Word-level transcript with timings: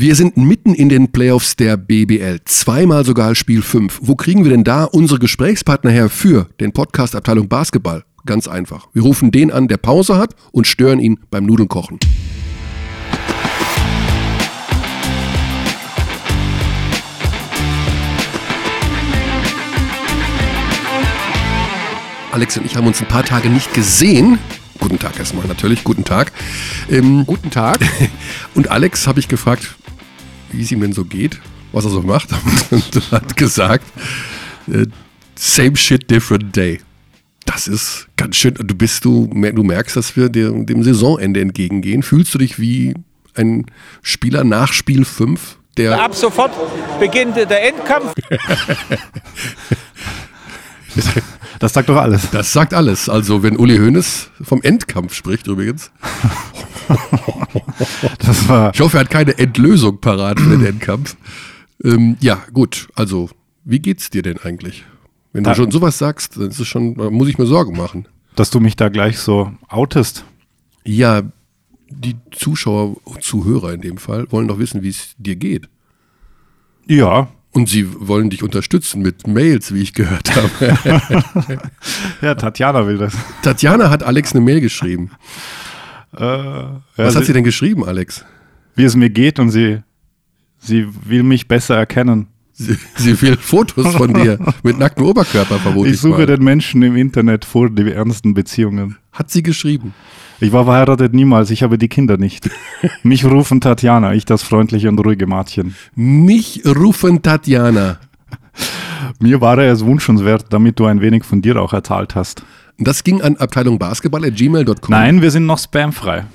Wir 0.00 0.14
sind 0.14 0.36
mitten 0.36 0.74
in 0.74 0.88
den 0.88 1.10
Playoffs 1.10 1.56
der 1.56 1.76
BBL, 1.76 2.38
zweimal 2.44 3.04
sogar 3.04 3.34
Spiel 3.34 3.62
5. 3.62 3.98
Wo 4.00 4.14
kriegen 4.14 4.44
wir 4.44 4.52
denn 4.52 4.62
da 4.62 4.84
unsere 4.84 5.18
Gesprächspartner 5.18 5.90
her 5.90 6.08
für 6.08 6.46
den 6.60 6.70
Podcast 6.70 7.16
Abteilung 7.16 7.48
Basketball? 7.48 8.04
Ganz 8.24 8.46
einfach. 8.46 8.86
Wir 8.92 9.02
rufen 9.02 9.32
den 9.32 9.50
an, 9.50 9.66
der 9.66 9.76
Pause 9.76 10.16
hat 10.16 10.36
und 10.52 10.68
stören 10.68 11.00
ihn 11.00 11.18
beim 11.32 11.46
Nudelkochen. 11.46 11.98
Alex 22.30 22.56
und 22.56 22.66
ich 22.66 22.76
haben 22.76 22.86
uns 22.86 23.00
ein 23.00 23.08
paar 23.08 23.24
Tage 23.24 23.50
nicht 23.50 23.74
gesehen. 23.74 24.38
Guten 24.80 24.98
Tag 24.98 25.18
erstmal 25.18 25.46
natürlich, 25.46 25.84
guten 25.84 26.04
Tag. 26.04 26.32
Ähm, 26.90 27.24
Guten 27.26 27.50
Tag. 27.50 27.78
und 28.54 28.70
Alex 28.70 29.06
habe 29.06 29.20
ich 29.20 29.28
gefragt, 29.28 29.76
wie 30.52 30.62
es 30.62 30.72
ihm 30.72 30.80
denn 30.80 30.92
so 30.92 31.04
geht, 31.04 31.40
was 31.72 31.84
er 31.84 31.90
so 31.90 32.02
macht. 32.02 32.28
Und 32.70 32.96
er 32.96 33.10
hat 33.10 33.36
gesagt, 33.36 33.86
äh, 34.68 34.86
same 35.34 35.76
shit, 35.76 36.10
different 36.10 36.56
day. 36.56 36.80
Das 37.44 37.66
ist 37.66 38.08
ganz 38.16 38.36
schön. 38.36 38.54
Du 38.54 38.74
bist 38.74 39.04
du, 39.04 39.26
du 39.26 39.62
merkst, 39.62 39.96
dass 39.96 40.16
wir 40.16 40.28
dem, 40.28 40.66
dem 40.66 40.82
Saisonende 40.82 41.40
entgegengehen. 41.40 42.02
Fühlst 42.02 42.34
du 42.34 42.38
dich 42.38 42.58
wie 42.58 42.94
ein 43.34 43.66
Spieler 44.02 44.44
nach 44.44 44.72
Spiel 44.72 45.04
5, 45.04 45.58
der 45.78 46.02
Ab 46.02 46.14
sofort 46.14 46.52
beginnt 46.98 47.36
der 47.36 47.68
Endkampf. 47.68 48.12
Das 51.58 51.72
sagt 51.72 51.88
doch 51.88 51.96
alles. 51.96 52.30
Das 52.30 52.52
sagt 52.52 52.72
alles. 52.74 53.08
Also, 53.08 53.42
wenn 53.42 53.56
Uli 53.56 53.78
Hoeneß 53.78 54.30
vom 54.42 54.62
Endkampf 54.62 55.12
spricht, 55.14 55.46
übrigens. 55.46 55.90
Das 58.18 58.48
war. 58.48 58.74
Ich 58.74 58.80
hoffe, 58.80 58.96
er 58.96 59.00
hat 59.00 59.10
keine 59.10 59.38
Endlösung 59.38 60.00
parat 60.00 60.40
für 60.40 60.50
den 60.50 60.64
Endkampf. 60.64 61.16
Ähm, 61.84 62.16
ja, 62.20 62.40
gut. 62.52 62.88
Also, 62.94 63.30
wie 63.64 63.78
geht's 63.78 64.10
dir 64.10 64.22
denn 64.22 64.38
eigentlich? 64.38 64.84
Wenn 65.32 65.44
du 65.44 65.50
Da- 65.50 65.54
schon 65.56 65.70
sowas 65.70 65.98
sagst, 65.98 66.36
dann 66.36 66.48
ist 66.48 66.58
es 66.60 66.66
schon, 66.68 66.94
da 66.96 67.10
muss 67.10 67.28
ich 67.28 67.38
mir 67.38 67.46
Sorgen 67.46 67.76
machen. 67.76 68.06
Dass 68.36 68.50
du 68.50 68.60
mich 68.60 68.76
da 68.76 68.88
gleich 68.88 69.18
so 69.18 69.52
outest. 69.68 70.24
Ja, 70.84 71.22
die 71.90 72.16
Zuschauer, 72.32 72.96
Zuhörer 73.20 73.72
in 73.72 73.80
dem 73.80 73.98
Fall, 73.98 74.26
wollen 74.30 74.48
doch 74.48 74.58
wissen, 74.58 74.82
wie 74.82 74.88
es 74.90 75.14
dir 75.18 75.36
geht. 75.36 75.68
Ja. 76.86 77.28
Und 77.58 77.68
sie 77.68 77.88
wollen 77.98 78.30
dich 78.30 78.44
unterstützen 78.44 79.02
mit 79.02 79.26
Mails, 79.26 79.74
wie 79.74 79.82
ich 79.82 79.92
gehört 79.92 80.30
habe. 80.36 81.58
Ja, 82.22 82.36
Tatjana 82.36 82.86
will 82.86 82.98
das. 82.98 83.14
Tatjana 83.42 83.90
hat 83.90 84.04
Alex 84.04 84.32
eine 84.32 84.42
Mail 84.44 84.60
geschrieben. 84.60 85.10
Äh, 86.16 86.22
ja, 86.24 86.80
Was 86.94 87.16
hat 87.16 87.22
sie, 87.22 87.26
sie 87.28 87.32
denn 87.32 87.42
geschrieben, 87.42 87.84
Alex? 87.84 88.24
wie 88.76 88.84
es 88.84 88.94
mir 88.94 89.10
geht 89.10 89.40
und 89.40 89.50
sie, 89.50 89.82
sie 90.60 90.86
will 91.04 91.24
mich 91.24 91.48
besser 91.48 91.76
erkennen. 91.76 92.28
Sie, 92.60 93.22
will 93.22 93.36
Fotos 93.36 93.94
von 93.94 94.12
dir 94.12 94.38
mit 94.64 94.78
nacktem 94.78 95.06
Oberkörper, 95.06 95.58
vermute 95.60 95.90
ich, 95.90 96.00
suche 96.00 96.18
mal. 96.18 96.26
den 96.26 96.42
Menschen 96.42 96.82
im 96.82 96.96
Internet 96.96 97.44
vor 97.44 97.70
die 97.70 97.92
ernsten 97.92 98.34
Beziehungen. 98.34 98.96
Hat 99.12 99.30
sie 99.30 99.44
geschrieben. 99.44 99.94
Ich 100.40 100.52
war 100.52 100.64
verheiratet 100.64 101.14
niemals, 101.14 101.50
ich 101.50 101.62
habe 101.62 101.78
die 101.78 101.88
Kinder 101.88 102.16
nicht. 102.16 102.50
Mich 103.04 103.24
rufen 103.24 103.60
Tatjana, 103.60 104.14
ich 104.14 104.24
das 104.24 104.42
freundliche 104.42 104.88
und 104.88 104.98
ruhige 104.98 105.28
Mädchen. 105.28 105.76
Mich 105.94 106.62
rufen 106.66 107.22
Tatjana. 107.22 107.98
Mir 109.20 109.40
war 109.40 109.58
er 109.58 109.72
es 109.72 109.84
wünschenswert, 109.84 110.46
damit 110.50 110.80
du 110.80 110.86
ein 110.86 111.00
wenig 111.00 111.24
von 111.24 111.40
dir 111.40 111.62
auch 111.62 111.72
erzahlt 111.72 112.16
hast. 112.16 112.42
Das 112.78 113.04
ging 113.04 113.22
an 113.22 113.36
Abteilung 113.36 113.78
Basketball 113.78 114.24
at 114.24 114.34
gmail.com. 114.34 114.90
Nein, 114.90 115.22
wir 115.22 115.30
sind 115.30 115.46
noch 115.46 115.58
spamfrei. 115.58 116.26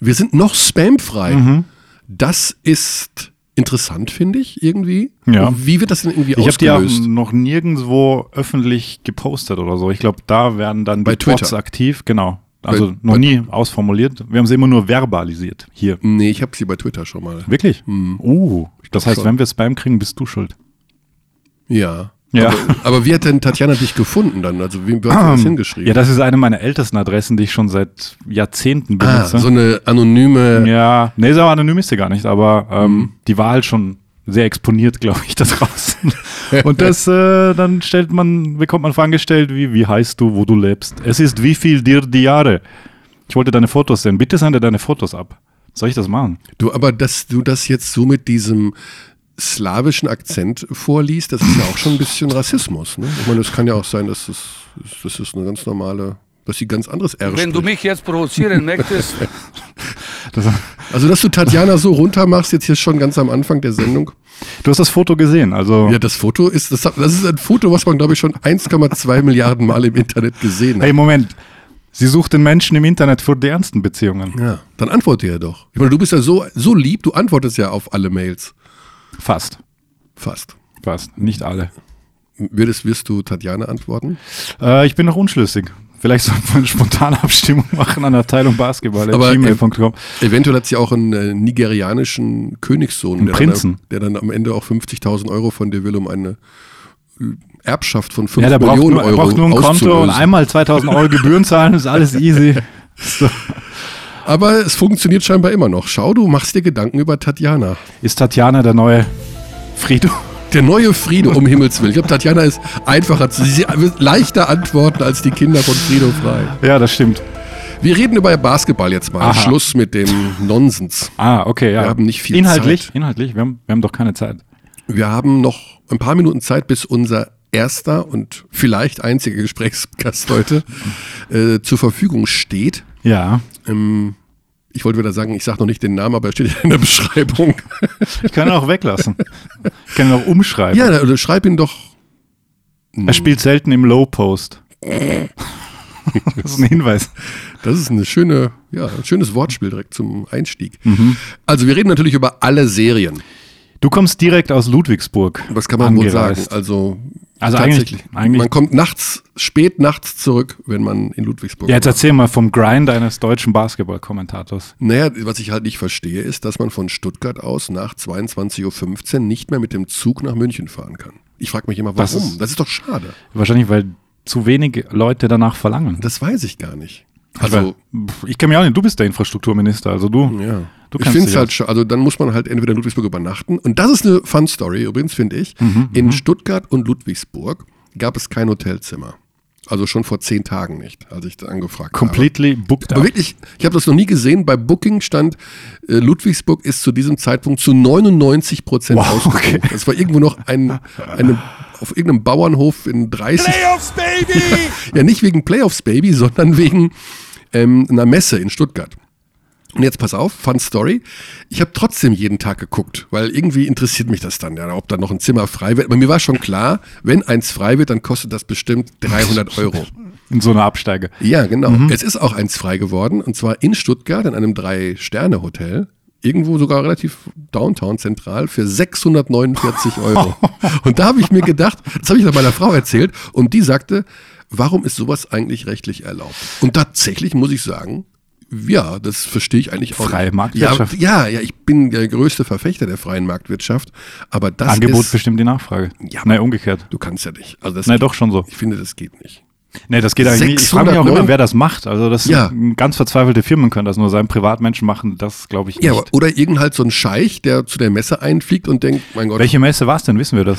Wir 0.00 0.14
sind 0.14 0.34
noch 0.34 0.54
spamfrei. 0.54 1.34
Mhm. 1.34 1.64
Das 2.06 2.56
ist 2.62 3.32
interessant, 3.56 4.10
finde 4.10 4.38
ich, 4.40 4.62
irgendwie. 4.62 5.12
Ja. 5.26 5.48
Und 5.48 5.66
Wie 5.66 5.80
wird 5.80 5.90
das 5.90 6.02
denn 6.02 6.10
irgendwie 6.12 6.32
Ich 6.32 6.46
habe 6.46 6.56
die 6.58 6.70
ausgelöst? 6.70 7.06
noch 7.08 7.32
nirgendwo 7.32 8.26
öffentlich 8.32 9.00
gepostet 9.04 9.58
oder 9.58 9.76
so. 9.76 9.90
Ich 9.90 9.98
glaube, 10.00 10.18
da 10.26 10.58
werden 10.58 10.84
dann 10.84 11.04
Bei 11.04 11.12
die 11.12 11.18
Twitter. 11.18 11.38
Bots 11.38 11.52
aktiv. 11.54 12.04
Genau. 12.04 12.40
Also 12.62 12.88
Bei- 12.92 12.96
noch 13.02 13.12
bei- 13.14 13.18
nie 13.18 13.42
ausformuliert. 13.48 14.24
Wir 14.30 14.38
haben 14.38 14.46
sie 14.46 14.54
immer 14.54 14.66
nur 14.66 14.86
verbalisiert. 14.88 15.66
Hier. 15.72 15.98
nee, 16.00 16.30
ich 16.30 16.40
habe 16.42 16.56
sie 16.56 16.64
bei 16.64 16.76
Twitter 16.76 17.04
schon 17.04 17.22
mal. 17.22 17.44
Wirklich? 17.46 17.84
Uh, 17.86 18.66
das 18.90 19.06
heißt, 19.06 19.16
schon. 19.16 19.24
wenn 19.26 19.38
wir 19.38 19.46
Spam 19.46 19.74
kriegen, 19.74 19.98
bist 19.98 20.18
du 20.18 20.24
schuld. 20.26 20.56
Ja. 21.68 22.12
Ja. 22.34 22.48
Aber, 22.48 22.56
aber 22.84 23.04
wie 23.04 23.14
hat 23.14 23.24
denn 23.24 23.40
Tatjana 23.40 23.74
dich 23.74 23.94
gefunden 23.94 24.42
dann? 24.42 24.60
Also 24.60 24.86
wie, 24.86 24.94
hat 24.96 25.02
sie 25.02 25.08
das 25.08 25.40
hingeschrieben? 25.42 25.86
Ja, 25.86 25.94
das 25.94 26.08
ist 26.08 26.20
eine 26.20 26.36
meiner 26.36 26.60
ältesten 26.60 26.96
Adressen, 26.96 27.36
die 27.36 27.44
ich 27.44 27.52
schon 27.52 27.68
seit 27.68 28.16
Jahrzehnten 28.28 28.98
ah, 29.00 29.16
benutze. 29.16 29.38
so 29.38 29.48
eine 29.48 29.80
anonyme. 29.84 30.68
ja, 30.68 31.12
nee, 31.16 31.32
so 31.32 31.42
anonym 31.42 31.78
ist 31.78 31.88
sie 31.88 31.96
gar 31.96 32.08
nicht, 32.08 32.26
aber 32.26 32.66
ähm, 32.70 32.94
Mhm. 32.94 33.12
die 33.28 33.38
war 33.38 33.50
halt 33.50 33.64
schon 33.64 33.96
sehr 34.26 34.44
exponiert, 34.46 35.00
glaube 35.00 35.20
ich, 35.26 35.34
da 35.34 35.44
draußen. 35.44 36.12
Und 36.64 36.80
das, 36.80 37.06
äh, 37.06 37.54
dann 37.54 37.82
stellt 37.82 38.12
man, 38.12 38.56
bekommt 38.58 38.82
man 38.82 38.92
Fragen 38.92 39.12
gestellt, 39.12 39.50
wie, 39.54 39.72
wie 39.74 39.86
heißt 39.86 40.20
du, 40.20 40.34
wo 40.34 40.44
du 40.44 40.56
lebst? 40.56 40.96
Es 41.04 41.20
ist 41.20 41.42
wie 41.42 41.54
viel 41.54 41.82
dir 41.82 42.00
die 42.00 42.22
Jahre? 42.22 42.60
Ich 43.28 43.36
wollte 43.36 43.50
deine 43.50 43.68
Fotos 43.68 44.02
sehen. 44.02 44.18
Bitte 44.18 44.38
sende 44.38 44.60
deine 44.60 44.78
Fotos 44.78 45.14
ab. 45.14 45.38
Soll 45.74 45.88
ich 45.88 45.94
das 45.94 46.08
machen? 46.08 46.38
Du, 46.58 46.72
aber 46.72 46.92
dass 46.92 47.26
du 47.26 47.42
das 47.42 47.68
jetzt 47.68 47.92
so 47.92 48.06
mit 48.06 48.28
diesem 48.28 48.74
slawischen 49.38 50.08
Akzent 50.08 50.66
vorliest, 50.70 51.32
das 51.32 51.40
ist 51.42 51.56
ja 51.56 51.64
auch 51.64 51.76
schon 51.76 51.92
ein 51.92 51.98
bisschen 51.98 52.30
Rassismus. 52.30 52.98
Ne? 52.98 53.06
Ich 53.20 53.26
meine, 53.26 53.40
es 53.40 53.52
kann 53.52 53.66
ja 53.66 53.74
auch 53.74 53.84
sein, 53.84 54.06
dass 54.06 54.28
es, 54.28 54.38
das 55.02 55.18
ist 55.18 55.34
eine 55.34 55.44
ganz 55.44 55.66
normale, 55.66 56.16
dass 56.44 56.58
sie 56.58 56.66
ganz 56.68 56.86
anderes 56.88 57.14
R 57.14 57.36
Wenn 57.36 57.50
du 57.52 57.58
spricht. 57.60 57.64
mich 57.64 57.82
jetzt 57.82 58.04
provozieren 58.04 58.64
möchtest, 58.64 59.14
Das, 60.32 60.46
Also, 60.92 61.06
dass 61.08 61.20
du 61.20 61.28
Tatjana 61.28 61.76
so 61.76 61.92
runter 61.92 62.26
machst, 62.26 62.52
jetzt 62.52 62.64
hier 62.64 62.76
schon 62.76 62.98
ganz 62.98 63.18
am 63.18 63.30
Anfang 63.30 63.60
der 63.60 63.72
Sendung. 63.72 64.10
du 64.62 64.70
hast 64.70 64.78
das 64.78 64.88
Foto 64.88 65.16
gesehen, 65.16 65.52
also. 65.52 65.88
Ja, 65.90 65.98
das 65.98 66.14
Foto 66.14 66.48
ist, 66.48 66.72
das, 66.72 66.82
das 66.82 67.14
ist 67.14 67.24
ein 67.26 67.38
Foto, 67.38 67.70
was 67.70 67.86
man, 67.86 67.98
glaube 67.98 68.14
ich, 68.14 68.18
schon 68.18 68.32
1,2 68.32 69.22
Milliarden 69.22 69.66
Mal 69.66 69.84
im 69.84 69.94
Internet 69.94 70.40
gesehen 70.40 70.76
hat. 70.76 70.82
Hey, 70.84 70.92
Moment. 70.92 71.36
Sie 71.92 72.08
sucht 72.08 72.32
den 72.32 72.42
Menschen 72.42 72.76
im 72.76 72.84
Internet 72.84 73.20
für 73.20 73.36
die 73.36 73.46
ernsten 73.46 73.80
Beziehungen. 73.80 74.34
Ja, 74.36 74.58
dann 74.76 74.88
antworte 74.88 75.28
ja 75.28 75.38
doch. 75.38 75.68
Ich 75.72 75.78
meine, 75.78 75.90
du 75.90 75.98
bist 75.98 76.10
ja 76.10 76.20
so, 76.20 76.44
so 76.52 76.74
lieb, 76.74 77.04
du 77.04 77.12
antwortest 77.12 77.56
ja 77.56 77.70
auf 77.70 77.92
alle 77.92 78.10
Mails. 78.10 78.52
Fast. 79.18 79.58
Fast. 80.16 80.56
Fast. 80.82 81.16
Nicht 81.18 81.42
alle. 81.42 81.70
Würdest, 82.36 82.84
wirst 82.84 83.08
du 83.08 83.22
Tatjana 83.22 83.66
antworten? 83.66 84.18
Äh, 84.60 84.86
ich 84.86 84.94
bin 84.94 85.06
noch 85.06 85.16
unschlüssig. 85.16 85.70
Vielleicht 86.00 86.26
sollten 86.26 86.46
wir 86.48 86.56
eine 86.56 86.66
spontane 86.66 87.22
Abstimmung 87.22 87.64
machen 87.72 88.04
an 88.04 88.12
der 88.12 88.20
Abteilung 88.20 88.56
Basketball 88.56 89.12
Aber, 89.14 89.32
gmail.com. 89.32 89.94
Eventuell 90.20 90.56
hat 90.56 90.66
sie 90.66 90.76
auch 90.76 90.92
einen 90.92 91.12
äh, 91.12 91.32
nigerianischen 91.32 92.60
Königssohn, 92.60 93.18
Einen 93.18 93.26
der, 93.28 93.32
Prinzen. 93.34 93.72
Dann, 93.72 93.86
der 93.90 94.00
dann 94.00 94.16
am 94.16 94.30
Ende 94.30 94.52
auch 94.52 94.64
50.000 94.64 95.30
Euro 95.30 95.50
von 95.50 95.70
dir 95.70 95.84
will, 95.84 95.96
um 95.96 96.08
eine 96.08 96.36
Erbschaft 97.62 98.12
von 98.12 98.28
5 98.28 98.42
Ja, 98.42 98.50
der 98.50 98.58
braucht 98.58 98.76
Millionen 98.76 98.94
nur, 98.96 99.02
er 99.02 99.08
Euro 99.08 99.16
braucht 99.16 99.36
nur 99.36 99.46
ein 99.46 99.54
Konto 99.54 100.02
und 100.02 100.10
einmal 100.10 100.46
2000 100.46 100.92
Euro 100.92 101.08
Gebühren 101.08 101.44
zahlen, 101.44 101.74
ist 101.74 101.86
alles 101.86 102.14
easy. 102.14 102.54
So. 102.96 103.28
Aber 104.26 104.64
es 104.64 104.74
funktioniert 104.74 105.22
scheinbar 105.22 105.52
immer 105.52 105.68
noch. 105.68 105.86
Schau, 105.86 106.14
du 106.14 106.26
machst 106.28 106.54
dir 106.54 106.62
Gedanken 106.62 106.98
über 106.98 107.18
Tatjana. 107.18 107.76
Ist 108.02 108.18
Tatjana 108.18 108.62
der 108.62 108.74
neue 108.74 109.04
Frido? 109.76 110.08
Der 110.52 110.62
neue 110.62 110.94
Friede, 110.94 111.30
um 111.30 111.46
Himmels 111.46 111.80
Willen. 111.80 111.90
Ich 111.90 111.94
glaube, 111.94 112.08
Tatjana 112.08 112.42
ist 112.42 112.60
einfacher, 112.86 113.28
zu- 113.28 113.44
sie 113.44 113.64
wird 113.76 114.00
leichter 114.00 114.48
antworten 114.48 115.02
als 115.02 115.20
die 115.20 115.30
Kinder 115.32 115.60
von 115.62 115.74
Frido 115.74 116.10
Frei. 116.22 116.42
Ja, 116.66 116.78
das 116.78 116.94
stimmt. 116.94 117.20
Wir 117.82 117.96
reden 117.96 118.16
über 118.16 118.34
Basketball 118.36 118.92
jetzt 118.92 119.12
mal. 119.12 119.20
Aha. 119.20 119.34
Schluss 119.34 119.74
mit 119.74 119.92
dem 119.94 120.08
Nonsens. 120.46 121.10
Ah, 121.16 121.42
okay, 121.44 121.72
ja. 121.74 121.82
Wir 121.82 121.88
haben 121.90 122.04
nicht 122.04 122.22
viel 122.22 122.36
Inhaltlich, 122.36 122.86
Zeit. 122.86 122.94
inhaltlich, 122.94 123.34
wir 123.34 123.40
haben, 123.40 123.60
wir 123.66 123.72
haben 123.72 123.82
doch 123.82 123.92
keine 123.92 124.14
Zeit. 124.14 124.36
Wir 124.86 125.08
haben 125.08 125.40
noch 125.40 125.58
ein 125.90 125.98
paar 125.98 126.14
Minuten 126.14 126.40
Zeit, 126.40 126.66
bis 126.66 126.84
unser 126.84 127.32
erster 127.52 128.06
und 128.08 128.44
vielleicht 128.50 129.02
einziger 129.04 129.36
Gesprächsgast 129.42 130.30
heute 130.30 130.62
äh, 131.30 131.60
zur 131.62 131.78
Verfügung 131.78 132.26
steht. 132.26 132.84
Ja, 133.04 133.40
Ähm, 133.68 134.14
ich 134.72 134.84
wollte 134.84 134.98
wieder 134.98 135.12
sagen, 135.12 135.34
ich 135.34 135.44
sage 135.44 135.60
noch 135.60 135.66
nicht 135.66 135.84
den 135.84 135.94
Namen, 135.94 136.16
aber 136.16 136.28
er 136.28 136.32
steht 136.32 136.56
in 136.64 136.70
der 136.70 136.78
Beschreibung. 136.78 137.54
ich 138.24 138.32
kann 138.32 138.48
ihn 138.48 138.52
auch 138.54 138.66
weglassen. 138.66 139.14
Ich 139.86 139.94
kann 139.94 140.08
ihn 140.08 140.14
auch 140.14 140.26
umschreiben. 140.26 140.76
ja, 140.76 141.00
oder 141.00 141.16
schreib 141.16 141.46
ihn 141.46 141.56
doch. 141.56 141.72
Er 142.96 143.12
spielt 143.12 143.38
selten 143.40 143.70
im 143.72 143.84
Low 143.84 144.06
Post. 144.06 144.60
Das 144.80 146.52
ist 146.52 146.58
ein 146.58 146.68
Hinweis. 146.68 147.10
Das 147.62 147.78
ist 147.78 147.90
eine 147.90 148.04
schöne, 148.04 148.52
ja, 148.72 148.86
ein 148.86 149.04
schönes 149.04 149.34
Wortspiel 149.34 149.70
direkt 149.70 149.94
zum 149.94 150.26
Einstieg. 150.30 150.78
Mhm. 150.84 151.16
Also 151.46 151.66
wir 151.66 151.76
reden 151.76 151.88
natürlich 151.88 152.14
über 152.14 152.42
alle 152.42 152.68
Serien. 152.68 153.22
Du 153.84 153.90
kommst 153.90 154.18
direkt 154.22 154.50
aus 154.50 154.66
Ludwigsburg. 154.66 155.42
Was 155.50 155.68
kann 155.68 155.78
man 155.78 155.94
wohl 155.94 156.08
sagen? 156.08 156.40
Also, 156.50 156.96
Also 157.38 157.58
tatsächlich. 157.58 157.92
eigentlich- 158.00 158.16
eigentlich- 158.16 158.38
man 158.38 158.48
kommt 158.48 158.72
nachts, 158.72 159.22
spät 159.36 159.78
nachts 159.78 160.16
zurück, 160.16 160.56
wenn 160.64 160.82
man 160.82 161.10
in 161.10 161.24
Ludwigsburg 161.24 161.68
Ja, 161.68 161.74
jetzt 161.74 161.84
war. 161.84 161.92
erzähl 161.92 162.14
mal 162.14 162.26
vom 162.28 162.50
Grind 162.50 162.88
eines 162.88 163.20
deutschen 163.20 163.52
Basketball-Kommentators. 163.52 164.74
Naja, 164.78 165.10
was 165.24 165.38
ich 165.38 165.50
halt 165.50 165.64
nicht 165.64 165.76
verstehe, 165.76 166.22
ist, 166.22 166.46
dass 166.46 166.58
man 166.58 166.70
von 166.70 166.88
Stuttgart 166.88 167.38
aus 167.38 167.68
nach 167.68 167.92
22.15 167.94 169.20
Uhr 169.20 169.28
nicht 169.28 169.50
mehr 169.50 169.60
mit 169.60 169.74
dem 169.74 169.86
Zug 169.86 170.22
nach 170.22 170.34
München 170.34 170.68
fahren 170.68 170.96
kann. 170.96 171.12
Ich 171.36 171.50
frage 171.50 171.66
mich 171.68 171.78
immer, 171.78 171.90
warum? 171.90 171.98
Das 171.98 172.12
Das 172.14 172.24
ist- 172.24 172.40
ist, 172.52 172.60
doch 172.60 172.68
schade. 172.68 173.12
Wahrscheinlich, 173.34 173.68
weil 173.68 173.84
zu 174.24 174.46
wenig 174.46 174.82
Leute 174.92 175.28
danach 175.28 175.56
verlangen. 175.56 175.98
Das 176.00 176.22
weiß 176.22 176.44
ich 176.44 176.56
gar 176.56 176.74
nicht. 176.74 177.04
Also, 177.38 177.74
Ich 178.26 178.38
kenne 178.38 178.50
mich 178.50 178.58
auch 178.58 178.62
nicht, 178.64 178.76
du 178.76 178.82
bist 178.82 178.98
der 178.98 179.06
Infrastrukturminister, 179.06 179.90
also 179.90 180.08
du. 180.08 180.38
ja. 180.40 180.62
Du 180.90 180.98
ich 181.00 181.08
finde 181.08 181.28
es 181.28 181.34
halt, 181.34 181.52
schon- 181.52 181.66
also 181.66 181.82
dann 181.82 181.98
muss 181.98 182.20
man 182.20 182.32
halt 182.34 182.46
entweder 182.46 182.70
in 182.70 182.76
Ludwigsburg 182.76 183.04
übernachten. 183.04 183.58
Und 183.58 183.80
das 183.80 183.90
ist 183.90 184.06
eine 184.06 184.20
Fun 184.22 184.46
Story 184.46 184.84
übrigens, 184.84 185.12
finde 185.12 185.34
ich. 185.36 185.56
Mhm, 185.60 185.88
in 185.92 186.12
Stuttgart 186.12 186.70
und 186.70 186.86
Ludwigsburg 186.86 187.66
gab 187.98 188.16
es 188.16 188.30
kein 188.30 188.48
Hotelzimmer. 188.48 189.14
Also 189.66 189.86
schon 189.88 190.04
vor 190.04 190.20
zehn 190.20 190.44
Tagen 190.44 190.78
nicht, 190.78 191.10
als 191.10 191.24
ich 191.24 191.36
da 191.36 191.46
angefragt 191.46 191.94
habe. 191.94 191.98
Completely 191.98 192.54
booked 192.54 192.92
Aber 192.92 193.00
up. 193.00 193.06
wirklich, 193.08 193.34
ich 193.58 193.64
habe 193.64 193.72
das 193.74 193.86
noch 193.88 193.94
nie 193.94 194.06
gesehen. 194.06 194.44
Bei 194.46 194.56
Booking 194.56 195.00
stand, 195.00 195.36
äh, 195.88 195.94
Ludwigsburg 195.94 196.64
ist 196.64 196.82
zu 196.82 196.92
diesem 196.92 197.16
Zeitpunkt 197.16 197.58
zu 197.60 197.72
99 197.74 198.64
Prozent 198.64 198.98
Wow, 199.00 199.08
ausgebucht. 199.26 199.42
okay. 199.44 199.60
Das 199.72 199.86
war 199.88 199.94
irgendwo 199.94 200.20
noch 200.20 200.36
ein, 200.46 200.78
eine, 201.16 201.42
auf 201.84 201.94
irgendeinem 201.94 202.24
Bauernhof 202.24 202.86
in 202.86 203.10
30. 203.10 203.44
Playoffs, 203.44 203.92
Baby! 203.92 204.40
Ja, 204.94 205.02
nicht 205.02 205.22
wegen 205.22 205.44
Playoffs, 205.44 205.82
Baby, 205.82 206.14
sondern 206.14 206.56
wegen 206.56 206.92
ähm, 207.52 207.86
einer 207.90 208.06
Messe 208.06 208.38
in 208.38 208.48
Stuttgart. 208.48 208.96
Und 209.74 209.82
jetzt 209.82 209.98
pass 209.98 210.14
auf, 210.14 210.32
Fun 210.32 210.58
Story. 210.58 211.02
Ich 211.50 211.60
habe 211.60 211.72
trotzdem 211.74 212.14
jeden 212.14 212.38
Tag 212.38 212.58
geguckt, 212.58 213.06
weil 213.10 213.28
irgendwie 213.30 213.66
interessiert 213.66 214.08
mich 214.08 214.20
das 214.20 214.38
dann, 214.38 214.56
ja, 214.56 214.72
ob 214.74 214.88
da 214.88 214.96
noch 214.96 215.10
ein 215.10 215.20
Zimmer 215.20 215.46
frei 215.46 215.76
wird. 215.76 215.88
Aber 215.88 215.96
mir 215.96 216.08
war 216.08 216.20
schon 216.20 216.40
klar, 216.40 216.80
wenn 217.02 217.22
eins 217.22 217.50
frei 217.50 217.76
wird, 217.76 217.90
dann 217.90 218.00
kostet 218.00 218.32
das 218.32 218.44
bestimmt 218.44 218.90
300 219.00 219.58
Euro. 219.58 219.84
In 220.30 220.40
so 220.40 220.52
einer 220.52 220.62
Absteige. 220.62 221.10
Ja, 221.20 221.46
genau. 221.46 221.92
Es 221.92 222.02
ist 222.02 222.16
auch 222.16 222.32
eins 222.32 222.56
frei 222.56 222.78
geworden 222.78 223.20
und 223.20 223.36
zwar 223.36 223.62
in 223.62 223.74
Stuttgart 223.74 224.24
in 224.24 224.34
einem 224.34 224.54
Drei-Sterne-Hotel. 224.54 225.88
Irgendwo 226.24 226.56
sogar 226.56 226.82
relativ 226.82 227.18
downtown 227.52 227.98
zentral 227.98 228.48
für 228.48 228.66
649 228.66 229.98
Euro. 229.98 230.34
und 230.84 230.98
da 230.98 231.04
habe 231.04 231.20
ich 231.20 231.30
mir 231.30 231.42
gedacht, 231.42 231.78
das 232.00 232.08
habe 232.08 232.18
ich 232.18 232.24
dann 232.24 232.34
meiner 232.34 232.52
Frau 232.52 232.72
erzählt 232.72 233.12
und 233.32 233.52
die 233.52 233.60
sagte, 233.60 234.04
warum 234.48 234.84
ist 234.84 234.96
sowas 234.96 235.30
eigentlich 235.30 235.66
rechtlich 235.66 236.04
erlaubt? 236.04 236.34
Und 236.60 236.74
tatsächlich 236.74 237.34
muss 237.34 237.52
ich 237.52 237.62
sagen, 237.62 238.06
ja, 238.50 238.98
das 238.98 239.24
verstehe 239.24 239.60
ich 239.60 239.72
eigentlich 239.72 239.98
auch. 239.98 240.08
Freie. 240.08 240.32
Marktwirtschaft. 240.32 240.94
Ja, 240.94 241.26
ja, 241.26 241.28
ja, 241.28 241.40
ich 241.40 241.54
bin 241.54 241.90
der 241.90 242.08
größte 242.08 242.44
Verfechter 242.44 242.86
der 242.86 242.96
freien 242.96 243.26
Marktwirtschaft, 243.26 243.90
aber 244.30 244.50
das 244.50 244.68
Angebot 244.68 245.00
ist, 245.00 245.12
bestimmt 245.12 245.38
die 245.38 245.44
Nachfrage. 245.44 245.90
Ja. 246.00 246.22
Nein, 246.24 246.40
umgekehrt. 246.40 246.86
du 246.90 246.98
kannst 246.98 247.24
ja 247.24 247.32
nicht. 247.32 247.58
Also 247.60 247.76
das 247.76 247.86
Nein, 247.86 247.98
doch 247.98 248.14
schon 248.14 248.30
so. 248.30 248.44
Ich 248.48 248.56
finde, 248.56 248.76
das 248.76 248.96
geht 248.96 249.22
nicht. 249.22 249.44
Nee, 249.88 250.00
das 250.00 250.14
geht 250.14 250.26
eigentlich 250.26 250.48
nicht. 250.50 250.60
Ich 250.62 250.68
frage 250.68 250.90
mich 250.90 250.98
auch 250.98 251.04
609 251.04 251.16
immer, 251.18 251.28
wer 251.28 251.38
das 251.38 251.52
macht. 251.54 251.86
Also 251.86 252.08
das 252.10 252.26
Ja. 252.26 252.52
ganz 252.76 252.96
verzweifelte 252.96 253.42
Firmen 253.42 253.70
können 253.70 253.84
das 253.86 253.96
nur 253.96 254.10
sein. 254.10 254.28
Privatmenschen 254.28 254.86
machen 254.86 255.16
das, 255.18 255.48
glaube 255.48 255.70
ich, 255.70 255.76
nicht. 255.76 255.84
Ja, 255.84 255.94
oder 256.12 256.36
irgend 256.38 256.58
halt 256.60 256.74
so 256.74 256.82
ein 256.84 256.90
Scheich, 256.90 257.42
der 257.42 257.66
zu 257.66 257.78
der 257.78 257.90
Messe 257.90 258.22
einfliegt 258.22 258.68
und 258.68 258.82
denkt, 258.82 259.02
mein 259.14 259.28
Gott, 259.28 259.38
Welche 259.40 259.58
Messe 259.58 259.86
war 259.86 259.96
es 259.96 260.02
denn? 260.04 260.18
Wissen 260.18 260.36
wir 260.36 260.44
das? 260.44 260.58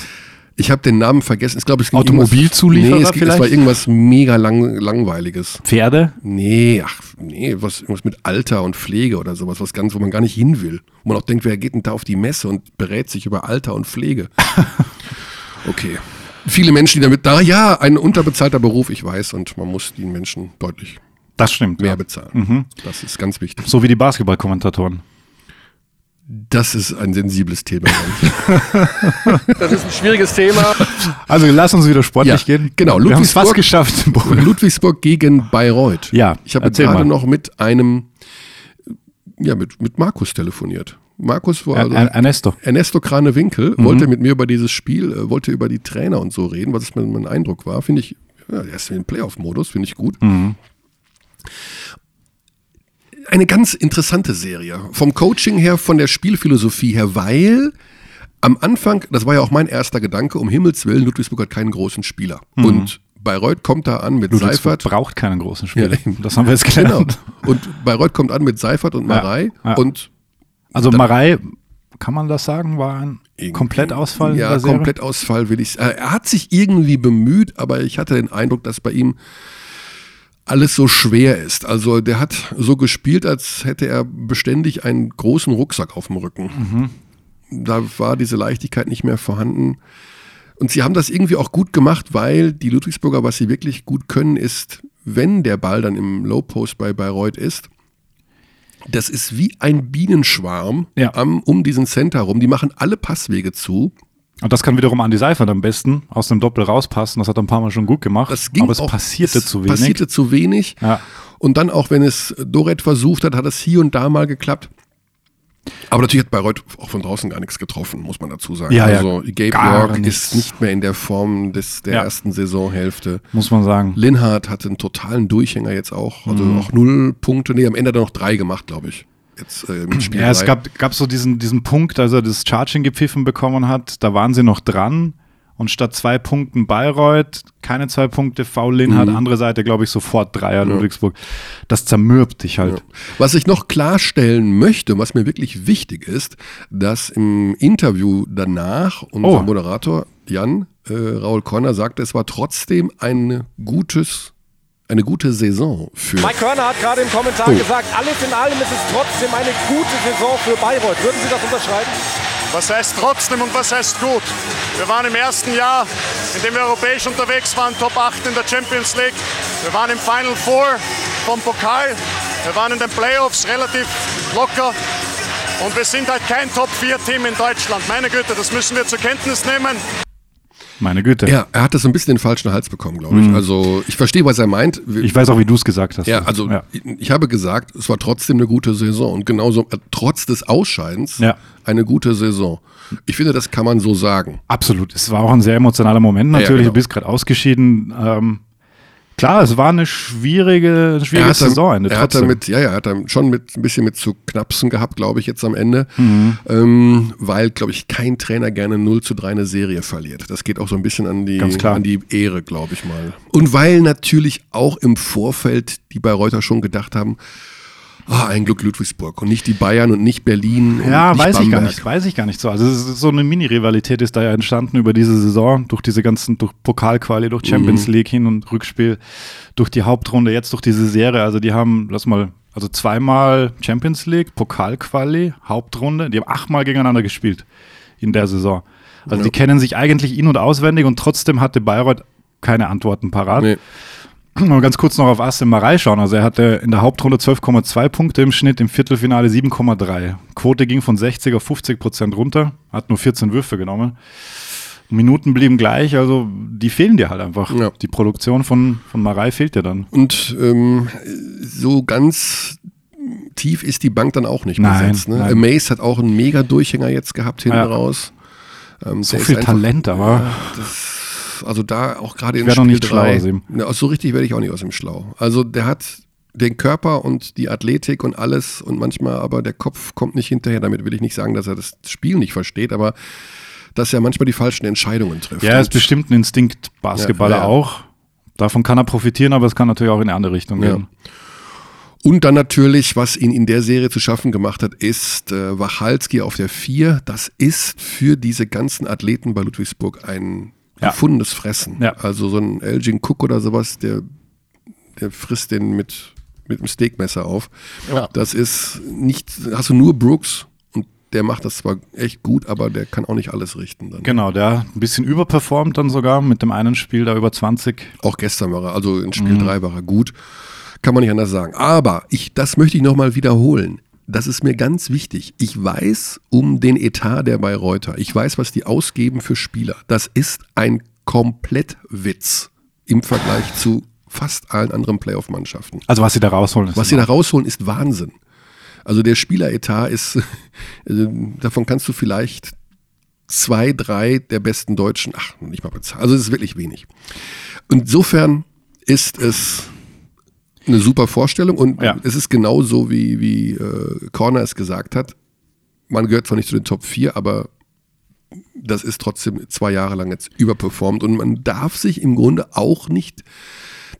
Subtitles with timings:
[0.58, 1.58] ich habe den Namen vergessen.
[1.58, 3.52] Ich glaube, es ging Automobilzulieferer nee, es, ging- es war vielleicht?
[3.52, 5.60] irgendwas mega lang, langweiliges.
[5.66, 6.14] Pferde?
[6.24, 10.12] Nee, ach, nee, was, irgendwas mit Alter und Pflege oder sowas, was ganz, wo man
[10.12, 10.80] gar nicht hin will.
[11.04, 13.50] Wo man auch denkt, wer geht denn da auf die Messe und berät sich über
[13.50, 14.30] Alter und Pflege?
[15.68, 15.98] Okay.
[16.48, 20.12] Viele Menschen, die damit da, ja, ein unterbezahlter Beruf, ich weiß, und man muss den
[20.12, 20.98] Menschen deutlich
[21.38, 21.82] Das stimmt.
[21.82, 21.96] mehr Ja.
[21.96, 22.66] bezahlen.
[22.84, 23.66] Das ist ganz wichtig.
[23.68, 25.02] So wie die Basketballkommentatoren.
[26.28, 27.88] Das ist ein sensibles Thema.
[29.60, 30.74] Das ist ein schwieriges Thema.
[31.28, 32.72] Also lass uns wieder sportlich Ja, gehen.
[32.76, 32.98] genau.
[33.00, 34.06] Wir haben es Ludwigsburg- fast geschafft.
[34.36, 36.12] Ludwigsburg gegen Bayreuth.
[36.14, 37.06] Ja, Ich habe gerade mal.
[37.06, 38.06] noch mit einem,
[39.40, 40.98] ja, mit, mit Markus telefoniert.
[41.18, 42.54] Markus war also Er- Er- Ernesto.
[42.62, 43.84] Ernesto Krane-Winkel, Mhm.
[43.84, 46.84] wollte mit mir über dieses Spiel, äh, wollte über die Trainer und so reden, was
[46.84, 47.82] es mein, mein Eindruck war.
[47.82, 48.16] Finde ich,
[48.52, 50.22] ja, er ist im Playoff-Modus, finde ich gut.
[50.22, 50.56] Mhm.
[53.28, 54.80] Eine ganz interessante Serie.
[54.92, 57.74] Vom Coaching her, von der Spielphilosophie her, weil
[58.42, 61.72] am Anfang, das war ja auch mein erster Gedanke, um Himmels Willen, Ludwigsburg hat keinen
[61.72, 62.42] großen Spieler.
[62.56, 64.40] Und Bayreuth kommt da an mit Mhm.
[64.40, 64.84] Ludwigsburg Seifert.
[64.84, 65.92] braucht keinen großen Spieler.
[65.94, 66.90] Ja, das haben wir jetzt Genau.
[66.90, 67.20] gelernt.
[67.48, 69.50] Und Bayreuth kommt an mit Seifert und Marei.
[69.64, 69.74] ja.
[69.74, 70.12] Und
[70.76, 71.38] Also Marei,
[72.00, 73.22] kann man das sagen, war ein
[73.54, 74.60] Komplettausfall Ja?
[74.60, 75.80] Komplettausfall will ich.
[75.80, 79.16] Äh, er hat sich irgendwie bemüht, aber ich hatte den Eindruck, dass bei ihm
[80.44, 81.66] alles so schwer ist.
[81.66, 86.90] Also der hat so gespielt, als hätte er beständig einen großen Rucksack auf dem Rücken.
[87.50, 89.78] Da war diese Leichtigkeit nicht mehr vorhanden.
[90.56, 94.10] Und sie haben das irgendwie auch gut gemacht, weil die Ludwigsburger, was sie wirklich gut
[94.10, 97.70] können, ist, wenn der Ball dann im Low Post bei Bayreuth ist,
[98.88, 101.14] das ist wie ein Bienenschwarm Ja.
[101.16, 102.40] am, um diesen Center rum.
[102.40, 103.94] Die machen alle Passwege zu.
[104.42, 107.22] Und das kann wiederum Andi Seifert am besten aus dem Doppel rauspassen.
[107.22, 108.32] Das hat er ein paar Mal schon gut gemacht.
[108.32, 109.72] Das ging aber es auch, passierte es zu wenig.
[109.72, 110.76] Passierte zu wenig.
[110.82, 111.00] Ja.
[111.40, 114.70] Und dann auch, wenn es Doret versucht hat, hat es hier und da mal geklappt.
[115.90, 118.74] Aber natürlich hat Bayreuth auch von draußen gar nichts getroffen, muss man dazu sagen.
[118.74, 120.26] Ja, ja, also Gabe York nichts.
[120.28, 122.04] ist nicht mehr in der Form des, der Ja.
[122.04, 123.22] ersten Saisonhälfte.
[123.34, 123.94] Muss man sagen.
[123.96, 126.28] Linhardt hatte einen totalen Durchhänger jetzt auch.
[126.28, 126.60] Also Mhm.
[126.60, 127.54] auch null Punkte.
[127.54, 129.06] Nee, am Ende hat er noch drei gemacht, glaube ich.
[129.38, 132.44] Jetzt äh, im Spiel Ja, es gab, gab so diesen, diesen Punkt, als er das
[132.48, 135.14] Charging gepfiffen bekommen hat, da waren sie noch dran
[135.58, 139.16] und statt zwei Punkten Bayreuth, keine zwei Punkte, Foul Linhardt, Mhm.
[139.16, 141.14] andere Seite, glaube ich, sofort Dreier Ludwigsburg.
[141.68, 142.84] Das zermürbt dich halt.
[143.18, 146.36] Was ich noch klarstellen möchte, was mir wirklich wichtig ist,
[146.70, 149.42] dass im Interview danach unser Oh.
[149.44, 154.34] Moderator Jan äh, Raul Korner sagte, es war trotzdem ein gutes,
[154.88, 156.18] eine gute Saison für.
[156.18, 157.56] Mike Körner hat gerade im Kommentar Oh.
[157.58, 161.02] gesagt, alles in allem ist es trotzdem eine gute Saison für Bayreuth.
[161.04, 161.90] Würden Sie das unterschreiben?
[162.56, 164.24] Was heißt trotzdem und was heißt gut?
[164.78, 165.86] Wir waren im ersten Jahr,
[166.36, 169.14] in dem wir europäisch unterwegs waren, Top 8 in der Champions League.
[169.64, 170.66] Wir waren im Final Four
[171.26, 171.94] vom Pokal.
[172.46, 173.86] Wir waren in den Playoffs relativ
[174.34, 174.74] locker.
[175.66, 177.86] Und wir sind halt kein Top 4 Team in Deutschland.
[177.90, 179.76] Meine Güte, das müssen wir zur Kenntnis nehmen.
[180.80, 181.30] Meine Güte.
[181.30, 183.30] Ja, er hat das so ein bisschen den falschen Hals bekommen, glaube ich.
[183.34, 184.82] Also ich verstehe, was er meint.
[184.86, 185.04] Mhm.
[185.04, 186.08] Ich weiß auch, wie du es gesagt hast.
[186.08, 186.64] ja, also Ja.
[186.72, 190.44] Ich, ich habe gesagt, es war trotzdem eine gute Saison und genauso äh, trotz des
[190.44, 191.36] Ausscheidens Ja.
[191.64, 192.60] eine gute Saison.
[193.06, 194.42] Ich finde, das kann man so sagen.
[194.48, 194.94] Absolut.
[194.94, 196.50] Es war auch ein sehr emotionaler Moment natürlich.
[196.64, 196.70] genau.
[196.70, 197.94] Du bist gerade ausgeschieden.
[198.00, 198.40] Ähm,
[199.18, 201.86] Klar, es war eine schwierige, eine schwierige er hat da- Saison.
[201.86, 202.22] er hat trotzdem.
[202.28, 205.20] damit, ja, ja, er hat da schon mit ein bisschen mit zu knapsen gehabt, glaube
[205.22, 206.38] ich, jetzt am Ende, Mhm.
[206.50, 210.26] ähm, weil, glaube ich, kein Trainer gerne 0 zu 3 eine Serie verliert.
[210.30, 213.14] Das geht auch so ein bisschen an die, an die Ehre, glaube ich mal.
[213.32, 217.18] Und weil natürlich auch im Vorfeld die Bayreuther schon gedacht haben,
[218.08, 221.40] ah, ein Glück Ludwigsburg und nicht die Bayern und nicht Berlin und Ja, nicht weiß
[221.40, 221.64] ich gar Bamberg.
[221.76, 222.50] nicht, weiß ich gar nicht so.
[222.50, 226.04] Also es ist so eine Mini-Rivalität ist da ja entstanden über diese Saison, durch diese
[226.04, 227.48] ganzen, durch Pokalquali, durch Mhm.
[227.48, 228.98] Champions League hin und Rückspiel,
[229.56, 231.22] durch die Hauptrunde, jetzt durch diese Serie.
[231.24, 237.02] Also die haben, lass mal, also zweimal Champions League, Pokalquali, Hauptrunde, die haben achtmal gegeneinander
[237.04, 237.46] gespielt
[238.00, 238.64] in der Saison.
[239.08, 242.04] Also die kennen sich eigentlich in- und auswendig und trotzdem hatte Bayreuth
[242.42, 243.44] keine Antworten parat.
[243.44, 243.58] Nee.
[244.38, 246.00] Mal ganz kurz noch auf Asim Marei schauen.
[246.00, 250.16] Also er hatte in der Hauptrunde 12,2 Punkte im Schnitt, im Viertelfinale 7,3.
[250.36, 253.96] Quote ging von 60 auf 50 Prozent runter, hat nur 14 Würfe genommen.
[254.90, 257.50] Minuten blieben gleich, also die fehlen dir halt einfach.
[257.56, 257.72] Ja.
[257.82, 259.88] Die Produktion von, von Marei fehlt dir dann.
[259.90, 260.90] Und ähm,
[261.42, 262.58] so ganz
[263.36, 265.08] tief ist die Bank dann auch nicht Nein, besetzt.
[265.08, 265.18] Ne?
[265.20, 265.32] nein.
[265.32, 267.64] Amaze hat auch einen mega Durchhänger jetzt gehabt hinten Ja.
[267.66, 268.12] raus.
[268.86, 269.88] Ähm, So der ist viel einfach- Talent,
[271.44, 273.18] Also da auch gerade in werd noch Spiel nicht schlau 3.
[273.18, 273.42] aus ihm.
[273.58, 275.14] Ja, so richtig werde ich auch nicht aus ihm schlau.
[275.18, 275.84] Also der hat
[276.34, 280.60] den Körper und die Athletik und alles und manchmal aber der Kopf kommt nicht hinterher.
[280.60, 282.94] Damit will ich nicht sagen, dass er das Spiel nicht versteht, aber
[283.74, 285.44] dass er manchmal die falschen Entscheidungen trifft.
[285.44, 287.48] ja, er ist bestimmt ein Instinkt-Basketballer Ja, ja.
[287.48, 287.82] auch.
[288.38, 290.74] Davon kann er profitieren, aber es kann natürlich auch in eine andere Richtung Ja.
[290.76, 290.88] gehen.
[292.04, 296.22] Und dann natürlich, was ihn in der Serie zu schaffen gemacht hat, ist äh, Wachalski
[296.22, 297.02] auf der 4.
[297.06, 300.52] Das ist für diese ganzen Athleten bei Ludwigsburg ein
[300.82, 300.90] Ja.
[300.90, 301.78] gefundenes Fressen.
[301.82, 301.94] Ja.
[301.94, 304.02] Also so ein Elgin Cook oder sowas, der,
[305.00, 306.14] der frisst den mit,
[306.48, 307.50] mit dem Steakmesser auf.
[307.94, 308.08] Ja.
[308.14, 312.70] Das ist nicht, hast du nur Brooks und der macht das zwar echt gut, aber
[312.70, 314.04] der kann auch nicht alles richten dann.
[314.04, 317.82] Genau, der ein bisschen überperformt dann sogar mit dem einen Spiel da über 20.
[318.02, 319.46] Auch gestern war er, also in Spiel Mhm.
[319.46, 320.12] 3 war er gut.
[320.82, 321.56] Kann man nicht anders sagen.
[321.56, 323.82] Aber ich, das möchte ich nochmal wiederholen.
[324.08, 325.34] Das ist mir ganz wichtig.
[325.40, 327.98] Ich weiß um den Etat der Bayreuther.
[327.98, 329.76] Ich weiß, was die ausgeben für Spieler.
[329.88, 332.52] Das ist ein Komplettwitz
[332.86, 335.82] im Vergleich zu fast allen anderen Playoff-Mannschaften.
[335.88, 336.70] Also was sie da rausholen.
[336.70, 338.14] ist Was sie da rausholen, ist Wahnsinn.
[338.84, 340.22] Also der Spieleretat ist, äh,
[341.42, 342.56] davon kannst du vielleicht
[343.28, 346.04] zwei, drei der besten Deutschen, ach, nicht mal bezahlen.
[346.04, 346.86] Also es ist wirklich wenig.
[347.72, 348.46] Insofern
[348.86, 349.64] ist es
[350.68, 351.98] eine super Vorstellung und Ja.
[352.04, 355.16] es ist genauso wie, wie äh, Corner es gesagt hat.
[355.88, 357.50] Man gehört zwar nicht zu den Top 4, aber
[358.56, 362.90] das ist trotzdem zwei Jahre lang jetzt überperformt und man darf sich im Grunde auch
[362.90, 363.24] nicht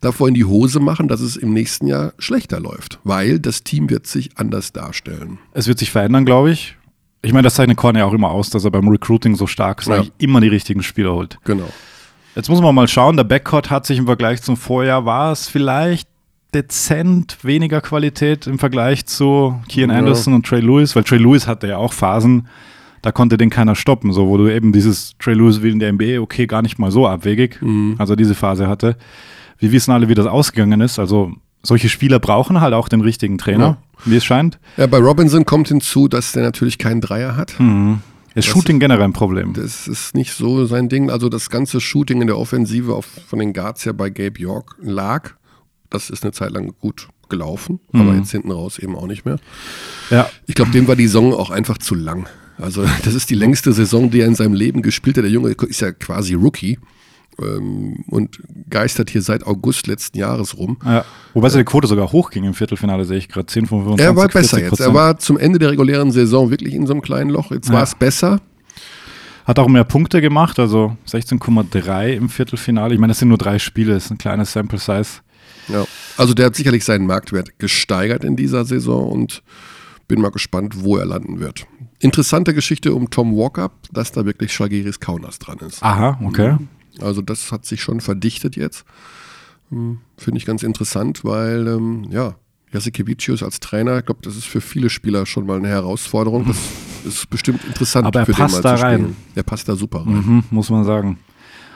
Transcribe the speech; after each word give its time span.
davor 0.02 0.28
in 0.28 0.34
die 0.34 0.46
Hose 0.46 0.80
machen, 0.80 1.08
dass 1.08 1.22
es 1.22 1.38
im 1.38 1.54
nächsten 1.54 1.88
Jahr 1.88 2.14
schlechter 2.18 2.60
läuft, 2.60 3.00
weil 3.04 3.40
das 3.40 3.64
Team 3.64 3.90
wird 3.90 4.08
sich 4.08 4.38
anders 4.38 4.74
darstellen. 4.74 5.40
Es 5.54 5.68
wird 5.68 5.80
sich 5.80 5.92
verändern, 5.92 6.26
glaube 6.26 6.52
ich. 6.52 6.76
Ich 7.22 7.34
meine, 7.34 7.44
das 7.44 7.56
zeichnet 7.56 7.78
Korn 7.78 7.96
ja 7.96 8.06
auch 8.06 8.14
immer 8.14 8.30
aus, 8.30 8.50
dass 8.50 8.66
er 8.66 8.72
beim 8.72 8.88
Recruiting 8.88 9.36
so 9.36 9.48
stark 9.48 9.82
ist, 9.82 9.88
Ja. 9.88 10.04
immer 10.18 10.42
die 10.42 10.48
richtigen 10.48 10.84
Spieler 10.84 11.14
holt. 11.14 11.38
Genau. 11.44 11.70
Jetzt 12.36 12.50
muss 12.50 12.62
man 12.62 12.76
mal 12.76 12.88
schauen, 12.88 13.16
der 13.16 13.24
Backcourt 13.24 13.70
hat 13.72 13.86
sich 13.86 13.98
im 13.98 14.06
Vergleich 14.06 14.42
zum 14.42 14.58
Vorjahr, 14.58 15.06
war 15.06 15.32
es 15.32 15.48
vielleicht 15.48 16.10
dezent 16.54 17.38
weniger 17.44 17.82
Qualität 17.82 18.48
im 18.48 18.60
Vergleich 18.60 19.06
zu 19.06 19.60
Kian 19.68 19.90
Ja. 19.90 19.98
Anderson 19.98 20.34
und 20.34 20.46
Trey 20.46 20.62
Lewis, 20.62 20.96
weil 20.96 21.04
Trey 21.04 21.20
Lewis 21.20 21.48
hatte 21.48 21.68
ja 21.68 21.78
auch 21.78 21.94
Phasen, 21.94 22.48
da 23.02 23.12
konnte 23.12 23.38
den 23.38 23.50
keiner 23.50 23.76
stoppen, 23.76 24.12
so 24.14 24.28
wo 24.28 24.38
du 24.38 24.48
eben 24.48 24.72
dieses 24.72 25.16
Trey 25.20 25.34
Lewis 25.36 25.62
will 25.62 25.74
in 25.74 25.80
der 25.80 25.92
NBA, 25.92 26.20
okay, 26.22 26.48
gar 26.48 26.62
nicht 26.62 26.80
mal 26.80 26.92
so 26.92 27.08
abwegig, 27.08 27.62
Mhm. 27.62 27.96
also 27.98 28.16
diese 28.16 28.36
Phase 28.36 28.68
hatte. 28.68 28.96
Wir 29.60 29.72
wissen 29.72 29.92
alle, 29.92 30.10
wie 30.10 30.16
das 30.16 30.26
ausgegangen 30.28 30.82
ist, 30.82 30.98
also 31.00 31.32
solche 31.64 31.90
Spieler 31.90 32.20
brauchen 32.20 32.62
halt 32.62 32.74
auch 32.74 32.90
den 32.90 33.02
richtigen 33.02 33.38
Trainer, 33.38 33.78
wie 34.06 34.16
es 34.16 34.24
scheint. 34.26 34.60
Ja, 34.78 34.88
bei 34.88 34.98
Robinson 35.00 35.46
kommt 35.46 35.68
hinzu, 35.68 36.08
dass 36.08 36.32
der 36.32 36.44
natürlich 36.44 36.78
keinen 36.78 37.02
Dreier 37.02 37.36
hat. 37.36 37.56
Ist 38.36 38.48
Shooting 38.48 38.80
generell 38.80 39.04
ein 39.06 39.14
Problem. 39.14 39.54
Das 39.54 39.88
ist 39.88 40.14
nicht 40.14 40.34
so 40.34 40.66
sein 40.66 40.90
Ding. 40.90 41.10
Also 41.10 41.30
das 41.30 41.50
ganze 41.50 41.80
Shooting 41.80 42.22
in 42.22 42.28
der 42.28 42.38
Offensive 42.38 42.94
auf, 42.94 43.06
von 43.28 43.40
den 43.40 43.54
Guards 43.54 43.86
her 43.86 43.94
bei 43.94 44.10
Gabe 44.10 44.40
York 44.40 44.76
lag. 44.82 45.32
Das 45.96 46.10
ist 46.10 46.24
eine 46.24 46.32
Zeit 46.32 46.52
lang 46.52 46.74
gut 46.80 47.08
gelaufen, 47.30 47.80
aber 47.92 48.14
jetzt 48.14 48.32
hinten 48.32 48.52
raus 48.52 48.78
eben 48.78 48.96
auch 48.96 49.08
nicht 49.08 49.26
mehr. 49.26 49.38
Ja, 50.12 50.30
Ich 50.46 50.54
glaube, 50.56 50.72
dem 50.72 50.88
war 50.88 50.96
die 50.96 51.08
Saison 51.08 51.34
auch 51.34 51.50
einfach 51.50 51.78
zu 51.80 51.96
lang. 51.96 52.28
Also 52.58 52.86
das 53.04 53.14
ist 53.16 53.30
die 53.30 53.36
längste 53.36 53.74
Saison, 53.74 54.12
die 54.12 54.22
er 54.22 54.28
in 54.28 54.36
seinem 54.36 54.54
Leben 54.54 54.82
gespielt 54.84 55.18
hat. 55.18 55.24
Der 55.24 55.32
Junge 55.32 55.50
ist 55.50 55.82
ja 55.82 55.92
quasi 55.92 56.36
Rookie 56.36 56.78
ähm, 57.42 58.04
und 58.10 58.40
geistert 58.70 59.10
hier 59.10 59.22
seit 59.24 59.46
August 59.46 59.88
letzten 59.88 60.18
Jahres 60.20 60.56
rum. 60.58 60.78
ja. 60.86 61.04
Wobei 61.34 61.50
seine 61.50 61.66
Quote 61.66 61.88
sogar 61.88 62.12
hochging 62.12 62.44
im 62.46 62.54
Viertelfinale, 62.54 63.04
sehe 63.06 63.18
ich 63.18 63.28
gerade 63.28 63.48
10 63.48 63.66
von 63.66 63.80
25. 63.80 64.06
Er 64.06 64.16
war 64.16 64.28
besser 64.30 64.58
40%. 64.58 64.60
jetzt. 64.62 64.80
Er 64.80 64.94
war 64.94 65.18
zum 65.18 65.38
Ende 65.38 65.58
der 65.60 65.72
regulären 65.72 66.12
Saison 66.12 66.50
wirklich 66.52 66.74
in 66.76 66.86
so 66.88 66.94
einem 66.94 67.02
kleinen 67.02 67.30
Loch. 67.32 67.52
Jetzt 67.52 67.70
war 67.70 67.78
Ja. 67.80 67.84
es 67.84 67.96
besser. 67.96 68.40
Hat 69.46 69.60
auch 69.60 69.68
mehr 69.68 69.84
Punkte 69.84 70.22
gemacht, 70.22 70.58
also 70.60 70.96
16,3 71.08 72.14
im 72.14 72.30
Viertelfinale. 72.30 72.94
Ich 72.96 73.00
meine, 73.00 73.12
das 73.12 73.20
sind 73.20 73.28
nur 73.28 73.38
drei 73.38 73.60
Spiele, 73.60 73.94
das 73.94 74.06
ist 74.06 74.12
ein 74.12 74.18
kleines 74.18 74.54
Sample 74.54 74.80
Size. 74.80 75.22
Ja. 75.68 75.86
Also 76.18 76.34
der 76.34 76.48
hat 76.48 76.56
sicherlich 76.56 76.84
seinen 76.86 77.06
Marktwert 77.08 77.60
gesteigert 77.60 78.24
in 78.24 78.36
dieser 78.36 78.66
Saison 78.66 79.10
und 79.10 79.44
bin 80.08 80.22
mal 80.22 80.32
gespannt, 80.32 80.84
wo 80.84 80.98
er 80.98 81.06
landen 81.06 81.40
wird. 81.40 81.66
Interessante 82.00 82.54
Geschichte 82.54 82.94
um 82.94 83.10
Tom 83.10 83.36
Walker, 83.36 83.72
dass 83.92 84.12
da 84.12 84.26
wirklich 84.26 84.54
Shagiris 84.54 85.00
Kaunas 85.00 85.40
dran 85.40 85.58
ist. 85.60 85.82
Aha, 85.82 86.20
okay. 86.24 86.58
Also 87.02 87.22
das 87.22 87.52
hat 87.52 87.66
sich 87.66 87.82
schon 87.82 88.02
verdichtet 88.02 88.56
jetzt. 88.56 88.86
Hm, 89.70 90.00
Finde 90.18 90.38
ich 90.38 90.46
ganz 90.46 90.64
interessant, 90.64 91.24
weil 91.26 91.68
ähm, 91.68 92.06
ja, 92.12 92.36
Jasikevicius 92.72 93.42
als 93.42 93.60
Trainer, 93.60 94.00
ich 94.00 94.06
glaube, 94.06 94.22
das 94.24 94.36
ist 94.36 94.46
für 94.46 94.62
viele 94.62 94.90
Spieler 94.90 95.26
schon 95.26 95.46
mal 95.46 95.58
eine 95.58 95.70
Herausforderung. 95.70 96.46
Das 96.46 96.58
ist 97.16 97.30
bestimmt 97.30 97.64
interessant 97.66 98.06
Aber 98.08 98.20
er 98.22 98.26
für 98.26 98.34
passt 98.34 98.56
den 98.56 98.62
mal 98.64 98.70
da 98.70 98.76
zu 98.78 98.84
rein. 98.84 99.00
spielen. 99.00 99.16
Der 99.36 99.44
passt 99.44 99.68
da 99.70 99.76
super 99.76 100.00
rein. 100.06 100.14
Mhm, 100.14 100.44
muss 100.52 100.70
man 100.70 100.84
sagen. 100.84 101.18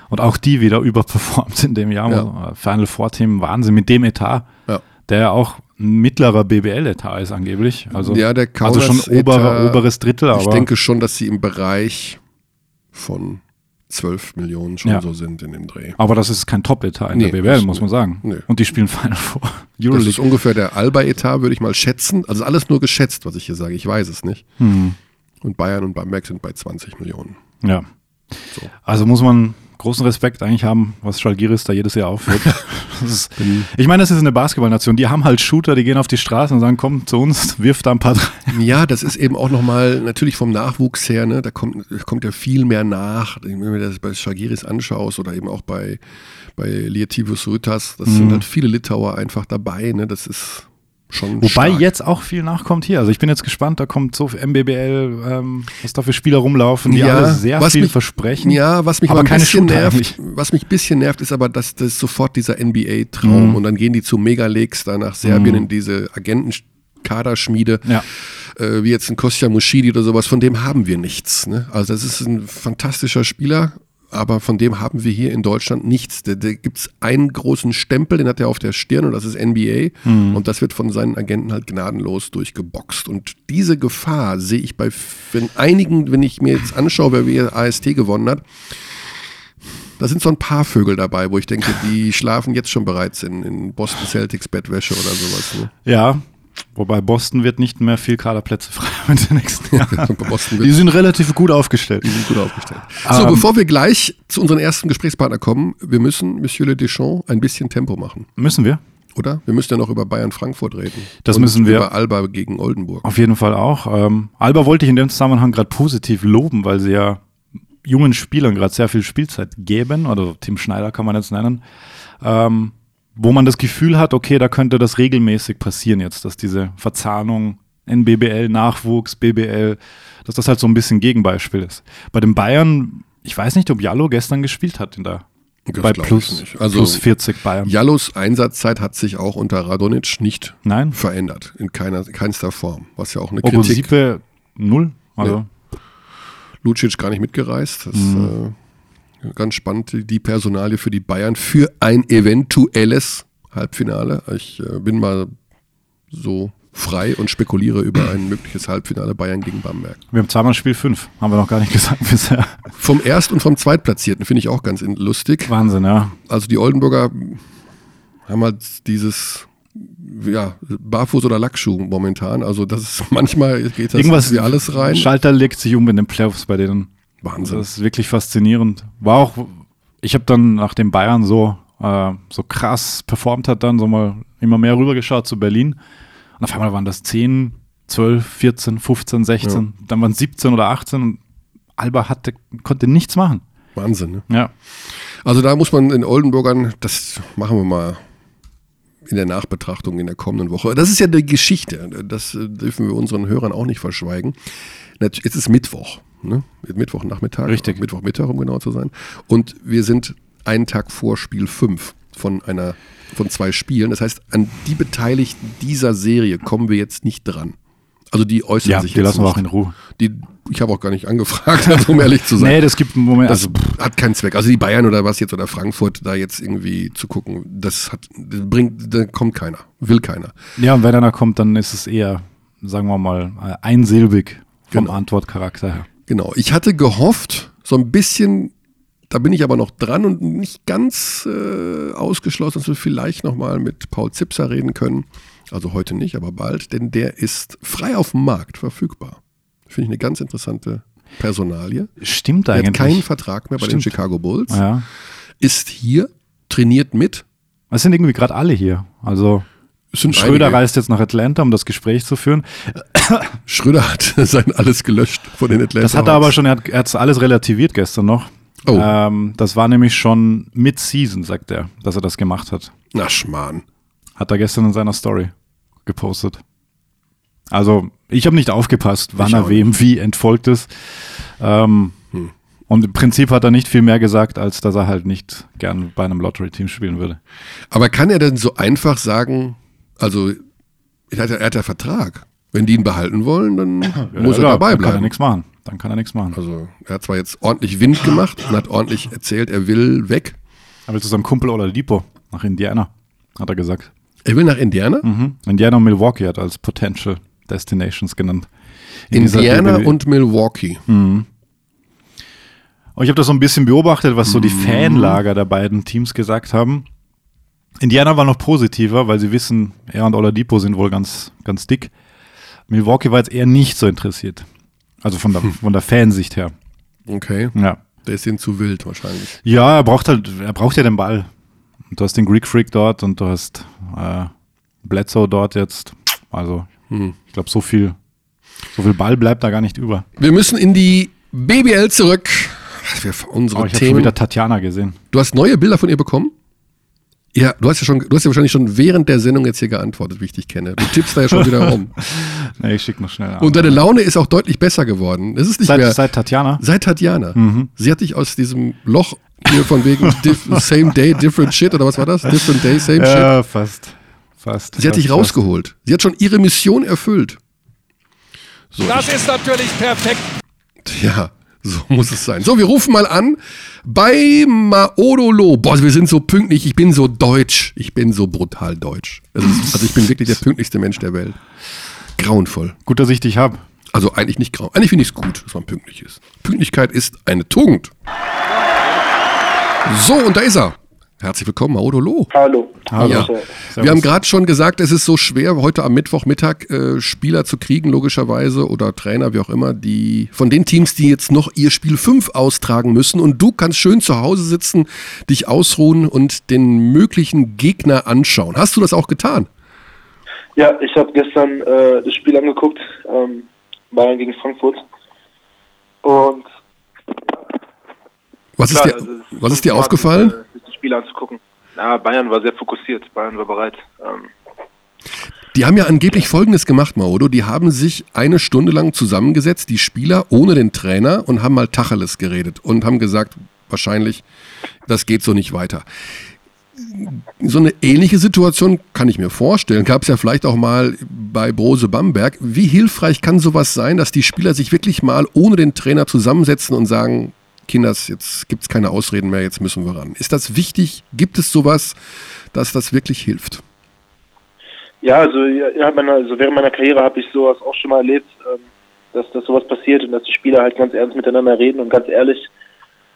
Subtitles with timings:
[0.09, 2.11] Und auch die wieder überperformt in dem Jahr.
[2.11, 2.53] Ja.
[2.55, 4.81] Final Four Team, Wahnsinn, mit dem Etat, Ja.
[5.09, 7.87] der ja auch ein mittlerer BBL-Etat ist angeblich.
[7.93, 11.15] Also, Ja, der also schon Kaunas oberer, Etat- oberes Drittel, aber Ich denke schon, dass
[11.15, 12.19] sie im Bereich
[12.91, 13.39] von
[13.87, 15.01] 12 Millionen schon Ja.
[15.01, 15.93] so sind in dem Dreh.
[15.97, 18.19] aber das ist kein Top-Etat in Nee, der BBL, das- muss man sagen.
[18.23, 18.35] nee.
[18.47, 19.41] Und die spielen Final Four.
[19.41, 20.09] Das Euroleague.
[20.09, 22.23] ist ungefähr der Alba-Etat, würde ich mal schätzen.
[22.27, 23.73] Also alles nur geschätzt, was ich hier sage.
[23.73, 24.45] Ich weiß es nicht.
[24.57, 24.95] Hm.
[25.41, 27.37] Und Bayern und Bamberg sind bei 20 Millionen.
[27.63, 27.83] Ja.
[28.53, 28.61] So.
[28.83, 32.41] Also muss man großen Respekt eigentlich haben, was Schalgiris da jedes Jahr aufführt.
[33.03, 33.31] ist,
[33.77, 34.97] ich meine, das ist eine Basketballnation.
[34.97, 37.81] Die haben halt Shooter, die gehen auf die Straße und sagen, komm zu uns, wirf
[37.81, 38.15] da ein paar.
[38.59, 42.31] Ja, das ist eben auch nochmal, natürlich vom Nachwuchs her, ne, da kommt, kommt ja
[42.31, 43.39] viel mehr nach.
[43.41, 45.97] Wenn du das bei Schalgiris anschaust oder eben auch bei,
[46.55, 48.15] bei Lietivus Rytas, das mhm.
[48.15, 49.93] sind halt viele Litauer einfach dabei.
[49.93, 50.68] Ne, das ist
[51.11, 51.79] schon Wobei stark.
[51.79, 52.99] jetzt auch viel nachkommt hier.
[52.99, 56.91] Also ich bin jetzt gespannt, da kommt so MBBL, ähm, was da für Spieler rumlaufen,
[56.91, 58.51] die Ja, alle sehr was viel mich- versprechen.
[58.51, 60.15] Ja, was mich Aber ein bisschen nervt, eigentlich.
[60.19, 63.55] was mich ein bisschen nervt, ist aber, dass das sofort dieser NBA-Traum Mhm.
[63.55, 68.03] und dann gehen die zu Megaleaks da nach Serbien in diese Agenten-Kaderschmiede, Ja.
[68.59, 71.47] äh, wie jetzt ein Kostja Muschidi oder sowas, von dem haben wir nichts.
[71.47, 71.67] Ne?
[71.71, 73.73] Also das ist ein fantastischer Spieler,
[74.11, 76.23] aber von dem haben wir hier in Deutschland nichts.
[76.23, 79.25] Da, da gibt es einen großen Stempel, den hat er auf der Stirn und das
[79.25, 80.35] ist NBA Mhm.
[80.35, 83.07] und das wird von seinen Agenten halt gnadenlos durchgeboxt.
[83.07, 84.89] Und diese Gefahr sehe ich bei
[85.31, 88.43] wenn einigen, wenn ich mir jetzt anschaue, wer wir AST gewonnen hat,
[89.99, 93.21] da sind so ein paar Vögel dabei, wo ich denke, die schlafen jetzt schon bereits
[93.23, 95.55] in, in Boston Celtics Bettwäsche oder sowas.
[95.59, 95.71] Ne?
[95.83, 96.21] Ja,
[96.75, 100.07] wobei Boston wird nicht mehr viel Kaderplätze frei in den nächsten Jahren.
[100.61, 102.03] Die sind relativ gut aufgestellt.
[102.03, 102.81] die sind gut aufgestellt.
[103.11, 107.29] So, Ähm, bevor wir gleich zu unserem ersten Gesprächspartner kommen, wir müssen, Monsieur Le Deschamps,
[107.29, 108.79] ein bisschen Tempo machen, Müssen wir.
[109.15, 109.41] oder?
[109.45, 111.01] Wir müssen ja noch über Bayern Frankfurt reden.
[111.23, 111.77] Das Und müssen wir.
[111.77, 113.03] Über Alba gegen Oldenburg.
[113.05, 113.87] Auf jeden Fall auch.
[114.05, 117.19] Ähm, Alba wollte ich in dem Zusammenhang gerade positiv loben, weil sie ja
[117.85, 121.63] jungen Spielern gerade sehr viel Spielzeit geben, oder Tim Schneider kann man jetzt nennen,
[122.23, 122.73] ähm,
[123.21, 127.59] wo man das Gefühl hat, okay, da könnte das regelmäßig passieren jetzt, dass diese Verzahnung
[127.85, 129.77] NBBL, Nachwuchs, BBL,
[130.23, 131.83] dass das halt so ein bisschen Gegenbeispiel ist.
[132.13, 135.25] Bei den Bayern, ich weiß nicht, ob Jallo gestern gespielt hat in der
[135.65, 136.61] Das bei plus, nicht.
[136.61, 137.67] Also, plus 40 Bayern.
[137.67, 143.13] Jallos Einsatzzeit hat sich auch unter Radonic nicht Nein, verändert, in keiner, keinster Form, was
[143.15, 144.21] ja auch eine Kritik Obosipe
[144.55, 144.91] null.
[145.17, 145.45] Also,
[146.63, 147.87] Lucic gar nicht mitgereist.
[147.87, 148.45] Das Mhm.
[148.45, 148.53] ist
[149.35, 154.23] ganz spannend, die- Personalie für die Bayern für ein eventuelles Halbfinale.
[154.35, 155.27] Ich äh, bin mal
[156.11, 159.97] so frei und spekuliere über ein mögliches Halbfinale Bayern gegen Bamberg.
[160.11, 162.45] wir haben zweimal Spiel 5, haben wir noch gar nicht gesagt bisher.
[162.71, 165.49] Vom Erst- und vom Zweitplatzierten finde ich auch ganz lustig.
[165.49, 166.11] Wahnsinn, ja.
[166.29, 167.11] Also die Oldenburger
[168.27, 169.47] haben halt dieses
[170.25, 172.43] ja, Barfuß- oder Lackschuh momentan.
[172.43, 174.95] Also das ist manchmal geht das Irgendwas alles rein.
[174.95, 176.87] Schalter legt sich um in den Playoffs bei denen.
[177.21, 177.57] Wahnsinn.
[177.57, 178.85] Das ist wirklich faszinierend.
[178.99, 179.33] War auch,
[180.01, 184.15] ich habe dann nach dem Bayern so, äh, so krass performt hat, dann so mal
[184.39, 185.75] immer mehr rübergeschaut zu Berlin.
[186.39, 187.53] Und auf einmal waren das 10,
[187.87, 191.19] 12, 14, 15, 16, dann waren es 17 oder 18 und
[191.75, 193.41] Alba hatte, konnte nichts machen.
[193.75, 194.11] Wahnsinn.
[194.11, 194.23] Ne?
[194.29, 194.49] Ja.
[195.23, 197.97] Also da muss man in Oldenburgern, das machen wir mal
[199.09, 200.75] in der Nachbetrachtung in der kommenden Woche.
[200.75, 201.89] Das ist ja die Geschichte.
[202.05, 204.33] Das äh, dürfen wir unseren Hörern auch nicht verschweigen.
[205.01, 206.01] Jetzt ist Mittwoch.
[206.21, 206.43] Ne?
[206.73, 207.47] Mittwochnachmittag.
[207.47, 207.79] Richtig.
[207.79, 208.91] Mittwochmittag, um genau zu sein.
[209.27, 212.75] Und wir sind einen Tag vor Spiel 5 von einer
[213.15, 213.89] von zwei Spielen.
[213.89, 217.55] Das heißt, an die Beteiligten dieser Serie kommen wir jetzt nicht dran.
[218.11, 219.73] Also die äußern Ja, sich die jetzt lassen wir auch in Ruhe.
[219.99, 220.11] Die,
[220.49, 222.53] ich habe auch gar nicht angefragt, also, um ehrlich zu sein.
[222.53, 224.35] Nee, das gibt einen Moment, Das also hat keinen Zweck.
[224.35, 228.07] Also die Bayern oder was jetzt oder Frankfurt da jetzt irgendwie zu gucken, das hat,
[228.17, 230.33] das bringt, da kommt keiner, will keiner.
[230.57, 232.21] ja, und wenn einer kommt, dann ist es eher,
[232.63, 234.93] sagen wir mal, einsilbig vom Genau.
[234.97, 235.85] Antwortcharakter her.
[236.07, 236.33] Genau.
[236.35, 238.51] Ich hatte gehofft, so ein bisschen,
[239.09, 243.59] da bin ich aber noch dran und nicht ganz äh, ausgeschlossen, dass wir vielleicht nochmal
[243.59, 245.05] mit Paul Zipser reden können.
[245.51, 249.21] Also heute nicht, aber bald, denn der ist frei auf dem Markt verfügbar.
[249.67, 250.83] Finde ich eine ganz interessante
[251.19, 251.87] Personalie.
[252.01, 252.67] Stimmt Er eigentlich.
[252.67, 253.83] hat keinen Vertrag mehr bei den Stimmt.
[253.95, 254.55] Chicago Bulls.
[254.55, 254.83] ja.
[255.39, 256.09] Ist hier,
[256.49, 257.23] trainiert mit.
[257.69, 258.85] Es sind irgendwie gerade alle hier.
[259.01, 259.43] Also
[259.93, 260.53] Schröder einige.
[260.53, 262.43] reist jetzt nach Atlanta, um das Gespräch zu führen.
[263.45, 266.87] Schröder hat sein alles gelöscht von den Atlanta Das hat er aber schon, er hat
[266.87, 268.29] es alles relativiert gestern noch.
[268.67, 268.77] Oh.
[268.81, 272.71] Ähm, das war nämlich schon Mid-Season, sagt er, dass er das gemacht hat.
[272.93, 273.63] Na Schmarrn.
[274.19, 275.29] Hat er gestern in seiner Story
[275.85, 276.39] gepostet.
[277.49, 280.69] Also, ich habe nicht aufgepasst, wann Ich er wem wie entfolgt ist.
[281.41, 282.31] Ähm, Hm.
[282.67, 285.91] Und im Prinzip hat er nicht viel mehr gesagt, als dass er halt nicht gern
[285.95, 287.19] bei einem Lottery-Team spielen würde.
[287.71, 289.55] Aber kann er denn so einfach sagen,
[289.97, 290.31] also
[291.11, 292.25] er hat, ja- er hat ja Vertrag.
[292.51, 295.03] Wenn die ihn behalten wollen, dann muss Ja, er dabei Dann kann er bleiben.
[295.03, 295.43] nichts machen.
[295.65, 296.33] Dann kann er nichts machen.
[296.35, 300.33] Also er hat zwar jetzt ordentlich Wind gemacht und hat ordentlich erzählt, er will weg.
[300.87, 302.89] Er will zu seinem Kumpel oder Depot nach Indiana,
[303.39, 303.91] hat er gesagt.
[304.29, 304.99] Er will nach Indiana.
[305.01, 305.35] Mhm.
[305.45, 307.17] Indiana und Milwaukee hat als Potential
[307.49, 308.47] Destinations genannt.
[309.09, 310.77] In Indiana und Milwaukee.
[310.87, 311.25] Und
[313.01, 314.59] ich habe das so ein bisschen beobachtet, was so die Mhm.
[314.59, 316.85] Fanlager der beiden Teams gesagt haben.
[317.79, 321.91] Indiana war noch positiver, weil sie wissen, er und Oladipo sind wohl ganz, ganz dick.
[322.67, 324.45] Milwaukee war jetzt eher nicht so interessiert.
[325.01, 326.51] Also von der, von der Fansicht her.
[327.07, 327.49] Okay.
[327.55, 327.77] Ja.
[328.05, 329.39] Der ist ihnen zu wild wahrscheinlich.
[329.43, 331.25] Ja, er braucht halt, er braucht ja den Ball.
[331.89, 333.65] Und du hast den Greek Freak dort und du hast
[333.97, 334.25] äh,
[334.83, 335.93] Bledsoe dort jetzt.
[336.31, 337.13] Also, Hm.
[337.27, 337.93] ich glaube, so viel,
[338.75, 340.05] so viel Ball bleibt da gar nicht über.
[340.19, 342.27] Wir müssen in die BBL zurück.
[343.01, 344.93] Wir, unsere Oh, ich habe schon wieder Tatjana gesehen.
[345.11, 346.31] Du hast neue Bilder von ihr bekommen?
[347.35, 349.67] Ja, du hast ja schon, du hast ja wahrscheinlich schon während der Sendung jetzt hier
[349.67, 350.73] geantwortet, wie ich dich kenne.
[350.75, 351.91] Du tippst da ja schon wieder rum.
[352.61, 353.39] Nee, ich schicke noch schnell an.
[353.39, 355.37] Und deine Laune ist auch deutlich besser geworden.
[355.37, 356.57] Es ist nicht mehr seit, seit Tatjana?
[356.61, 357.33] seit Tatjana.
[357.75, 359.13] Sie hat dich aus diesem Loch
[359.47, 362.21] hier von wegen diff, same day, different shit oder was war das?
[362.23, 363.15] Different day, same shit.
[363.15, 363.95] Ja, fast.
[364.37, 364.75] Fast.
[364.75, 365.19] Sie hat fast, dich fast.
[365.19, 365.75] rausgeholt.
[365.85, 367.37] Sie hat schon ihre Mission erfüllt.
[368.69, 370.19] So, Das ist natürlich perfekt.
[371.01, 371.31] Ja,
[371.63, 372.41] so muss es sein.
[372.43, 373.37] So, wir rufen mal an
[373.83, 375.57] bei Maodolo.
[375.57, 376.65] Boah, wir sind so pünktlich.
[376.65, 377.73] Ich bin so deutsch.
[377.75, 379.21] Ich bin so brutal deutsch.
[379.33, 381.33] Ist, also ich bin wirklich der pünktlichste Mensch der Welt.
[382.17, 382.75] Grauenvoll.
[382.85, 383.57] Gut, dass ich dich habe.
[383.91, 384.69] Also eigentlich nicht grau.
[384.73, 386.21] Eigentlich finde ich es gut, dass man pünktlich ist.
[386.43, 387.89] Pünktlichkeit ist eine Tugend.
[389.97, 390.75] So, und da ist er.
[391.21, 392.27] Herzlich willkommen, Maodolo.
[392.33, 392.71] Hallo.
[392.91, 393.09] Hallo.
[393.09, 393.83] Ja.
[393.83, 397.57] Wir haben gerade schon gesagt, es ist so schwer, heute am Mittwochmittag äh, Spieler zu
[397.57, 401.71] kriegen, logischerweise, oder Trainer, wie auch immer, die von den Teams, die jetzt noch ihr
[401.71, 403.19] Spiel 5 austragen müssen.
[403.19, 404.87] Und du kannst schön zu Hause sitzen,
[405.29, 408.55] dich ausruhen und den möglichen Gegner anschauen.
[408.55, 409.47] Hast du das auch getan?
[410.55, 413.43] Ja, ich habe gestern äh, das Spiel angeguckt, ähm,
[413.91, 414.77] Bayern gegen Frankfurt.
[416.01, 416.45] Und
[418.59, 420.31] Was ist klar, dir, also, was ist dir aufgefallen?
[420.31, 421.39] äh, Das Spiel anzugucken.
[421.77, 423.75] Ja, Bayern war sehr fokussiert, Bayern war bereit.
[424.05, 424.29] Ähm,
[425.55, 427.27] Die haben ja angeblich Folgendes gemacht, Maodo.
[427.29, 431.67] Die haben sich eine Stunde lang zusammengesetzt, die Spieler ohne den Trainer, und haben mal
[431.67, 433.35] Tacheles geredet und haben gesagt,
[433.69, 434.23] wahrscheinlich,
[434.87, 435.83] das geht so nicht weiter.
[437.41, 439.85] So eine ähnliche Situation kann ich mir vorstellen.
[439.85, 442.37] Gab es ja vielleicht auch mal bei Brose Bamberg.
[442.39, 446.75] Wie hilfreich kann sowas sein, dass die Spieler sich wirklich mal ohne den Trainer zusammensetzen
[446.75, 447.33] und sagen,
[447.69, 450.15] Kinders, jetzt gibt es keine Ausreden mehr, jetzt müssen wir ran.
[450.19, 451.03] Ist das wichtig?
[451.13, 451.95] Gibt es sowas,
[452.51, 453.61] dass das wirklich hilft?
[455.01, 458.27] ja, also, ja, meiner, also während meiner Karriere habe ich sowas auch schon mal erlebt,
[458.53, 458.59] ähm,
[459.13, 462.07] dass, dass sowas passiert und dass die Spieler halt ganz ernst miteinander reden und ganz
[462.09, 462.39] ehrlich.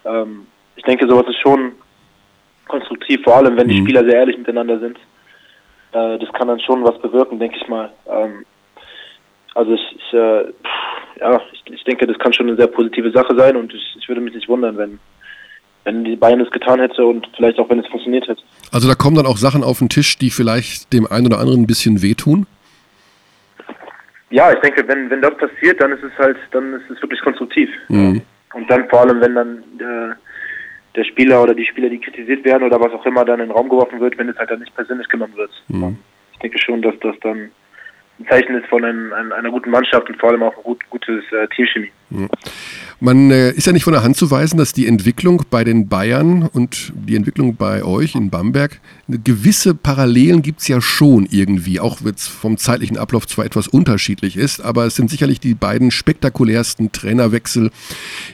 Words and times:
Ähm, 0.05 0.47
ich 0.75 0.83
denke, 0.83 1.07
sowas 1.07 1.27
ist 1.27 1.41
schon 1.41 1.73
konstruktiv, 2.67 3.21
vor 3.23 3.35
allem 3.35 3.57
wenn 3.57 3.67
die 3.67 3.79
Mhm. 3.79 3.85
Spieler 3.85 4.03
sehr 4.05 4.15
ehrlich 4.19 4.37
miteinander 4.37 4.79
sind. 4.79 4.97
Äh, 5.91 6.17
das 6.19 6.31
kann 6.33 6.47
dann 6.47 6.59
schon 6.61 6.83
was 6.83 6.97
bewirken, 6.99 7.39
denke 7.39 7.57
ich 7.57 7.67
mal. 7.67 7.91
Ähm, 8.09 8.45
also 9.55 9.73
ich, 9.73 9.95
ich, 9.97 10.13
äh, 10.13 10.45
ja, 11.19 11.41
ich, 11.51 11.63
ich 11.71 11.83
denke, 11.83 12.07
das 12.07 12.17
kann 12.19 12.33
schon 12.33 12.47
eine 12.47 12.57
sehr 12.57 12.67
positive 12.67 13.11
Sache 13.11 13.35
sein 13.35 13.55
und 13.55 13.73
ich, 13.73 13.95
ich 13.99 14.07
würde 14.07 14.21
mich 14.21 14.33
nicht 14.33 14.47
wundern, 14.47 14.77
wenn, 14.77 14.99
wenn 15.83 16.03
die 16.03 16.15
Bayern 16.15 16.41
es 16.41 16.51
getan 16.51 16.79
hätte 16.79 17.05
und 17.05 17.27
vielleicht 17.35 17.59
auch 17.59 17.69
wenn 17.69 17.79
es 17.79 17.87
funktioniert 17.87 18.27
hätte. 18.27 18.41
Also 18.71 18.87
da 18.87 18.95
kommen 18.95 19.15
dann 19.15 19.25
auch 19.25 19.37
Sachen 19.37 19.63
auf 19.63 19.79
den 19.79 19.89
Tisch, 19.89 20.17
die 20.17 20.29
vielleicht 20.29 20.91
dem 20.93 21.07
einen 21.07 21.27
oder 21.27 21.39
anderen 21.39 21.61
ein 21.61 21.67
bisschen 21.67 22.01
wehtun. 22.01 22.47
Ja, 24.29 24.51
ich 24.51 24.59
denke, 24.61 24.87
wenn, 24.87 25.09
wenn 25.09 25.21
das 25.21 25.37
passiert, 25.37 25.79
dann 25.79 25.91
ist 25.91 26.03
es 26.03 26.17
halt, 26.17 26.37
dann 26.51 26.73
ist 26.73 26.89
es 26.89 27.01
wirklich 27.01 27.21
konstruktiv. 27.21 27.69
Mhm. 27.87 28.21
Und 28.53 28.69
dann 28.69 28.89
vor 28.89 29.01
allem, 29.01 29.21
wenn 29.21 29.35
dann 29.35 29.57
äh, 29.79 30.15
der 30.95 31.03
Spieler 31.03 31.43
oder 31.43 31.53
die 31.53 31.65
Spieler, 31.65 31.89
die 31.89 31.99
kritisiert 31.99 32.43
werden 32.43 32.63
oder 32.63 32.79
was 32.79 32.93
auch 32.93 33.05
immer, 33.05 33.25
dann 33.25 33.39
in 33.39 33.47
den 33.47 33.55
Raum 33.55 33.69
geworfen 33.69 33.99
wird, 33.99 34.17
wenn 34.17 34.29
es 34.29 34.37
halt 34.37 34.49
dann 34.49 34.59
nicht 34.59 34.75
persönlich 34.75 35.07
genommen 35.07 35.35
wird. 35.35 35.51
Mhm. 35.67 35.97
Ich 36.33 36.39
denke 36.39 36.57
schon, 36.59 36.81
dass 36.81 36.95
das 37.01 37.15
dann 37.21 37.51
ein 38.19 38.27
Zeichen 38.27 38.55
ist 38.55 38.67
von 38.67 38.83
ein, 38.85 39.11
ein, 39.13 39.31
einer 39.31 39.49
guten 39.49 39.71
Mannschaft 39.71 40.09
und 40.09 40.19
vor 40.19 40.29
allem 40.29 40.43
auch 40.43 40.55
ein 40.57 40.63
gut, 40.63 40.89
gutes 40.89 41.23
äh, 41.31 41.47
Teamchemie. 41.55 41.91
Man 43.05 43.31
äh, 43.31 43.51
ist 43.51 43.67
ja 43.67 43.73
nicht 43.73 43.83
von 43.83 43.91
der 43.91 44.01
Hand 44.01 44.15
zu 44.15 44.31
weisen, 44.31 44.55
dass 44.55 44.71
die 44.71 44.87
Entwicklung 44.87 45.43
bei 45.49 45.65
den 45.65 45.89
Bayern 45.89 46.43
und 46.43 46.93
die 46.95 47.17
Entwicklung 47.17 47.57
bei 47.57 47.83
euch 47.83 48.15
in 48.15 48.29
Bamberg, 48.29 48.79
gewisse 49.09 49.75
Parallelen 49.75 50.41
gibt 50.41 50.61
es 50.61 50.69
ja 50.69 50.79
schon 50.79 51.27
irgendwie, 51.29 51.81
auch 51.81 51.97
wenn 52.05 52.13
es 52.13 52.27
vom 52.27 52.57
zeitlichen 52.57 52.97
Ablauf 52.97 53.27
zwar 53.27 53.43
etwas 53.43 53.67
unterschiedlich 53.67 54.37
ist, 54.37 54.61
aber 54.61 54.85
es 54.85 54.95
sind 54.95 55.09
sicherlich 55.09 55.41
die 55.41 55.53
beiden 55.53 55.91
spektakulärsten 55.91 56.93
Trainerwechsel 56.93 57.71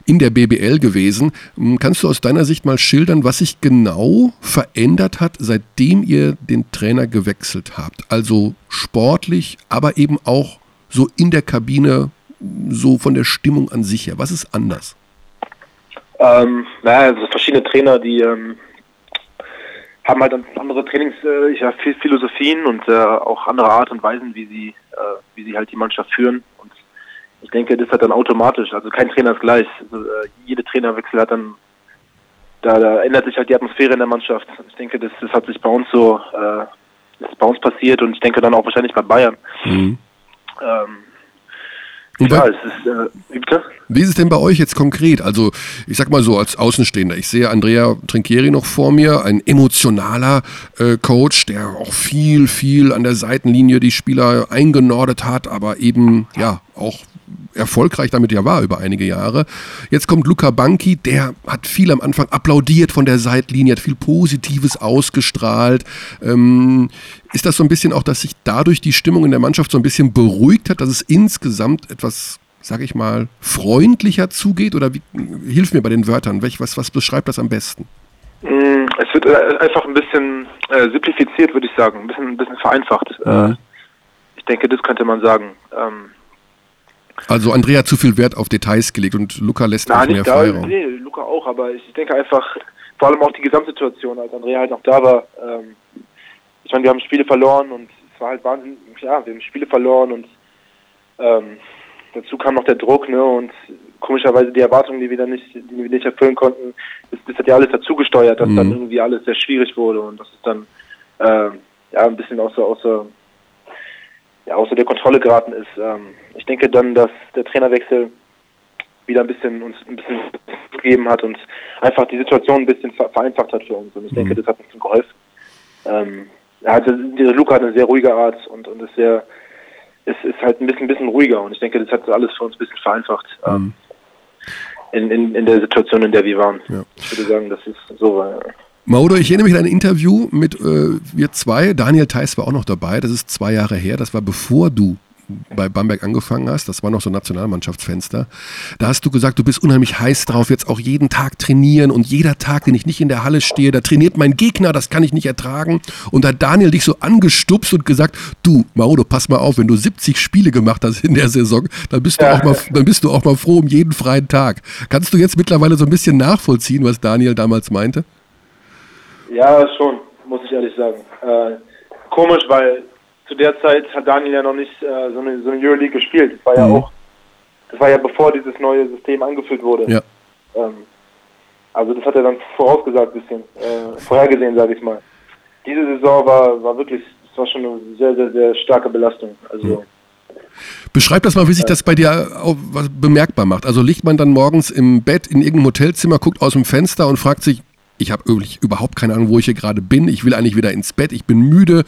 in 0.05 0.19
der 0.19 0.29
BBL 0.29 0.77
gewesen. 0.77 1.31
Hm, 1.55 1.79
Kannst 1.79 2.03
du 2.03 2.07
aus 2.07 2.21
deiner 2.21 2.45
Sicht 2.45 2.63
mal 2.63 2.77
schildern, 2.77 3.23
was 3.23 3.39
sich 3.39 3.61
genau 3.61 4.33
verändert 4.39 5.19
hat, 5.19 5.37
seitdem 5.39 6.03
ihr 6.03 6.37
den 6.47 6.69
Trainer 6.69 7.07
gewechselt 7.07 7.79
habt? 7.79 8.03
Also 8.09 8.53
sportlich, 8.67 9.57
aber 9.67 9.97
eben 9.97 10.19
auch 10.25 10.59
so 10.89 11.09
in 11.15 11.31
der 11.31 11.41
Kabine, 11.41 12.11
so 12.69 12.97
von 12.97 13.13
der 13.13 13.23
Stimmung 13.23 13.71
an 13.71 13.83
sich 13.83 14.07
her? 14.07 14.15
Was 14.17 14.31
ist 14.31 14.53
anders? 14.53 14.95
Ähm, 16.19 16.65
naja, 16.83 17.13
also 17.13 17.27
verschiedene 17.27 17.63
Trainer, 17.63 17.97
die 17.97 18.19
ähm, 18.19 18.57
haben 20.05 20.21
halt 20.21 20.33
andere 20.55 20.83
Trainings, 20.85 21.15
äh, 21.23 22.65
und 22.65 22.87
äh, 22.87 22.93
auch 22.93 23.47
andere 23.47 23.69
Art 23.69 23.91
und 23.91 24.03
Weisen, 24.03 24.33
wie 24.35 24.45
sie, 24.45 24.75
äh, 24.91 25.21
wie 25.35 25.43
sie 25.43 25.55
halt 25.55 25.71
die 25.71 25.77
Mannschaft 25.77 26.13
führen. 26.13 26.43
Und 26.57 26.71
ich 27.41 27.49
denke, 27.51 27.77
das 27.77 27.89
hat 27.89 28.01
dann 28.01 28.11
automatisch, 28.11 28.73
also 28.73 28.89
kein 28.89 29.09
Trainer 29.09 29.31
ist 29.31 29.39
gleich. 29.39 29.67
Also, 29.79 30.03
äh, 30.03 30.27
jede 30.45 30.63
Trainerwechsel 30.63 31.21
hat 31.21 31.31
dann, 31.31 31.55
da, 32.63 32.79
da 32.79 33.01
ändert 33.03 33.25
sich 33.25 33.37
halt 33.37 33.49
die 33.49 33.55
Atmosphäre 33.55 33.93
in 33.93 33.99
der 33.99 34.07
Mannschaft. 34.07 34.47
Ich 34.67 34.75
denke, 34.75 34.99
das, 34.99 35.11
das 35.21 35.31
hat 35.31 35.45
sich 35.45 35.61
bei 35.61 35.69
uns 35.69 35.87
so, 35.91 36.19
äh, 36.33 36.65
das 37.19 37.31
ist 37.31 37.39
bei 37.39 37.47
uns 37.47 37.59
passiert 37.59 38.01
und 38.01 38.13
ich 38.13 38.19
denke 38.19 38.41
dann 38.41 38.53
auch 38.53 38.65
wahrscheinlich 38.65 38.93
bei 38.93 39.01
Bayern. 39.01 39.37
Ähm, 40.61 40.97
Und 42.19 42.29
bei, 42.29 42.49
es 42.49 42.55
ist, 42.65 42.87
äh, 42.87 43.09
wie 43.29 43.39
bitte? 43.39 43.63
wie 43.87 44.01
ist 44.01 44.09
es 44.09 44.15
denn 44.15 44.29
bei 44.29 44.37
euch 44.37 44.59
jetzt 44.59 44.75
konkret? 44.75 45.21
Also, 45.21 45.51
ich 45.87 45.97
sag 45.97 46.09
mal 46.09 46.21
so, 46.21 46.37
als 46.37 46.57
Außenstehender, 46.57 47.17
ich 47.17 47.27
sehe 47.27 47.49
Andrea 47.49 47.95
Trinchieri 48.07 48.51
noch 48.51 48.65
vor 48.65 48.91
mir, 48.91 49.25
ein 49.25 49.41
emotionaler 49.45 50.43
äh, 50.77 50.97
Coach, 51.01 51.45
der 51.47 51.67
auch 51.67 51.91
viel, 51.93 52.47
viel 52.47 52.93
an 52.93 53.03
der 53.03 53.15
Seitenlinie 53.15 53.79
die 53.79 53.91
Spieler 53.91 54.47
eingenordet 54.51 55.23
hat, 55.23 55.47
aber 55.47 55.79
eben, 55.79 56.27
ja, 56.37 56.61
auch 56.75 56.99
erfolgreich 57.53 58.11
damit 58.11 58.31
ja 58.31 58.45
war 58.45 58.61
über 58.61 58.79
einige 58.79 59.05
Jahre. 59.05 59.45
Jetzt 59.89 60.07
kommt 60.07 60.27
Luca 60.27 60.51
Banki, 60.51 60.95
der 60.95 61.33
hat 61.47 61.67
viel 61.67 61.91
am 61.91 62.01
Anfang 62.01 62.27
applaudiert 62.29 62.91
von 62.91 63.05
der 63.05 63.19
Seitlinie, 63.19 63.73
hat 63.73 63.79
viel 63.79 63.95
Positives 63.95 64.77
ausgestrahlt. 64.77 65.83
Ähm, 66.21 66.89
ist 67.33 67.45
das 67.45 67.57
so 67.57 67.63
ein 67.63 67.69
bisschen 67.69 67.93
auch, 67.93 68.03
dass 68.03 68.21
sich 68.21 68.31
dadurch 68.43 68.81
die 68.81 68.93
Stimmung 68.93 69.25
in 69.25 69.31
der 69.31 69.39
Mannschaft 69.39 69.71
so 69.71 69.77
ein 69.77 69.83
bisschen 69.83 70.13
beruhigt 70.13 70.69
hat, 70.69 70.81
dass 70.81 70.89
es 70.89 71.01
insgesamt 71.01 71.89
etwas, 71.91 72.39
sage 72.61 72.83
ich 72.83 72.95
mal, 72.95 73.27
freundlicher 73.41 74.29
zugeht? 74.29 74.75
Oder 74.75 74.93
wie, 74.93 75.01
hilf 75.47 75.73
mir 75.73 75.81
bei 75.81 75.89
den 75.89 76.07
Wörtern, 76.07 76.41
welch, 76.41 76.59
was, 76.59 76.77
was 76.77 76.91
beschreibt 76.91 77.27
das 77.27 77.39
am 77.39 77.49
besten? 77.49 77.87
Mm, 78.41 78.85
Es 78.99 79.13
wird 79.13 79.25
äh, 79.25 79.57
einfach 79.59 79.85
ein 79.85 79.93
bisschen 79.93 80.47
äh, 80.69 80.89
simplifiziert, 80.91 81.53
würde 81.53 81.67
ich 81.67 81.75
sagen, 81.75 81.99
ein 81.99 82.07
bisschen, 82.07 82.27
ein 82.27 82.37
bisschen 82.37 82.57
vereinfacht. 82.57 83.09
Mhm. 83.25 83.31
Äh, 83.31 83.55
ich 84.37 84.45
denke, 84.45 84.69
das 84.69 84.81
könnte 84.81 85.03
man 85.03 85.21
sagen. 85.21 85.51
Ähm, 85.75 86.11
Also 87.27 87.51
Andrea 87.51 87.79
hat 87.79 87.87
zu 87.87 87.97
viel 87.97 88.17
Wert 88.17 88.35
auf 88.37 88.49
Details 88.49 88.93
gelegt 88.93 89.15
und 89.15 89.39
Luca 89.41 89.65
lässt 89.65 89.89
na, 89.89 90.01
auch 90.01 90.05
mehr 90.07 90.15
nicht 90.17 90.27
da, 90.27 90.37
Freiraum. 90.37 90.67
nee, 90.67 90.83
Luca 90.85 91.21
auch, 91.21 91.45
aber 91.47 91.71
ich 91.71 91.93
denke 91.93 92.15
einfach, 92.15 92.57
vor 92.97 93.09
allem 93.09 93.21
auch 93.21 93.31
die 93.31 93.41
Gesamtsituation, 93.41 94.19
als 94.19 94.33
Andrea 94.33 94.59
halt 94.59 94.71
noch 94.71 94.81
da 94.83 95.01
war. 95.03 95.27
Ähm, 95.41 95.75
ich 96.63 96.71
meine, 96.71 96.83
wir 96.83 96.89
haben 96.91 96.99
Spiele 96.99 97.25
verloren 97.25 97.71
und 97.71 97.89
es 98.13 98.21
war 98.21 98.29
halt 98.29 98.43
Wahnsinn, 98.43 98.77
ja, 99.01 99.25
wir 99.25 99.33
haben 99.33 99.41
Spiele 99.41 99.65
verloren 99.67 100.11
und 100.11 100.25
ähm, 101.19 101.57
dazu 102.13 102.37
kam 102.37 102.55
noch 102.55 102.63
der 102.65 102.75
Druck, 102.75 103.09
ne, 103.09 103.23
und 103.23 103.51
komischerweise 103.99 104.51
die 104.51 104.61
Erwartungen, 104.61 104.99
die 104.99 105.09
wir 105.09 105.17
dann 105.17 105.31
nicht, 105.31 105.53
die 105.53 105.63
wir 105.77 105.89
nicht 105.89 106.05
erfüllen 106.05 106.35
konnten, 106.35 106.73
das, 107.11 107.19
das 107.27 107.35
hat 107.37 107.47
ja 107.47 107.55
alles 107.55 107.69
dazu 107.71 107.95
gesteuert, 107.95 108.39
dass 108.39 108.47
Mhm. 108.49 108.55
dann 108.55 108.71
irgendwie 108.71 109.01
alles 109.01 109.23
sehr 109.25 109.35
schwierig 109.35 109.75
wurde 109.75 110.01
und 110.01 110.19
das 110.19 110.27
ist 110.27 110.45
dann 110.45 110.67
äh, 111.19 111.51
ja 111.91 112.05
ein 112.05 112.15
bisschen 112.15 112.39
außer 112.39 112.63
außer 112.63 113.05
ja, 114.49 114.55
außer 114.55 114.75
der 114.75 114.85
Kontrolle 114.85 115.19
geraten 115.19 115.53
ist. 115.53 115.67
Ähm, 115.77 116.15
ich 116.35 116.45
denke 116.45 116.67
dann, 116.67 116.93
dass 116.95 117.09
der 117.35 117.45
Trainerwechsel 117.45 118.11
wieder 119.05 119.21
ein 119.21 119.27
bisschen 119.27 119.61
uns 119.61 119.75
ein 119.87 119.95
bisschen 119.95 120.19
gegeben 120.71 121.07
hat 121.07 121.23
und 121.23 121.37
einfach 121.81 122.05
die 122.07 122.17
Situation 122.17 122.61
ein 122.61 122.65
bisschen 122.65 122.91
ver- 122.93 123.09
vereinfacht 123.09 123.53
hat 123.53 123.63
für 123.63 123.75
uns. 123.75 123.95
Und 123.95 124.05
ich 124.07 124.13
denke, 124.13 124.33
das 124.35 124.45
hat 124.47 124.57
uns 124.59 124.81
geholfen. 124.81 125.13
Ähm, 125.85 126.29
er 126.61 126.73
hatte, 126.73 126.97
dieser 127.17 127.33
Luca 127.33 127.55
hat 127.55 127.61
eine 127.61 127.73
sehr 127.73 127.85
ruhige 127.85 128.13
Art 128.13 128.45
und, 128.47 128.67
und 128.67 128.81
ist 128.81 128.95
sehr, 128.95 129.23
ist, 130.05 130.17
ist 130.23 130.41
halt 130.41 130.59
ein 130.59 130.67
bisschen, 130.67 130.87
bisschen 130.87 131.07
ruhiger 131.09 131.41
und 131.41 131.51
ich 131.53 131.59
denke, 131.59 131.79
das 131.79 131.91
hat 131.91 132.09
alles 132.09 132.31
für 132.37 132.45
uns 132.45 132.55
ein 132.55 132.59
bisschen 132.59 132.77
vereinfacht. 132.77 133.25
Ähm, 133.45 133.73
in, 134.91 135.11
in, 135.11 135.35
in 135.35 135.45
der 135.45 135.61
Situation, 135.61 136.01
in 136.01 136.11
der 136.11 136.23
wir 136.25 136.37
waren. 136.39 136.61
Ja. 136.67 136.83
Ich 136.97 137.11
würde 137.17 137.31
sagen, 137.31 137.49
das 137.49 137.59
ist 137.67 137.77
so 137.99 138.17
war. 138.17 138.31
ja. 138.31 138.39
Maudo, 138.89 139.13
ich 139.15 139.29
erinnere 139.29 139.47
mich 139.47 139.53
an 139.55 139.65
ein 139.65 139.71
Interview 139.71 140.27
mit 140.31 140.59
äh, 140.59 140.99
wir 141.13 141.31
zwei. 141.31 141.73
Daniel 141.75 142.07
Theiss 142.07 142.39
war 142.39 142.47
auch 142.47 142.51
noch 142.51 142.65
dabei. 142.65 142.99
Das 142.99 143.11
ist 143.11 143.29
zwei 143.29 143.53
Jahre 143.53 143.75
her. 143.75 143.97
Das 143.97 144.15
war 144.15 144.21
bevor 144.21 144.71
du 144.71 144.97
bei 145.55 145.69
Bamberg 145.69 146.01
angefangen 146.03 146.49
hast. 146.49 146.67
Das 146.67 146.81
war 146.81 146.89
noch 146.89 146.99
so 146.99 147.11
ein 147.11 147.13
Nationalmannschaftsfenster. 147.13 148.25
Da 148.79 148.87
hast 148.87 149.05
du 149.05 149.11
gesagt, 149.11 149.37
du 149.37 149.43
bist 149.43 149.61
unheimlich 149.61 149.99
heiß 149.99 150.25
drauf, 150.25 150.49
jetzt 150.49 150.67
auch 150.67 150.79
jeden 150.79 151.09
Tag 151.09 151.37
trainieren 151.37 151.91
und 151.91 152.07
jeder 152.07 152.39
Tag, 152.39 152.65
den 152.65 152.73
ich 152.73 152.87
nicht 152.87 152.99
in 152.99 153.09
der 153.09 153.23
Halle 153.23 153.41
stehe, 153.41 153.69
da 153.71 153.81
trainiert 153.81 154.17
mein 154.17 154.35
Gegner, 154.37 154.71
das 154.73 154.89
kann 154.89 155.03
ich 155.03 155.13
nicht 155.13 155.27
ertragen. 155.27 155.81
Und 156.09 156.23
da 156.25 156.29
hat 156.29 156.41
Daniel 156.41 156.71
dich 156.71 156.83
so 156.83 156.95
angestupst 156.99 157.71
und 157.73 157.85
gesagt, 157.85 158.17
du, 158.41 158.65
Maudo, 158.73 159.03
pass 159.03 159.29
mal 159.29 159.37
auf, 159.37 159.59
wenn 159.59 159.67
du 159.67 159.75
70 159.75 160.19
Spiele 160.19 160.49
gemacht 160.49 160.83
hast 160.83 161.03
in 161.03 161.13
der 161.13 161.29
Saison, 161.29 161.67
dann 161.91 162.01
bist 162.01 162.21
du, 162.21 162.25
Ja. 162.25 162.39
auch, 162.39 162.43
mal, 162.43 162.57
dann 162.71 162.85
bist 162.85 163.03
du 163.03 163.11
auch 163.11 163.23
mal 163.23 163.35
froh 163.37 163.59
um 163.59 163.67
jeden 163.67 163.91
freien 163.91 164.27
Tag. 164.27 164.63
Kannst 164.89 165.13
du 165.13 165.17
jetzt 165.17 165.37
mittlerweile 165.37 165.77
so 165.77 165.83
ein 165.85 165.91
bisschen 165.91 166.17
nachvollziehen, 166.17 166.83
was 166.83 166.99
Daniel 166.99 167.35
damals 167.35 167.69
meinte? 167.69 168.03
Ja, 169.31 169.65
schon, 169.77 169.99
muss 170.25 170.41
ich 170.45 170.51
ehrlich 170.51 170.75
sagen. 170.75 170.97
Äh, 171.21 171.57
komisch, 172.09 172.43
weil 172.47 172.83
zu 173.27 173.35
der 173.35 173.59
Zeit 173.61 173.85
hat 173.93 174.07
Daniel 174.07 174.33
ja 174.33 174.43
noch 174.43 174.53
nicht 174.53 174.71
äh, 174.81 175.11
so 175.13 175.19
eine, 175.19 175.41
so 175.43 175.51
eine 175.51 175.59
Euroleague 175.65 175.91
gespielt. 175.99 176.33
Das 176.33 176.45
war 176.45 176.55
ja 176.57 176.67
Mhm. 176.67 176.75
auch, 176.75 176.91
das 177.71 177.79
war 177.79 177.89
ja 177.89 177.97
bevor 177.97 178.31
dieses 178.31 178.57
neue 178.59 178.87
System 178.89 179.21
angeführt 179.21 179.61
wurde. 179.61 179.91
Ja. 179.91 180.01
Ähm, 180.55 180.73
also 181.73 181.93
das 181.93 182.03
hat 182.05 182.15
er 182.15 182.23
dann 182.23 182.37
vorausgesagt 182.57 183.15
ein 183.15 183.21
bisschen, 183.21 183.41
äh, 183.57 183.99
vorhergesehen, 183.99 184.55
sage 184.55 184.73
ich 184.73 184.81
mal. 184.81 184.99
Diese 185.65 185.85
Saison 185.85 186.25
war, 186.25 186.63
war 186.63 186.77
wirklich, 186.77 187.03
das 187.29 187.37
war 187.37 187.47
schon 187.47 187.65
eine 187.65 187.79
sehr, 187.97 188.15
sehr, 188.15 188.31
sehr 188.31 188.55
starke 188.55 188.89
Belastung. 188.89 189.35
Also 189.49 189.83
Beschreib 190.93 191.23
das 191.23 191.35
mal, 191.35 191.47
wie 191.47 191.53
sich 191.53 191.65
das 191.65 191.83
bei 191.83 191.95
dir 191.95 192.27
bemerkbar 192.99 193.45
macht. 193.45 193.65
Also 193.65 193.81
liegt 193.81 194.03
man 194.03 194.17
dann 194.17 194.29
morgens 194.29 194.71
im 194.71 195.03
Bett 195.03 195.27
in 195.27 195.41
irgendeinem 195.41 195.67
Hotelzimmer, 195.67 196.17
guckt 196.17 196.41
aus 196.41 196.53
dem 196.53 196.65
Fenster 196.65 197.07
und 197.07 197.17
fragt 197.17 197.43
sich, 197.43 197.61
ich 197.99 198.11
habe 198.11 198.23
überhaupt 198.61 198.95
keine 198.95 199.13
Ahnung, 199.13 199.29
wo 199.29 199.39
ich 199.39 199.45
hier 199.45 199.53
gerade 199.53 199.81
bin. 199.81 200.07
Ich 200.07 200.25
will 200.25 200.33
eigentlich 200.33 200.55
wieder 200.55 200.71
ins 200.71 200.93
Bett. 200.93 201.11
Ich 201.11 201.25
bin 201.25 201.41
müde. 201.41 201.83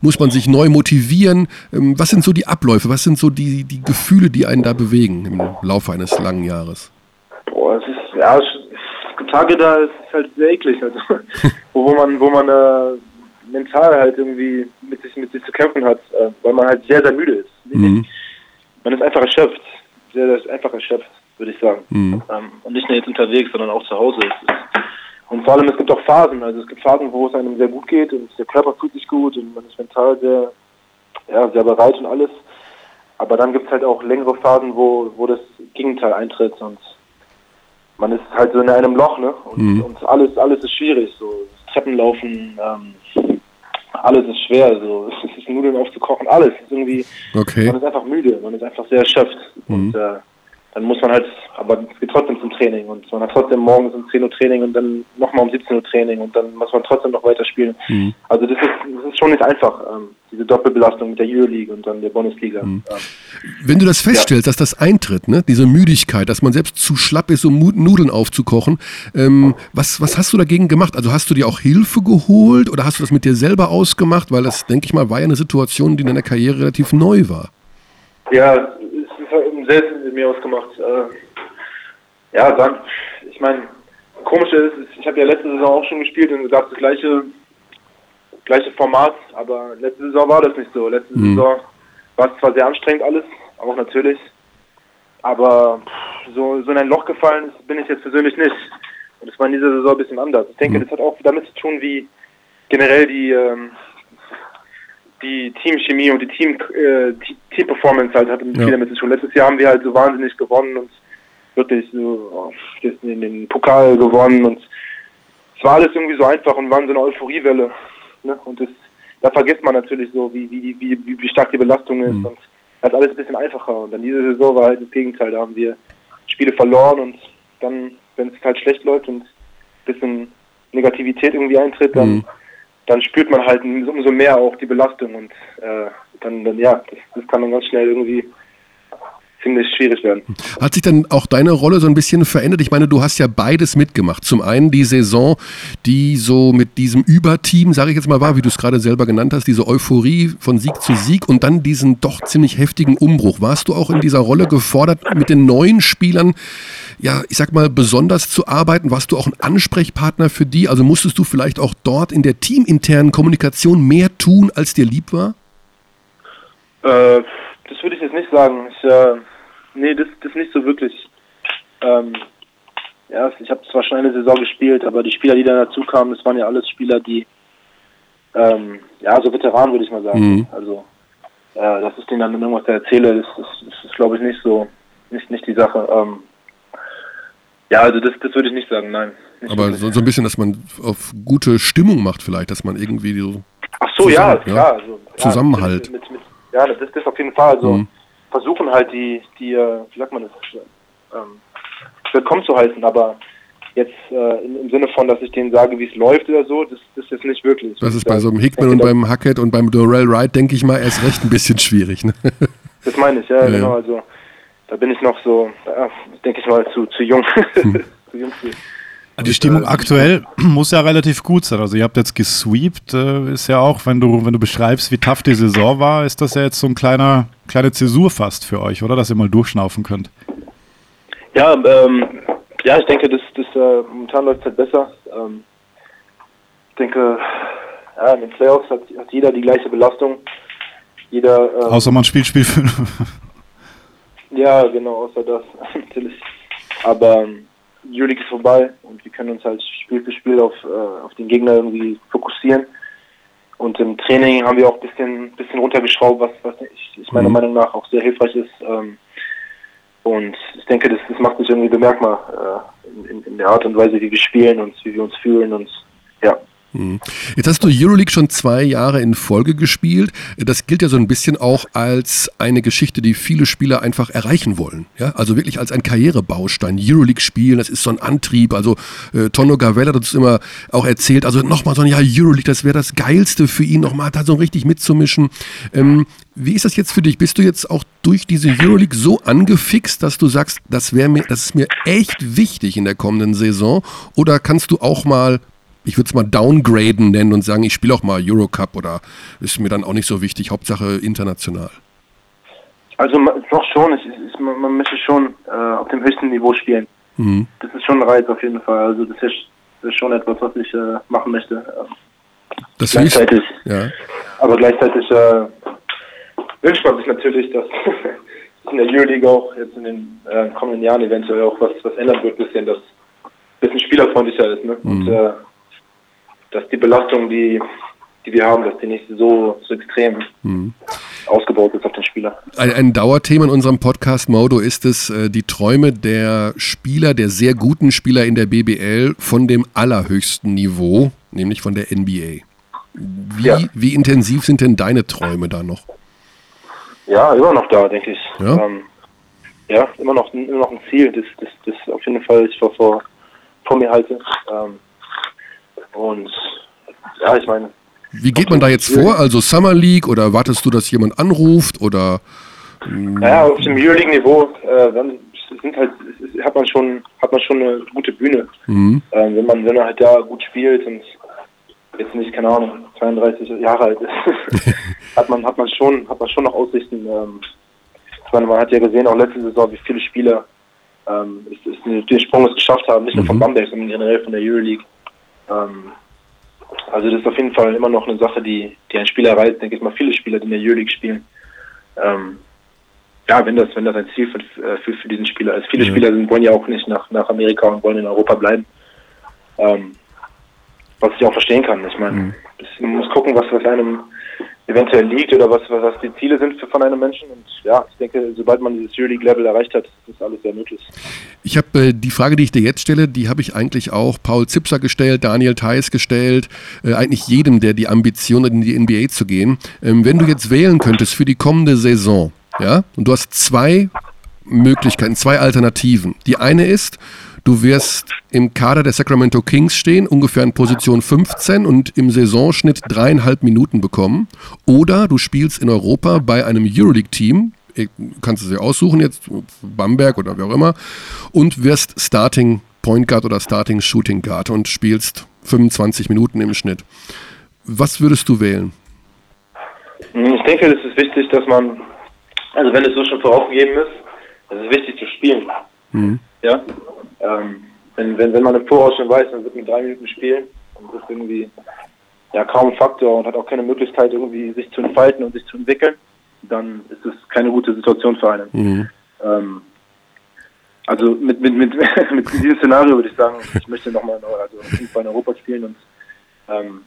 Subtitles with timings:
[0.00, 1.48] Muss man sich neu motivieren?
[1.72, 2.88] Ähm, Was sind so die Abläufe?
[2.88, 6.90] Was sind so die, die Gefühle, die einen da bewegen im Laufe eines langen Jahres?
[7.46, 8.44] Boah, es ist, ja, es
[9.18, 10.98] gibt Tage da ist es halt sehr eklig, also,
[11.72, 12.98] wo, wo man, wo man äh,
[13.50, 17.02] mental halt irgendwie mit sich, mit sich zu kämpfen hat, äh, weil man halt sehr,
[17.02, 17.50] sehr müde ist.
[17.64, 18.04] Mhm.
[18.84, 19.60] Man ist einfach erschöpft,
[20.12, 21.82] sehr, sehr einfach erschöpft, würde ich sagen.
[21.90, 22.22] Mhm.
[22.30, 24.18] Ähm, und nicht nur jetzt unterwegs, sondern auch zu Hause.
[24.20, 24.75] Es ist,
[25.28, 27.68] und vor allem, es gibt auch Phasen, also es gibt Phasen, wo es einem sehr
[27.68, 30.52] gut geht und der Körper fühlt sich gut und man ist mental sehr,
[31.28, 32.30] ja, sehr bereit und alles.
[33.18, 35.40] Aber dann gibt es halt auch längere Phasen, wo, wo das
[35.74, 36.78] Gegenteil eintritt und
[37.98, 39.32] man ist halt so in einem Loch, ne?
[39.44, 39.82] Und, Mhm.
[39.82, 41.14] und alles, alles ist schwierig.
[41.18, 41.32] So
[41.72, 42.94] Treppenlaufen, ähm,
[43.94, 44.78] alles ist schwer.
[44.80, 47.04] So es ist Nudeln aufzukochen, alles ist irgendwie.
[47.34, 47.66] Okay.
[47.66, 49.36] Man ist einfach müde, man ist einfach sehr erschöpft.
[49.68, 50.18] Und äh,
[50.76, 51.24] dann muss man halt,
[51.56, 54.62] aber es geht trotzdem zum Training und man hat trotzdem morgens um 10 Uhr Training
[54.62, 57.74] und dann nochmal um 17 Uhr Training und dann muss man trotzdem noch weiter spielen.
[58.28, 61.86] Also das ist, das ist schon nicht einfach, ähm, diese Doppelbelastung mit der Euroleague und
[61.86, 62.60] dann der Bundesliga.
[62.60, 62.82] Ähm,
[63.64, 65.42] Wenn du das feststellst, dass das eintritt, ne?
[65.48, 68.78] diese Müdigkeit, dass man selbst zu schlapp ist, um Nudeln aufzukochen,
[69.14, 70.94] ähm, was, was hast du dagegen gemacht?
[70.94, 74.30] Also hast du dir auch Hilfe geholt oder hast du das mit dir selber ausgemacht?
[74.30, 77.30] Weil das, denke ich mal, war ja eine Situation, die in deiner Karriere relativ neu
[77.30, 77.48] war.
[78.30, 80.78] Ja, es ist halt im Selbst mit mir ausgemacht.
[80.78, 82.80] Äh, ja, dann,
[83.30, 83.62] ich meine,
[84.24, 87.24] komische ist, ich habe ja letzte Saison auch schon gespielt und gab das gleiche,
[88.44, 90.88] gleiche Format, aber letzte Saison war das nicht so.
[90.88, 91.36] Letzte Mhm.
[91.36, 91.60] Saison
[92.16, 93.24] war es zwar sehr anstrengend alles,
[93.58, 94.18] auch natürlich,
[95.22, 95.80] aber
[96.34, 98.54] so, so in ein Loch gefallen bin ich jetzt persönlich nicht.
[99.20, 100.46] Und das war in dieser Saison ein bisschen anders.
[100.50, 102.06] Ich denke, das hat auch damit zu tun, wie
[102.68, 103.70] generell die, ähm,
[105.26, 108.70] die Teamchemie und die Team äh, Te- Team-Performance halt hat viel Ja.
[108.70, 109.10] damit zu tun.
[109.10, 110.90] Letztes Jahr haben wir halt so wahnsinnig gewonnen und
[111.54, 112.52] wirklich so oh,
[113.02, 114.58] in den Pokal gewonnen und
[115.58, 117.70] es war alles irgendwie so einfach und waren so eine Euphoriewelle.
[118.22, 118.38] Ne?
[118.44, 118.68] Und das,
[119.22, 122.38] da vergisst man natürlich so, wie, wie, wie, wie, stark die Belastung ist und
[122.82, 123.74] das alles ein bisschen einfacher.
[123.84, 125.30] Und dann diese Saison war halt das Gegenteil.
[125.30, 125.76] Da haben wir
[126.26, 127.14] Spiele verloren und
[127.60, 129.28] dann, wenn es halt schlecht läuft und ein
[129.86, 130.32] bisschen
[130.72, 132.24] Negativität irgendwie eintritt, dann, Mhm.
[132.86, 136.98] Dann spürt man halt umso mehr auch die Belastung und äh, dann, dann ja, das,
[137.14, 138.24] das kann dann ganz schnell irgendwie
[139.46, 140.22] ziemlich schwierig werden.
[140.60, 142.60] Hat sich dann auch deine Rolle so ein bisschen verändert?
[142.60, 144.24] Ich meine, du hast ja beides mitgemacht.
[144.24, 145.36] Zum einen die Saison,
[145.86, 149.06] die so mit diesem Überteam, sage ich jetzt mal, war, wie du es gerade selber
[149.06, 153.40] genannt hast, diese Euphorie von Sieg zu Sieg und dann diesen doch ziemlich heftigen Umbruch.
[153.40, 156.34] Warst du auch in dieser Rolle gefordert, mit den neuen Spielern,
[156.98, 158.90] ja, ich sag mal, besonders zu arbeiten?
[158.90, 160.68] Warst du auch ein Ansprechpartner für die?
[160.68, 165.12] Also musstest du vielleicht auch dort in der teaminternen Kommunikation mehr tun, als dir lieb
[165.12, 165.34] war?
[166.82, 167.22] Äh,
[167.68, 168.68] das würde ich jetzt nicht sagen.
[168.70, 169.16] Ich, äh,
[169.76, 170.92] nee, das, das nicht so wirklich.
[171.82, 172.14] Ähm,
[173.08, 176.14] ja, ich habe zwar schon eine Saison gespielt, aber die Spieler, die da dazu kamen,
[176.14, 177.26] das waren ja alles Spieler, die,
[178.34, 180.18] ähm, ja, so Veteranen würde ich mal sagen.
[180.20, 180.46] Mhm.
[180.50, 180.84] Also,
[181.54, 184.66] äh, dass ich denen dann irgendwas erzähle, das, das, das ist, glaube ich, nicht so,
[185.10, 185.88] nicht, nicht die Sache.
[185.90, 186.18] Ähm,
[187.70, 189.12] ja, also das, das würde ich nicht sagen, nein.
[189.40, 192.76] Nicht Aber so, so ein bisschen, dass man auf gute Stimmung macht vielleicht, dass man
[192.76, 193.42] irgendwie so
[193.80, 194.52] Ach so, ja, Zusammen- ja.
[194.52, 194.72] klar.
[194.74, 195.90] Also, ja, Zusammenhalt.
[195.90, 196.20] Mit, mit, mit,
[196.52, 197.54] ja, das ist das auf jeden Fall.
[197.56, 197.88] Also, Mhm.
[198.30, 200.32] Versuchen halt die, die, äh, wie sagt man das,
[201.14, 201.40] ähm,
[202.12, 203.16] willkommen zu heißen, aber
[203.74, 206.78] jetzt äh, im, Sinne von, dass ich denen sage, wie es läuft oder so, das,
[206.94, 207.78] das ist jetzt nicht wirklich.
[207.78, 210.64] Das ist bei so einem Hickman und beim Hackett und beim Dorell Wright, denke ich
[210.64, 212.04] mal, erst recht ein bisschen schwierig.
[212.04, 212.12] Ne?
[212.84, 213.70] Das meine ich, ja, Ja, genau.
[213.70, 213.74] ja.
[213.74, 214.02] Also
[214.68, 215.50] da bin ich noch so,
[216.24, 217.24] denke ich mal, zu, zu jung.
[217.54, 217.82] Hm.
[218.12, 218.50] zu jung für.
[219.24, 221.60] Die Stimmung aktuell muss ja relativ gut sein.
[221.60, 224.98] Also ihr habt jetzt gesweept, äh, ist ja auch, wenn du, wenn du beschreibst, wie
[224.98, 228.60] tough die Saison war, ist das ja jetzt so ein kleiner, kleine Zäsur fast für
[228.60, 228.94] euch, oder?
[228.94, 230.10] Dass ihr mal durchschnaufen könnt.
[231.34, 232.04] Ja, ähm,
[232.64, 234.92] ja, ich denke, das, das äh, momentan läuft es halt besser.
[235.10, 235.44] Ähm,
[236.70, 237.18] ich denke,
[237.96, 240.18] ja, in den Playoffs hat, hat jeder die gleiche Belastung.
[241.10, 243.16] Jeder, ähm, Außer man spielt Spiel 5.
[244.30, 245.42] ja, genau, außer das
[245.74, 246.20] natürlich.
[246.84, 247.46] Aber ähm,
[247.90, 251.14] die Euroleague ist vorbei und wir können uns halt Spiel für Spiel auf, äh, auf
[251.14, 252.66] den Gegner irgendwie fokussieren.
[253.58, 257.28] Und im Training haben wir auch ein bisschen, bisschen runtergeschraubt, was, was ich, ich meiner
[257.28, 257.32] Mhm.
[257.32, 258.50] Meinung nach auch sehr hilfreich ist.
[258.60, 258.98] Ähm,
[260.02, 263.64] und ich denke, das, das macht sich irgendwie bemerkbar äh, in, in, in der Art
[263.64, 265.68] und Weise, wie wir spielen und wie wir uns fühlen und
[266.22, 266.36] ja.
[267.36, 270.12] Jetzt hast du Euroleague schon zwei Jahre in Folge gespielt.
[270.36, 274.58] Das gilt ja so ein bisschen auch als eine Geschichte, die viele Spieler einfach erreichen
[274.58, 274.86] wollen.
[274.98, 275.10] Ja?
[275.16, 276.78] Also wirklich als ein Karrierebaustein.
[276.80, 278.54] Euroleague spielen, das ist so ein Antrieb.
[278.54, 278.76] Also
[279.12, 282.64] äh, Tonno Gavella hat uns immer auch erzählt, also nochmal so ein Jahr Euroleague, das
[282.64, 285.30] wäre das Geilste für ihn, nochmal da so richtig mitzumischen.
[285.72, 287.16] Ähm, wie ist das jetzt für dich?
[287.16, 291.24] Bist du jetzt auch durch diese Euroleague so angefixt, dass du sagst, das wäre mir,
[291.28, 293.82] das ist mir echt wichtig in der kommenden Saison?
[294.14, 295.40] Oder kannst du auch mal
[295.86, 299.00] ich würde es mal downgraden nennen und sagen, ich spiele auch mal Eurocup oder
[299.40, 301.70] ist mir dann auch nicht so wichtig, Hauptsache international.
[302.98, 303.18] Also
[303.50, 306.86] doch schon, es ist, ist, man, man möchte schon äh, auf dem höchsten Niveau spielen.
[307.16, 307.46] Mhm.
[307.60, 308.86] Das ist schon ein Reiz auf jeden Fall.
[308.86, 309.34] Also das ist,
[309.82, 311.64] das ist schon etwas, was ich äh, machen möchte.
[312.78, 313.42] Das gleichzeitig.
[313.64, 313.90] ja.
[314.40, 315.44] Aber gleichzeitig äh,
[316.62, 317.66] wünscht man sich natürlich, dass
[318.72, 322.22] in der Euroleague auch jetzt in den äh, kommenden Jahren eventuell auch was, was ändern
[322.22, 324.64] wird, bisschen, dass ein bisschen spielerfreundlicher ist.
[324.64, 324.76] Ne?
[324.82, 325.32] Und äh,
[326.50, 327.60] dass die Belastung, die,
[328.24, 330.22] die wir haben, dass die nicht so, so extrem
[331.26, 332.38] ausgebaut ist auf den Spieler.
[332.56, 337.28] Ein, ein Dauerthema in unserem Podcast Modo ist es, äh, die Träume der Spieler, der
[337.28, 342.42] sehr guten Spieler in der BBL von dem allerhöchsten Niveau, nämlich von der NBA.
[342.94, 343.58] Wie, Ja.
[343.74, 345.82] wie intensiv sind denn deine Träume da noch?
[347.06, 348.18] Ja, immer noch da, denke ich.
[348.40, 348.64] Ja?
[348.64, 348.80] Ähm,
[349.68, 352.72] ja, immer noch, immer noch ein Ziel, das, das, das auf jeden Fall ich vor,
[352.74, 353.02] vor,
[353.64, 354.18] vor mir halte.
[354.50, 354.78] Ähm,
[355.96, 356.30] und
[357.20, 357.70] ja, ich meine,
[358.12, 359.18] Wie geht man da jetzt vor?
[359.18, 362.20] Also Summer League oder wartest du, dass jemand anruft oder
[362.88, 365.18] naja, auf dem Euroleague-Niveau äh, dann
[365.62, 365.90] sind halt,
[366.44, 368.48] hat man schon, hat man schon eine gute Bühne.
[368.66, 369.02] Mhm.
[369.12, 371.02] Ähm, wenn man, wenn man halt da gut spielt und
[371.98, 374.74] jetzt nicht, keine Ahnung, 32 Jahre alt ist,
[375.16, 377.06] hat man, hat man schon, hat man schon noch Aussichten.
[377.06, 377.40] Ähm,
[378.26, 380.44] ich meine, man hat ja gesehen, auch letzte Saison, wie viele Spieler
[381.08, 381.46] ähm,
[382.10, 384.84] den, Sprung es geschafft haben, nicht nur von Bamberg, sondern generell von der Euroleague.
[385.50, 385.92] Ähm,
[386.92, 389.60] also das ist auf jeden Fall immer noch eine Sache, die, die ein Spieler reizt,
[389.62, 391.24] denke ich mal, viele Spieler, die in der Euroleague spielen.
[392.02, 392.38] Ähm,
[393.28, 395.66] ja, wenn das, wenn das ein Ziel für, für, für diesen Spieler ist.
[395.70, 395.90] Viele Ja.
[395.90, 398.64] Spieler sind, wollen ja auch nicht nach, nach Amerika und wollen in Europa bleiben.
[399.58, 399.96] Ähm,
[401.00, 401.86] was ich auch verstehen kann.
[401.86, 404.00] Ich meine, das- man muss gucken, was, was einem
[404.66, 407.28] eventuell liegt oder was, was die Ziele sind für, von einem Menschen.
[407.28, 410.80] Und ja, ich denke, sobald man dieses Euroleague-Level erreicht hat, ist alles sehr möglich.
[411.42, 414.18] Ich habe äh, die Frage, die ich dir jetzt stelle, die habe ich eigentlich auch
[414.22, 416.48] Paul Zipser gestellt, Daniel Theiss gestellt,
[416.84, 419.58] äh, eigentlich jedem, der die Ambition hat, in die NBA zu gehen.
[419.82, 423.90] Ähm, wenn du jetzt wählen könntest für die kommende Saison, ja, und du hast zwei
[424.48, 426.14] Möglichkeiten, zwei Alternativen.
[426.26, 426.98] Die eine ist,
[427.44, 432.80] du wirst im Kader der Sacramento Kings stehen, ungefähr in Position 15 und im Saisonschnitt
[432.88, 434.28] dreieinhalb Minuten bekommen.
[434.66, 437.86] Oder du spielst in Europa bei einem Euroleague-Team, äh,
[438.22, 439.28] kannst du dir aussuchen jetzt,
[439.62, 440.74] Bamberg oder wer auch immer,
[441.32, 446.84] und wirst Starting Point Guard oder Starting Shooting Guard und spielst 25 Minuten im Schnitt.
[447.64, 448.72] Was würdest du wählen?
[450.14, 451.80] Ich denke, es ist wichtig, dass man,
[452.54, 454.05] also wenn es so schon vorausgegeben ist,
[454.50, 455.46] es ist wichtig zu spielen.
[456.42, 456.60] Ja.
[457.20, 457.64] Ähm,
[457.96, 460.92] wenn, wenn, wenn man im Voraus schon weiß, man wird mit drei Minuten spielen und
[460.94, 461.50] das ist irgendwie
[462.32, 465.44] ja kaum ein Faktor und hat auch keine Möglichkeit, irgendwie sich zu entfalten und sich
[465.46, 465.94] zu entwickeln,
[466.42, 468.48] dann ist es keine gute Situation für einen.
[469.24, 469.62] Ähm,
[470.86, 471.74] also mit, mit, mit,
[472.12, 475.34] mit diesem Szenario würde ich sagen, ich möchte nochmal also auf jeden Fall in Europa
[475.36, 475.76] spielen und
[476.48, 476.82] ähm,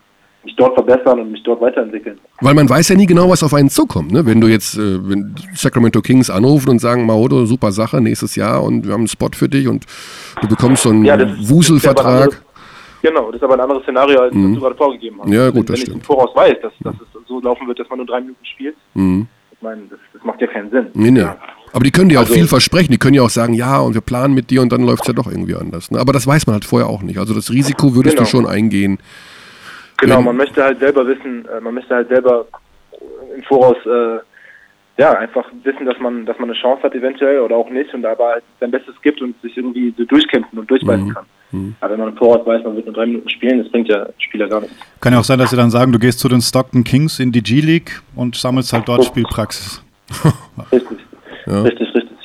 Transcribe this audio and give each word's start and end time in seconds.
mich 0.50 0.56
dort 0.58 0.74
verbessern 0.74 1.20
und 1.20 1.32
mich 1.32 1.44
dort 1.44 1.62
weiterentwickeln. 1.62 2.18
Weil 2.42 2.54
man 2.56 2.70
weiß 2.70 2.90
ja 2.90 2.96
nie 2.96 3.06
genau, 3.06 3.30
was 3.30 3.44
auf 3.44 3.54
einen 3.54 3.70
zukommt. 3.70 4.12
Ne? 4.12 4.26
Wenn 4.26 4.42
du 4.42 4.48
jetzt 4.48 4.78
äh, 4.78 5.08
wenn 5.10 5.36
Sacramento 5.54 6.02
Kings 6.02 6.30
anrufen 6.30 6.70
und 6.70 6.80
sagen, 6.80 7.06
Maodo, 7.06 7.46
super 7.46 7.72
Sache, 7.72 8.02
nächstes 8.02 8.36
Jahr 8.36 8.64
und 8.64 8.86
wir 8.86 8.94
haben 8.94 9.02
einen 9.02 9.08
Spot 9.08 9.30
für 9.34 9.48
dich 9.50 9.68
und 9.68 9.86
du 10.42 10.48
bekommst 10.48 10.84
so 10.84 10.90
einen 10.90 11.06
Ja, 11.06 11.18
das- 11.18 11.38
das 11.38 11.50
Wuselvertrag. 11.50 12.06
anderes- 12.24 12.42
Genau, 13.02 13.28
das 13.28 13.36
ist 13.38 13.44
aber 13.44 13.54
ein 13.54 13.62
anderes 13.62 13.84
Szenario, 13.84 14.20
als 14.20 14.34
das 14.34 14.42
du 14.42 14.60
gerade 14.60 14.76
vorgegeben 14.76 15.18
hast. 15.20 15.28
Mhm. 15.28 15.34
Ja, 15.34 15.46
gut, 15.50 15.56
wenn 15.56 15.66
das 15.68 15.76
ich 15.78 15.82
stimmt. 15.84 15.98
im 15.98 16.02
Voraus 16.04 16.36
weiß, 16.36 16.56
dass, 16.62 16.74
dass 16.82 16.96
es 16.96 17.28
so 17.28 17.40
laufen 17.40 17.66
wird, 17.68 17.80
dass 17.80 17.88
man 17.90 18.00
nur 18.00 18.08
drei 18.08 18.20
Minuten 18.22 18.46
spielt, 18.46 18.76
Mhm. 18.94 19.28
Ich 19.52 19.64
meine, 19.64 19.82
das, 19.90 20.00
das 20.14 20.24
macht 20.24 20.40
ja 20.40 20.48
keinen 20.48 20.70
Sinn. 20.72 20.86
Nee, 20.94 21.12
nee. 21.12 21.26
Aber 21.74 21.84
die 21.84 21.92
können 21.92 22.08
dir 22.08 22.20
auch 22.20 22.24
Also- 22.24 22.34
viel 22.34 22.48
versprechen. 22.48 22.94
Die 22.94 22.98
können 22.98 23.14
ja 23.16 23.24
auch 23.24 23.30
sagen, 23.30 23.54
ja, 23.54 23.78
und 23.80 23.94
wir 23.94 24.00
planen 24.00 24.34
mit 24.34 24.50
dir 24.50 24.62
und 24.62 24.72
dann 24.72 24.84
läuft 24.84 25.02
es 25.04 25.08
ja 25.08 25.14
doch 25.14 25.28
irgendwie 25.28 25.56
anders. 25.56 25.92
Ne? 25.92 26.00
Aber 26.00 26.14
das 26.14 26.26
weiß 26.26 26.48
man 26.48 26.54
halt 26.54 26.64
vorher 26.64 26.88
auch 26.88 27.02
nicht. 27.02 27.20
Also 27.20 27.34
das 27.34 27.52
Risiko 27.52 27.94
würdest 27.94 28.16
Genau. 28.16 28.26
du 28.26 28.30
schon 28.32 28.48
eingehen. 28.48 29.00
Genau, 30.02 30.18
Wenn- 30.20 30.26
man 30.26 30.38
möchte 30.38 30.64
halt 30.64 30.80
selber 30.80 31.06
wissen, 31.08 31.46
äh, 31.48 31.60
man 31.62 31.74
möchte 31.74 31.94
halt 31.96 32.10
selber 32.10 32.46
im 33.36 33.44
Voraus 33.44 33.78
äh, 33.86 34.20
ja 34.98 35.14
einfach 35.18 35.46
wissen, 35.64 35.86
dass 35.86 35.98
man, 36.00 36.26
dass 36.26 36.38
man 36.40 36.50
eine 36.50 36.60
Chance 36.60 36.84
hat 36.84 36.94
eventuell 36.96 37.40
oder 37.40 37.56
auch 37.56 37.70
nicht 37.70 37.94
und 37.94 38.06
aber 38.06 38.30
halt 38.30 38.44
sein 38.60 38.72
Bestes 38.72 38.96
gibt 39.02 39.22
und 39.22 39.40
sich 39.42 39.56
irgendwie 39.58 39.94
so 39.98 40.04
durchkämpfen 40.06 40.60
und 40.60 40.70
durchbeißen 40.70 41.06
Mhm. 41.08 41.14
kann. 41.14 41.26
Aber 41.82 41.94
wenn 41.94 42.00
man 42.02 42.10
im 42.10 42.18
Voraus 42.18 42.46
weiß, 42.46 42.64
man 42.64 42.76
wird 42.76 42.86
nur 42.86 42.94
drei 42.94 43.06
Minuten 43.08 43.30
spielen, 43.30 43.60
das 43.64 43.72
bringt 43.72 43.88
ja 43.88 44.06
Spieler 44.20 44.48
gar 44.48 44.62
nichts. 44.62 44.76
Kann 45.02 45.14
ja 45.14 45.20
auch 45.20 45.24
sein, 45.24 45.40
dass 45.40 45.50
sie 45.50 45.56
dann 45.56 45.72
sagen, 45.72 45.92
du 45.92 45.98
gehst 46.00 46.20
zu 46.20 46.28
den 46.30 46.42
Stockton 46.42 46.84
Kings 46.84 47.20
in 47.20 47.32
die 47.32 47.42
G-League 47.42 48.02
und 48.16 48.36
sammelst 48.36 48.72
halt 48.74 48.88
dort 48.88 49.04
Spielpraxis. 49.06 49.82
Richtig. 50.72 50.98
Richtig, 51.48 51.88
richtig. 51.96 52.18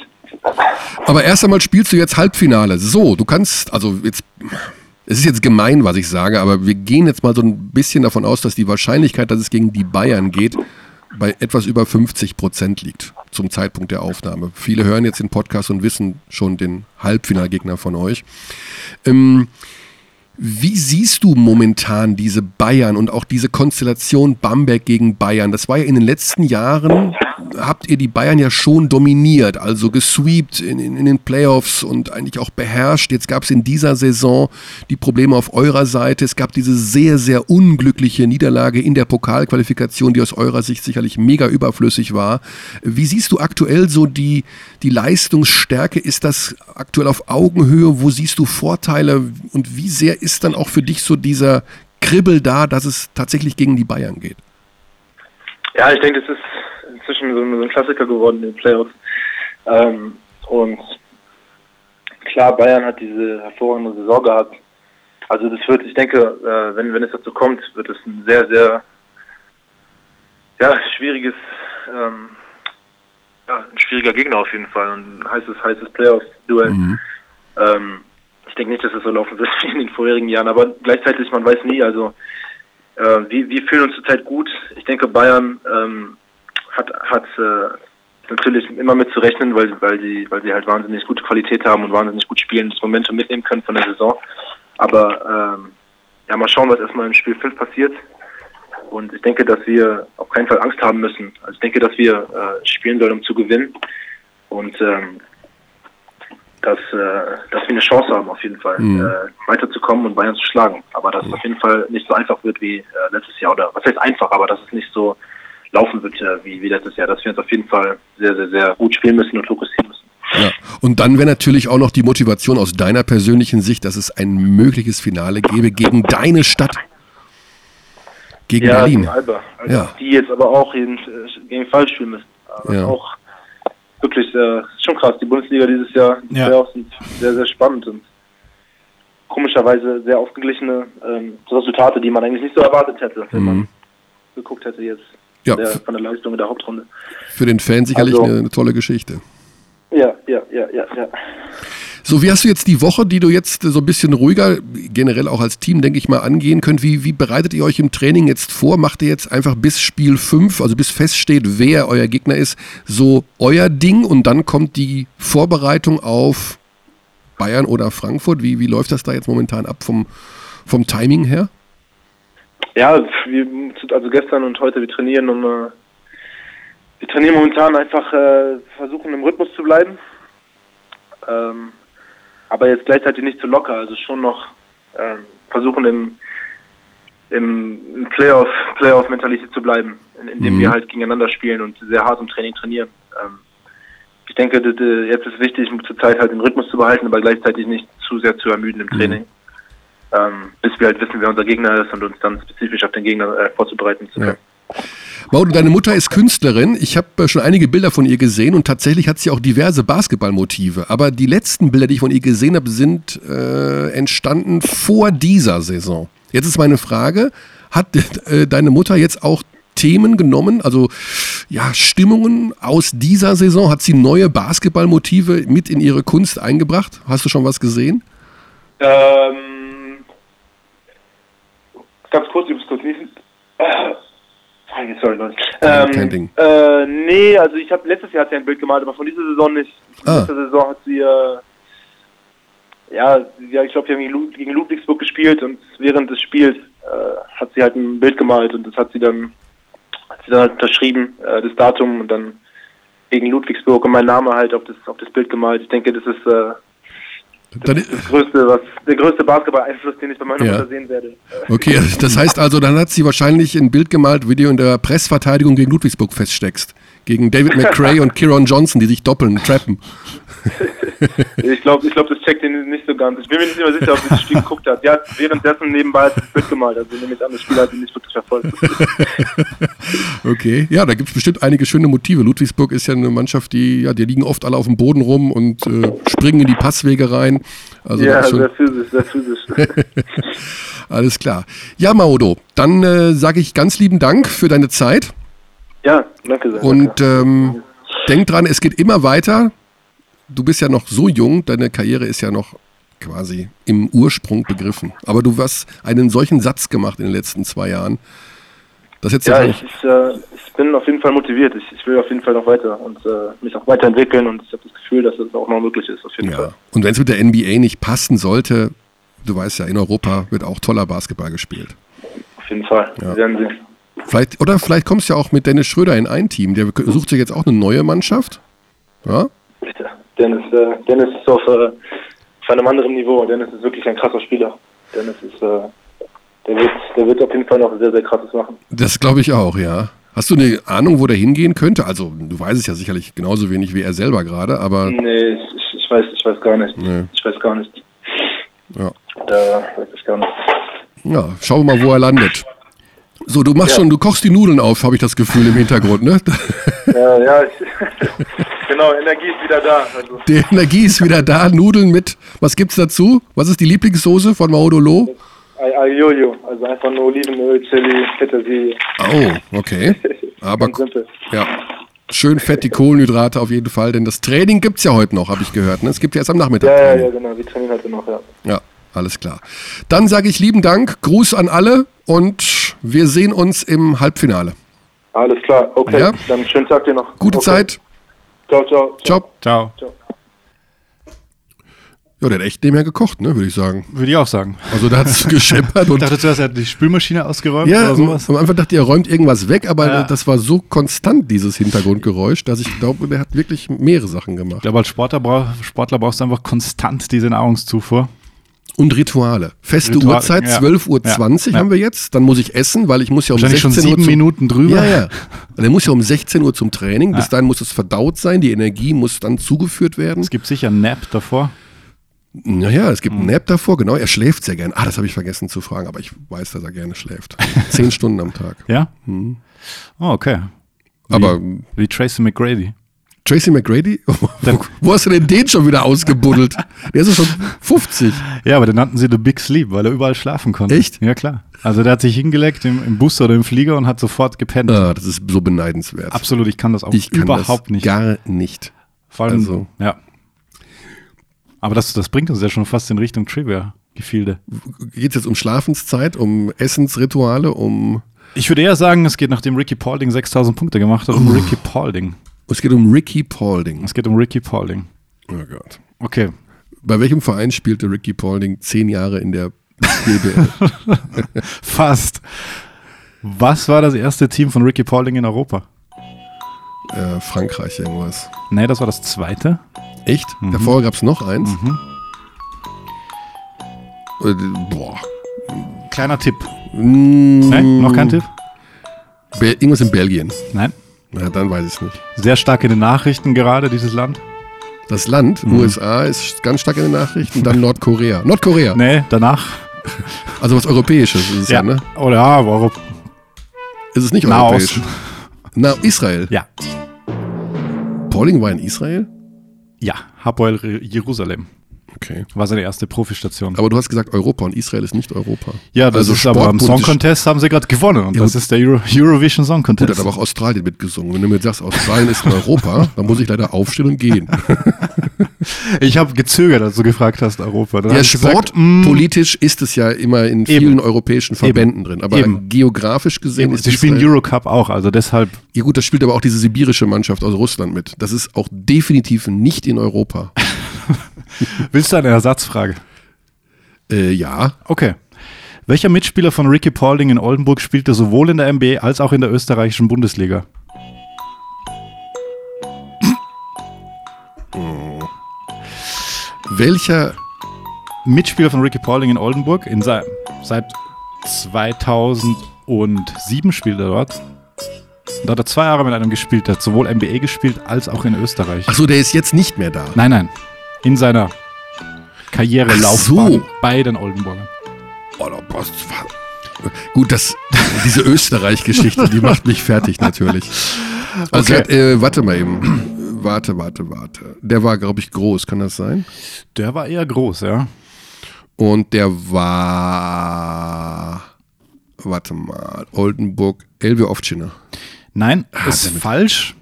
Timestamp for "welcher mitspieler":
545.67-546.31, 556.59-558.51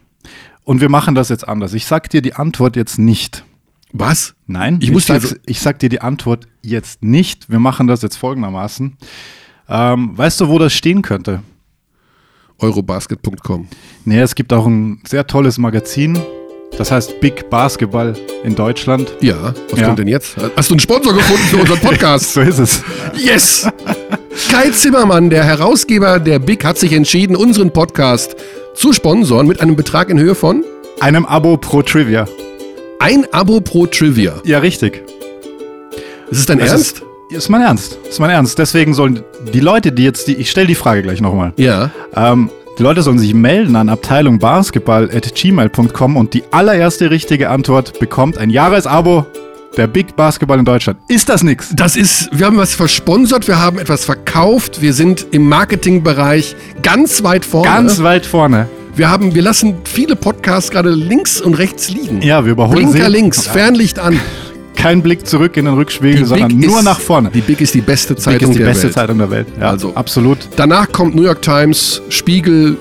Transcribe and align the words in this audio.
Und 0.65 0.83
wir 0.83 0.91
machen 0.91 1.15
das 1.15 1.31
jetzt 1.31 1.49
anders. 1.49 1.73
Ich 1.73 1.87
sag 1.87 2.11
dir 2.11 2.21
die 2.21 2.35
Antwort 2.35 2.77
jetzt 2.77 2.99
nicht. 2.99 3.45
Was? 3.93 4.35
Nein, 4.47 4.79
Ich 4.81 4.91
dir 4.91 5.01
sag, 5.21 5.41
ich 5.47 5.61
sag 5.61 5.79
dir 5.79 5.89
die 5.89 6.01
Antwort 6.01 6.47
jetzt 6.63 7.03
nicht. 7.03 7.51
Wir 7.51 7.59
machen 7.59 7.87
das 7.87 8.03
jetzt 8.03 8.17
folgendermaßen. 8.17 8.97
Ähm, 9.69 10.17
weißt 10.19 10.41
du, 10.41 10.49
wo 10.49 10.59
das 10.59 10.73
stehen 10.73 11.03
könnte? 11.03 11.43
Eurobasket.com. 12.59 13.69
Nee, 14.05 14.21
es 14.21 14.35
gibt 14.35 14.53
auch 14.53 14.67
ein 14.67 15.01
sehr 15.07 15.27
tolles 15.27 15.59
Magazin. 15.59 16.19
Das 16.79 16.91
heißt 16.91 17.21
Big 17.21 17.51
Basketball 17.51 18.15
in 18.45 18.55
Deutschland. 18.55 19.13
Ja, 19.21 19.53
was 19.71 19.79
Ja. 19.81 19.87
kommt 19.87 19.99
denn 19.99 20.09
jetzt? 20.09 20.37
Hast 20.57 20.71
du 20.71 20.75
einen 20.75 20.81
Sponsor 20.81 21.13
gefunden 21.13 21.43
für 21.45 21.57
unseren 21.59 21.81
Podcast? 21.81 22.33
So 22.33 22.41
ist 22.41 22.59
es. 22.59 22.83
Yes! 23.15 23.69
Kai 24.51 24.71
Zimmermann, 24.71 25.29
der 25.29 25.45
Herausgeber 25.45 26.19
der 26.19 26.39
Big, 26.39 26.65
hat 26.65 26.79
sich 26.79 26.93
entschieden, 26.95 27.37
unseren 27.37 27.73
Podcast 27.73 28.37
zu 28.75 28.93
sponsoren 28.95 29.47
mit 29.47 29.61
einem 29.61 29.77
Betrag 29.77 30.09
in 30.09 30.19
Höhe 30.19 30.35
von 30.35 30.65
Einem 31.01 31.27
Abo 31.27 31.59
pro 31.59 31.83
Trivia. 31.83 32.27
Ein 33.03 33.27
Abo 33.33 33.61
pro 33.61 33.87
Trivia. 33.87 34.35
Ja, 34.45 34.61
richtig. 34.61 35.03
Ist 36.31 36.39
es 36.39 36.47
dein 36.47 36.59
Das 36.59 36.71
Ernst? 36.71 37.03
Ist, 37.31 37.37
ist 37.37 37.49
mein 37.49 37.61
Ernst. 37.63 37.99
Ist 38.09 38.21
mein 38.21 38.31
Ernst. 38.31 38.59
Deswegen 38.59 38.95
sollen 38.95 39.25
die 39.53 39.59
Leute, 39.61 39.91
die 39.91 40.05
jetzt, 40.05 40.29
die, 40.29 40.35
ich 40.37 40.51
stelle 40.51 40.69
die 40.69 40.75
Frage 40.77 41.03
gleich 41.03 41.21
nochmal. 41.21 41.53
ja. 41.57 41.91
Ähm, 42.15 42.51
die 42.79 42.83
Leute 42.85 43.03
sollen 43.03 43.19
sich 43.19 43.35
melden 43.35 43.77
an 43.77 43.91
Abteilung 43.91 44.39
Basketball 44.39 45.11
at 45.15 45.35
gmail.com 45.35 46.17
und 46.17 46.33
die 46.33 46.43
allererste 46.53 47.11
richtige 47.11 47.51
Antwort 47.51 47.99
bekommt 48.01 48.39
ein 48.39 48.49
Jahresabo 48.49 49.27
der 49.77 49.87
Big 49.89 50.17
Basketball 50.17 50.59
in 50.59 50.65
Deutschland. 50.65 50.99
Ist 51.09 51.29
das 51.29 51.43
nix? 51.43 51.69
Das 51.77 51.97
ist, 51.97 52.31
wir 52.33 52.47
haben 52.47 52.57
was 52.57 52.75
versponsert, 52.75 53.47
wir 53.47 53.61
haben 53.61 53.79
etwas 53.79 54.07
verkauft, 54.07 54.81
wir 54.81 54.95
sind 54.95 55.27
im 55.33 55.51
Marketingbereich 55.51 56.57
ganz 56.83 57.23
weit 57.25 57.45
vorne. 57.45 57.69
Ganz 57.69 58.03
weit 58.03 58.25
vorne. 58.25 58.69
Wir 58.95 59.11
haben, 59.11 59.35
wir 59.35 59.43
lassen 59.43 59.77
viele 59.85 60.17
Podcasts 60.17 60.71
gerade 60.71 60.91
links 60.91 61.41
und 61.41 61.55
rechts 61.55 61.91
liegen. 61.91 62.21
Ja, 62.23 62.45
wir 62.45 62.53
überholen 62.53 62.91
Blinker 62.91 63.07
sie. 63.07 63.13
links, 63.13 63.47
Fernlicht 63.47 63.99
an. 63.99 64.19
Kein 64.77 65.01
Blick 65.03 65.27
zurück 65.27 65.57
in 65.57 65.67
den 65.67 65.75
Rückspiegel, 65.75 66.25
sondern 66.27 66.59
nur 66.59 66.79
ist- 66.79 66.85
nach 66.85 66.99
vorne. 66.99 67.31
Die 67.33 67.41
Big 67.41 67.61
ist 67.61 67.73
die 67.75 67.81
beste 67.81 68.15
Big 68.15 68.23
Zeitung 68.23 68.51
ist 68.51 68.55
die 68.57 68.59
der 68.61 68.67
beste 68.67 68.85
Welt. 68.85 68.95
Zeitung 68.95 69.19
der 69.19 69.31
Welt. 69.31 69.47
Ja, 69.61 69.71
Also. 69.71 69.95
absolut. 69.95 70.39
Danach 70.57 70.91
kommt 70.91 71.15
New 71.15 71.23
York 71.23 71.41
Times, 71.43 72.03
Spiegel, 72.09 72.77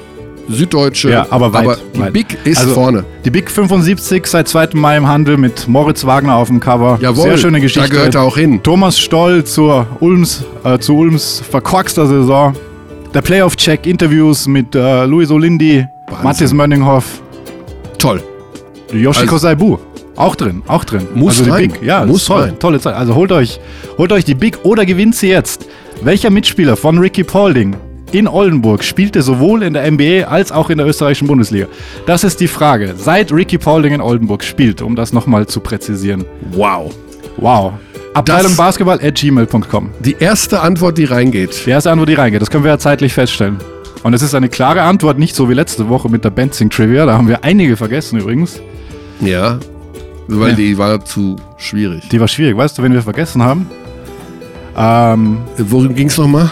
Süddeutsche. 0.50 1.12
Ja, 1.12 1.28
aber 1.30 1.54
weit. 1.54 1.78
die 1.96 2.00
weit. 2.00 2.14
Big 2.14 2.38
ist 2.44 2.58
Also, 2.60 2.74
vorne. 2.74 3.06
Die 3.24 3.30
Big 3.30 3.50
75 3.52 4.26
seit 4.26 4.48
2. 4.48 4.70
Mai 4.74 4.98
im 4.98 5.08
Handel 5.08 5.38
mit 5.38 5.68
Moritz 5.68 6.04
Wagner 6.06 6.36
auf 6.36 6.48
dem 6.48 6.60
Cover. 6.60 6.98
Jawohl, 7.02 7.24
Sehr 7.30 7.38
schöne 7.38 7.62
Geschichte. 7.62 7.88
da 7.88 7.96
gehört 7.96 8.16
er 8.16 8.24
auch 8.24 8.36
hin. 8.36 8.62
Thomas 8.64 8.98
Stoll 9.00 9.44
zur 9.44 9.86
Ulms, 10.00 10.44
äh, 10.64 10.80
zu 10.80 10.96
Ulms 10.98 11.42
verkorkster 11.50 12.08
Saison. 12.08 12.54
Der 13.14 13.22
Playoff-Check, 13.22 13.86
Interviews 13.86 14.48
mit 14.48 14.74
äh, 14.74 15.06
Luis 15.06 15.30
Olindi, 15.30 15.86
Wahnsinn. 16.12 16.24
Mathis 16.24 16.54
Mönninghoff, 16.54 17.22
Toll. 17.98 18.22
Yoshiko 18.94 19.36
Also- 19.36 19.38
Saibu. 19.48 19.78
Auch 20.18 20.36
drin, 20.36 20.62
auch 20.68 20.84
drin. 20.84 21.08
Muss 21.16 21.40
also 21.40 21.46
die 21.46 21.50
rein. 21.52 21.72
Big, 21.72 21.82
ja, 21.84 22.06
Muss 22.06 22.26
toll, 22.26 22.42
rein. 22.44 22.60
tolle 22.60 22.80
Zeit. 22.80 22.96
Also 22.96 23.16
holt 23.16 23.32
euch, 23.32 23.60
holt 23.98 24.12
euch 24.12 24.26
die 24.26 24.36
Big 24.36 24.60
oder 24.64 24.86
gewinnt 24.86 25.16
sie 25.16 25.30
jetzt. 25.30 25.68
Welcher 26.04 26.30
Mitspieler 26.30 26.76
von 26.76 26.98
Ricky 26.98 27.24
Paulding 27.24 27.76
in 28.12 28.28
Oldenburg 28.28 28.84
spielte 28.84 29.22
sowohl 29.22 29.64
in 29.64 29.74
der 29.74 29.90
NBA 29.90 30.26
als 30.28 30.52
auch 30.52 30.70
in 30.70 30.78
der 30.80 30.86
österreichischen 30.88 31.28
Bundesliga? 31.28 31.68
Das 32.06 32.24
ist 32.26 32.40
die 32.42 32.48
Frage. 32.50 32.94
Seit 32.98 33.32
Ricky 33.32 33.58
Paulding 33.58 33.94
in 33.94 34.02
Oldenburg 34.02 34.44
spielt, 34.44 34.82
um 34.82 34.96
das 34.98 35.14
nochmal 35.14 35.48
zu 35.48 35.62
präzisieren. 35.62 36.26
Wow. 36.52 36.94
Wow. 37.38 37.74
Abteilung 38.14 38.56
Basketball 38.58 39.00
at 39.02 39.16
gmail.com. 39.16 39.90
Die 40.02 40.18
erste 40.20 40.60
Antwort, 40.60 40.98
die 40.98 41.06
reingeht. 41.06 41.66
Die 41.66 41.70
erste 41.70 41.90
Antwort, 41.90 42.10
die 42.10 42.16
reingeht. 42.16 42.42
Das 42.42 42.50
können 42.52 42.66
wir 42.66 42.72
ja 42.72 42.78
zeitlich 42.78 43.14
feststellen. 43.14 43.58
Und 44.04 44.14
es 44.14 44.22
ist 44.22 44.34
eine 44.34 44.50
klare 44.50 44.82
Antwort, 44.82 45.20
nicht 45.20 45.36
so 45.36 45.50
wie 45.50 45.54
letzte 45.54 45.88
Woche 45.90 46.10
mit 46.10 46.24
der 46.24 46.32
Benzing 46.32 46.70
Trivia. 46.70 47.06
Da 47.06 47.14
haben 47.18 47.28
wir 47.28 47.44
einige 47.44 47.78
vergessen 47.78 48.20
übrigens. 48.20 48.60
Ja. 49.20 49.60
Weil 50.28 50.50
Ja. 50.52 50.56
die 50.56 50.78
war 50.78 51.04
zu 51.06 51.36
schwierig. 51.58 52.10
Die 52.10 52.20
war 52.20 52.28
schwierig. 52.28 52.58
Weißt 52.58 52.78
du, 52.78 52.84
wenn 52.84 52.94
wir 52.94 53.02
vergessen 53.04 53.44
haben? 53.44 53.68
Ähm, 54.76 55.38
Worum 55.58 55.94
ging 55.94 56.08
es 56.08 56.18
nochmal? 56.18 56.50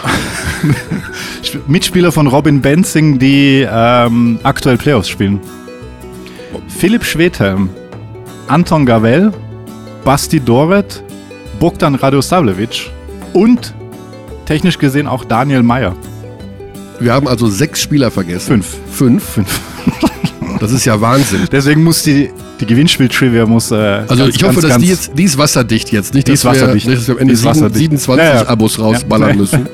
Sp- 1.42 1.64
Mitspieler 1.66 2.12
von 2.12 2.26
Robin 2.26 2.60
Benzing, 2.60 3.18
die 3.18 3.66
ähm, 3.68 4.38
aktuell 4.42 4.76
Playoffs 4.76 5.08
spielen. 5.08 5.40
Philipp 6.68 7.04
Schwedhelm, 7.04 7.70
Anton 8.48 8.84
Gavel, 8.86 9.32
Basti 10.04 10.38
Doret, 10.40 11.02
Bogdan 11.58 11.94
Radosavljevic 11.94 12.90
und 13.32 13.74
technisch 14.46 14.78
gesehen 14.78 15.06
auch 15.06 15.24
Daniel 15.24 15.62
Meyer. 15.62 15.94
Wir 17.00 17.12
haben 17.12 17.26
also 17.26 17.48
sechs 17.48 17.80
Spieler 17.80 18.10
vergessen. 18.10 18.62
Fünf. 18.62 18.76
Fünf? 18.90 19.24
Fünf. 19.24 19.60
Das 20.60 20.72
ist 20.72 20.84
ja 20.84 21.00
Wahnsinn. 21.00 21.48
Deswegen 21.50 21.82
muss 21.82 22.02
die, 22.02 22.30
die 22.60 22.66
Gewinnspiel-Trivia 22.66 23.46
muss. 23.46 23.70
Äh, 23.70 23.76
Also 23.76 24.24
ganz, 24.24 24.34
ich 24.36 24.42
hoffe, 24.42 24.54
ganz, 24.54 24.62
dass 24.62 24.70
ganz, 24.72 24.82
die 24.82 24.88
jetzt, 24.90 25.10
die 25.16 25.22
ist 25.24 25.38
wasserdicht 25.38 25.90
jetzt, 25.90 26.12
nicht, 26.12 26.28
Die 26.28 26.32
dass, 26.32 26.40
ist 26.40 26.44
wasserdicht. 26.44 26.84
Wir, 26.86 26.90
nicht, 26.90 27.00
dass 27.00 27.08
wir 27.08 27.14
am 27.14 27.20
Ende 27.20 27.32
ist 27.32 27.40
sieben, 27.40 27.50
wasserdicht. 27.50 27.78
27 27.90 28.24
Ja, 28.26 28.34
ja. 28.42 28.46
Abos 28.46 28.78
rausballern 28.78 29.28
Ja. 29.30 29.34
müssen. 29.36 29.68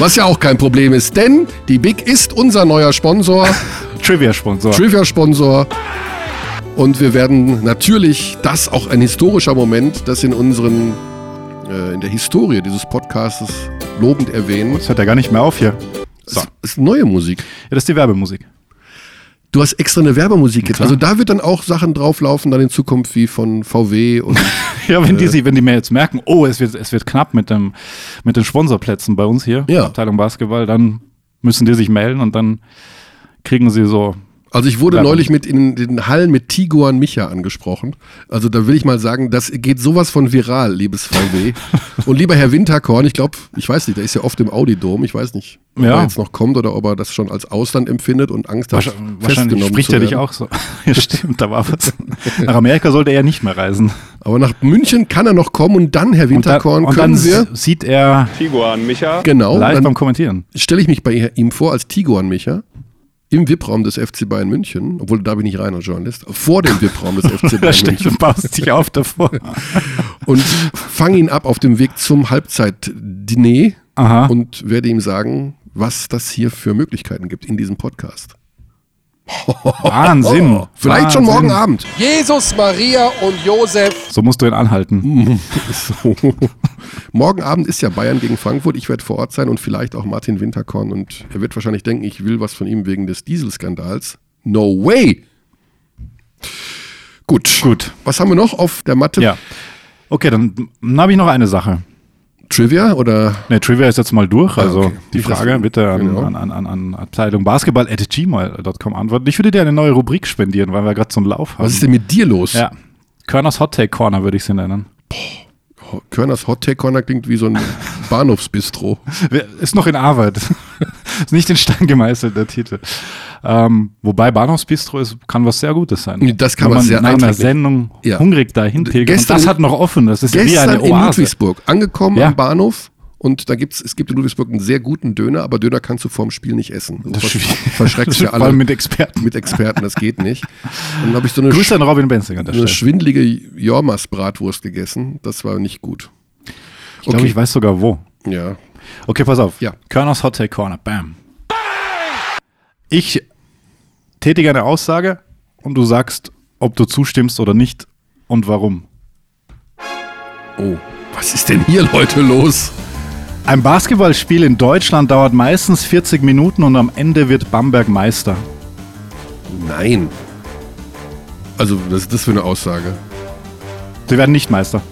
Was 0.00 0.16
ja 0.16 0.24
auch 0.24 0.40
kein 0.40 0.58
Problem 0.58 0.92
ist, 0.92 1.16
denn 1.16 1.46
die 1.68 1.78
Big 1.78 2.08
ist 2.08 2.32
unser 2.32 2.64
neuer 2.64 2.92
Sponsor, 2.92 3.46
Trivia-Sponsor. 4.02 4.72
Trivia-Sponsor. 4.72 5.68
Und 6.74 6.98
wir 6.98 7.14
werden 7.14 7.62
natürlich, 7.62 8.36
das 8.42 8.68
auch 8.68 8.88
ein 8.88 9.00
historischer 9.00 9.54
Moment, 9.54 10.02
das 10.08 10.24
in 10.24 10.32
unseren, 10.34 10.92
äh, 11.70 11.94
in 11.94 12.00
der 12.00 12.10
Historie 12.10 12.60
dieses 12.62 12.82
Podcastes 12.84 13.48
lobend 14.00 14.30
erwähnen. 14.30 14.74
das 14.74 14.88
hört 14.88 14.98
ja 14.98 15.04
gar 15.04 15.14
nicht 15.14 15.32
mehr 15.32 15.42
auf 15.42 15.58
hier. 15.58 15.76
So. 16.26 16.40
Das 16.40 16.72
ist 16.72 16.78
neue 16.78 17.04
Musik. 17.04 17.38
Ja, 17.64 17.70
das 17.70 17.78
ist 17.82 17.88
die 17.88 17.96
Werbemusik. 17.96 18.46
Du 19.52 19.62
hast 19.62 19.74
extra 19.74 20.00
eine 20.02 20.14
Werbemusik 20.16 20.68
jetzt. 20.68 20.80
Also 20.80 20.96
da 20.96 21.16
wird 21.18 21.30
dann 21.30 21.40
auch 21.40 21.62
Sachen 21.62 21.94
drauflaufen, 21.94 22.50
dann 22.50 22.60
in 22.60 22.68
Zukunft 22.68 23.14
wie 23.14 23.26
von 23.26 23.64
VW 23.64 24.20
und 24.20 24.38
Ja, 24.88 25.06
wenn 25.06 25.16
die, 25.16 25.26
sie- 25.28 25.44
wenn 25.44 25.54
die 25.54 25.60
mir 25.62 25.72
jetzt 25.74 25.90
merken, 25.90 26.20
oh, 26.26 26.46
es 26.46 26.60
wird, 26.60 26.74
es 26.74 26.92
wird 26.92 27.06
knapp 27.06 27.32
mit, 27.34 27.48
dem, 27.50 27.72
mit 28.22 28.36
den 28.36 28.44
Sponsorplätzen 28.44 29.16
bei 29.16 29.24
uns 29.24 29.44
hier, 29.44 29.64
Ja. 29.68 29.86
Abteilung 29.86 30.16
Basketball, 30.16 30.66
dann 30.66 31.00
müssen 31.42 31.64
die 31.64 31.74
sich 31.74 31.88
melden 31.88 32.20
und 32.20 32.34
dann 32.34 32.60
kriegen 33.44 33.70
sie 33.70 33.86
so. 33.86 34.14
Also 34.52 34.68
ich 34.68 34.80
wurde 34.80 35.02
neulich 35.02 35.28
mit 35.28 35.44
in 35.44 35.74
den 35.74 36.06
Hallen 36.06 36.30
mit 36.30 36.48
Tiguan 36.48 36.98
Micha 36.98 37.26
angesprochen. 37.26 37.96
Also 38.28 38.48
da 38.48 38.66
will 38.66 38.74
ich 38.76 38.84
mal 38.84 38.98
sagen, 38.98 39.30
das 39.30 39.50
geht 39.52 39.80
sowas 39.80 40.08
von 40.08 40.32
viral, 40.32 40.72
liebes 40.72 41.04
VW. 41.06 41.52
Und 42.06 42.16
lieber 42.16 42.36
Herr 42.36 42.52
Winterkorn, 42.52 43.04
ich 43.06 43.12
glaube, 43.12 43.36
ich 43.56 43.68
weiß 43.68 43.88
nicht, 43.88 43.96
der 43.98 44.04
ist 44.04 44.14
ja 44.14 44.22
oft 44.22 44.38
im 44.40 44.48
Audi-Dom, 44.50 45.02
ich 45.04 45.14
weiß 45.14 45.34
nicht, 45.34 45.58
ob 45.76 45.84
Ja. 45.84 45.96
er 45.96 46.02
jetzt 46.04 46.16
noch 46.16 46.30
kommt 46.32 46.56
oder 46.56 46.74
ob 46.76 46.84
er 46.86 46.94
das 46.96 47.12
schon 47.12 47.30
als 47.30 47.44
Ausland 47.50 47.88
empfindet 47.88 48.30
und 48.30 48.48
Angst 48.48 48.72
hat, 48.72 48.86
Wahrscheinlich, 48.86 49.24
festgenommen 49.26 49.68
spricht 49.68 49.88
zu 49.90 49.96
er 49.96 50.00
dich 50.00 50.14
auch 50.16 50.32
so. 50.32 50.48
Ja, 50.86 50.94
stimmt, 50.94 51.40
da 51.40 51.50
war 51.50 51.66
was. 51.70 51.92
Nach 52.44 52.54
Amerika 52.54 52.92
sollte 52.92 53.10
er 53.10 53.24
nicht 53.24 53.42
mehr 53.42 53.56
reisen. 53.56 53.90
Aber 54.20 54.38
nach 54.38 54.52
München 54.62 55.08
kann 55.08 55.26
er 55.26 55.34
noch 55.34 55.52
kommen 55.52 55.74
und 55.76 55.94
dann, 55.96 56.12
Herr 56.12 56.24
Und, 56.26 56.30
Winterkorn, 56.30 56.84
und 56.84 56.96
dann 56.96 57.12
können 57.12 57.24
wir, 57.24 57.48
sieht 57.52 57.82
er 57.84 58.28
Tiguan, 58.38 58.86
Micha. 58.86 59.22
genau, 59.22 59.58
live 59.58 59.80
beim 59.82 59.94
Kommentieren. 59.94 60.44
stelle 60.54 60.80
ich 60.80 60.86
mich 60.88 61.02
bei 61.02 61.30
ihm 61.34 61.50
vor 61.50 61.72
als 61.72 61.88
Tiguan 61.88 62.28
Micha. 62.28 62.62
Im 63.28 63.48
VIP-Raum 63.48 63.82
des 63.82 63.96
FC 63.96 64.28
Bayern 64.28 64.48
München, 64.48 65.00
obwohl 65.00 65.20
da 65.20 65.34
bin 65.34 65.46
ich 65.46 65.58
reiner 65.58 65.80
Journalist, 65.80 66.24
vor 66.30 66.62
dem 66.62 66.80
VIP-Raum 66.80 67.16
des 67.20 67.26
FC 67.30 67.42
Da 67.50 67.58
Bayern 67.58 67.74
steht 67.74 67.86
München. 67.88 68.10
und 68.12 68.18
baust 68.20 68.56
dich 68.56 68.70
auf 68.70 68.88
davor. 68.90 69.30
und 70.26 70.40
fange 70.40 71.18
ihn 71.18 71.28
ab 71.28 71.44
auf 71.44 71.58
dem 71.58 71.78
Weg 71.80 71.98
zum 71.98 72.30
Halbzeitdiner 72.30 73.72
und 74.28 74.68
werde 74.68 74.88
ihm 74.88 75.00
sagen, 75.00 75.56
was 75.74 76.06
das 76.08 76.30
hier 76.30 76.50
für 76.50 76.72
Möglichkeiten 76.72 77.28
gibt 77.28 77.44
in 77.46 77.56
diesem 77.56 77.76
Podcast. 77.76 78.35
Wahnsinn. 79.82 80.56
Oh, 80.56 80.68
vielleicht 80.74 81.12
schon 81.12 81.26
Wahnsinn. 81.26 81.34
morgen 81.34 81.50
Abend. 81.50 81.86
Jesus, 81.98 82.56
Maria 82.56 83.10
und 83.22 83.44
Josef. 83.44 84.10
So 84.10 84.22
musst 84.22 84.40
du 84.40 84.46
ihn 84.46 84.54
anhalten. 84.54 85.40
So. 85.72 86.14
morgen 87.12 87.42
Abend 87.42 87.66
ist 87.66 87.82
ja 87.82 87.88
Bayern 87.88 88.20
gegen 88.20 88.36
Frankfurt. 88.36 88.76
Ich 88.76 88.88
werde 88.88 89.04
vor 89.04 89.18
Ort 89.18 89.32
sein 89.32 89.48
und 89.48 89.58
vielleicht 89.58 89.94
auch 89.94 90.04
Martin 90.04 90.40
Winterkorn. 90.40 90.92
Und 90.92 91.24
er 91.34 91.40
wird 91.40 91.56
wahrscheinlich 91.56 91.82
denken, 91.82 92.04
ich 92.04 92.24
will 92.24 92.40
was 92.40 92.54
von 92.54 92.66
ihm 92.66 92.86
wegen 92.86 93.06
des 93.06 93.24
Dieselskandals. 93.24 94.18
No 94.44 94.76
way! 94.84 95.24
Gut. 97.26 97.60
Gut. 97.62 97.92
Was 98.04 98.20
haben 98.20 98.30
wir 98.30 98.36
noch 98.36 98.54
auf 98.54 98.82
der 98.84 98.94
Matte? 98.94 99.20
Ja. 99.20 99.36
Okay, 100.08 100.30
dann, 100.30 100.54
dann 100.80 101.00
habe 101.00 101.12
ich 101.12 101.18
noch 101.18 101.26
eine 101.26 101.48
Sache. 101.48 101.82
Trivia 102.48 102.92
oder? 102.94 103.34
Ne, 103.48 103.60
Trivia 103.60 103.88
ist 103.88 103.98
jetzt 103.98 104.12
mal 104.12 104.28
durch. 104.28 104.56
Also 104.58 104.80
okay. 104.80 104.96
die 105.12 105.20
Frage 105.20 105.58
bitte 105.58 105.90
an, 105.90 106.00
genau. 106.00 106.20
an, 106.22 106.36
an, 106.36 106.66
an, 106.66 106.94
Abteilung 106.94 107.44
basketball.gmail.com 107.44 108.94
antworten. 108.94 109.26
Ich 109.28 109.38
würde 109.38 109.50
dir 109.50 109.62
eine 109.62 109.72
neue 109.72 109.92
Rubrik 109.92 110.26
spendieren, 110.26 110.72
weil 110.72 110.84
wir 110.84 110.94
gerade 110.94 111.12
so 111.12 111.20
einen 111.20 111.28
Lauf 111.28 111.58
haben. 111.58 111.64
Was 111.64 111.74
ist 111.74 111.82
denn 111.82 111.90
mit 111.90 112.10
dir 112.10 112.26
los? 112.26 112.52
Ja. 112.52 112.70
Körners 113.26 113.58
Hot 113.60 113.74
Take 113.74 113.88
Corner 113.88 114.22
würde 114.22 114.36
ich 114.36 114.44
sie 114.44 114.54
nennen. 114.54 114.86
Ho- 115.92 116.02
Körners 116.10 116.46
Hot 116.46 116.60
Take 116.62 116.76
Corner 116.76 117.02
klingt 117.02 117.28
wie 117.28 117.36
so 117.36 117.46
ein 117.46 117.58
Bahnhofsbistro. 118.06 118.98
Ist 119.60 119.74
noch 119.74 119.86
in 119.86 119.96
Arbeit. 119.96 120.38
ist 121.24 121.32
nicht 121.32 121.48
in 121.50 121.56
Stein 121.56 121.86
gemeißelt, 121.86 122.36
der 122.36 122.46
Titel. 122.46 122.78
Ähm, 123.44 123.90
wobei 124.02 124.30
Bahnhofsbistro 124.30 124.98
ist, 124.98 125.16
kann 125.28 125.44
was 125.44 125.60
sehr 125.60 125.72
Gutes 125.74 126.02
sein. 126.04 126.34
Das 126.36 126.56
kann 126.56 126.70
Wenn 126.70 126.78
man 126.78 126.84
sehr 126.86 127.00
nach 127.00 127.14
einer. 127.14 127.32
Sendung 127.34 127.90
Ja. 128.04 128.18
hungrig 128.18 128.52
dahin. 128.54 128.86
Und 128.86 128.92
Gestern- 129.06 129.36
das 129.36 129.46
hat 129.46 129.58
noch 129.60 129.72
offen. 129.72 130.06
Das 130.06 130.22
ist 130.22 130.34
wie 130.34 130.38
Gestern 130.38 130.70
eine 130.70 130.86
in 130.86 130.92
Oase. 130.92 131.06
Ludwigsburg 131.20 131.62
angekommen 131.66 132.16
Ja. 132.16 132.28
am 132.28 132.36
Bahnhof 132.36 132.90
und 133.18 133.48
da 133.48 133.54
gibt's, 133.54 133.80
es 133.80 133.94
gibt 133.96 134.10
in 134.10 134.16
Ludwigsburg 134.16 134.50
einen 134.50 134.60
sehr 134.60 134.80
guten 134.80 135.14
Döner, 135.14 135.42
aber 135.42 135.58
Döner 135.58 135.80
kannst 135.80 136.04
du 136.04 136.08
vorm 136.08 136.30
Spiel 136.30 136.54
nicht 136.54 136.70
essen. 136.72 137.02
Das 137.04 137.22
schwierig. 137.22 137.46
verschreckt 137.76 138.14
ja 138.16 138.26
Vor 138.28 138.34
alle 138.34 138.44
allem 138.46 138.56
mit 138.56 138.70
Experten. 138.70 139.22
mit 139.22 139.34
Experten, 139.34 139.82
das 139.82 139.94
geht 139.94 140.18
nicht. 140.22 140.44
Dann 141.04 141.14
habe 141.14 141.26
ich 141.26 141.32
so 141.32 141.40
eine, 141.40 141.50
Grüße 141.50 141.74
an 141.74 141.82
Robin 141.82 142.08
Benzing 142.08 142.38
an 142.38 142.44
der 142.46 142.54
so 142.54 142.60
eine 142.60 142.68
Stelle. 142.68 142.90
schwindelige 142.90 143.22
Jormas-Bratwurst 143.56 144.62
gegessen. 144.62 145.20
Das 145.22 145.44
war 145.44 145.58
nicht 145.58 145.80
gut. 145.82 146.10
Ich 147.06 147.12
glaube, 147.12 147.26
ich 147.28 147.36
weiß 147.36 147.52
sogar 147.52 147.80
wo. 147.80 147.98
Ja. 148.26 148.56
Okay, 149.06 149.22
pass 149.22 149.38
auf. 149.38 149.60
Ja. 149.60 149.74
Körners 149.88 150.24
Hot 150.24 150.34
Take 150.34 150.48
Corner. 150.48 150.76
Bam. 150.76 151.14
Ich 152.88 153.22
tätige 154.18 154.50
eine 154.50 154.64
Aussage 154.64 155.20
und 155.62 155.74
du 155.74 155.84
sagst, 155.84 156.32
ob 156.58 156.74
du 156.74 156.84
zustimmst 156.84 157.38
oder 157.38 157.54
nicht 157.54 157.86
und 158.26 158.48
warum. 158.48 158.88
Oh, 160.58 160.76
was 161.14 161.32
ist 161.32 161.48
denn 161.48 161.64
hier, 161.66 161.88
Leute, 161.92 162.20
los? 162.22 162.72
Ein 163.46 163.62
Basketballspiel 163.62 164.42
in 164.42 164.58
Deutschland 164.58 165.12
dauert 165.12 165.32
meistens 165.32 165.84
40 165.84 166.22
Minuten 166.22 166.64
und 166.64 166.74
am 166.74 166.90
Ende 166.96 167.28
wird 167.28 167.52
Bamberg 167.52 167.88
Meister. 167.88 168.36
Nein. 169.64 170.08
Also, 171.56 171.78
was 171.88 172.02
ist 172.02 172.12
das 172.12 172.24
für 172.24 172.32
eine 172.32 172.42
Aussage? 172.42 172.94
Sie 174.08 174.18
werden 174.18 174.32
nicht 174.32 174.50
Meister. 174.50 174.82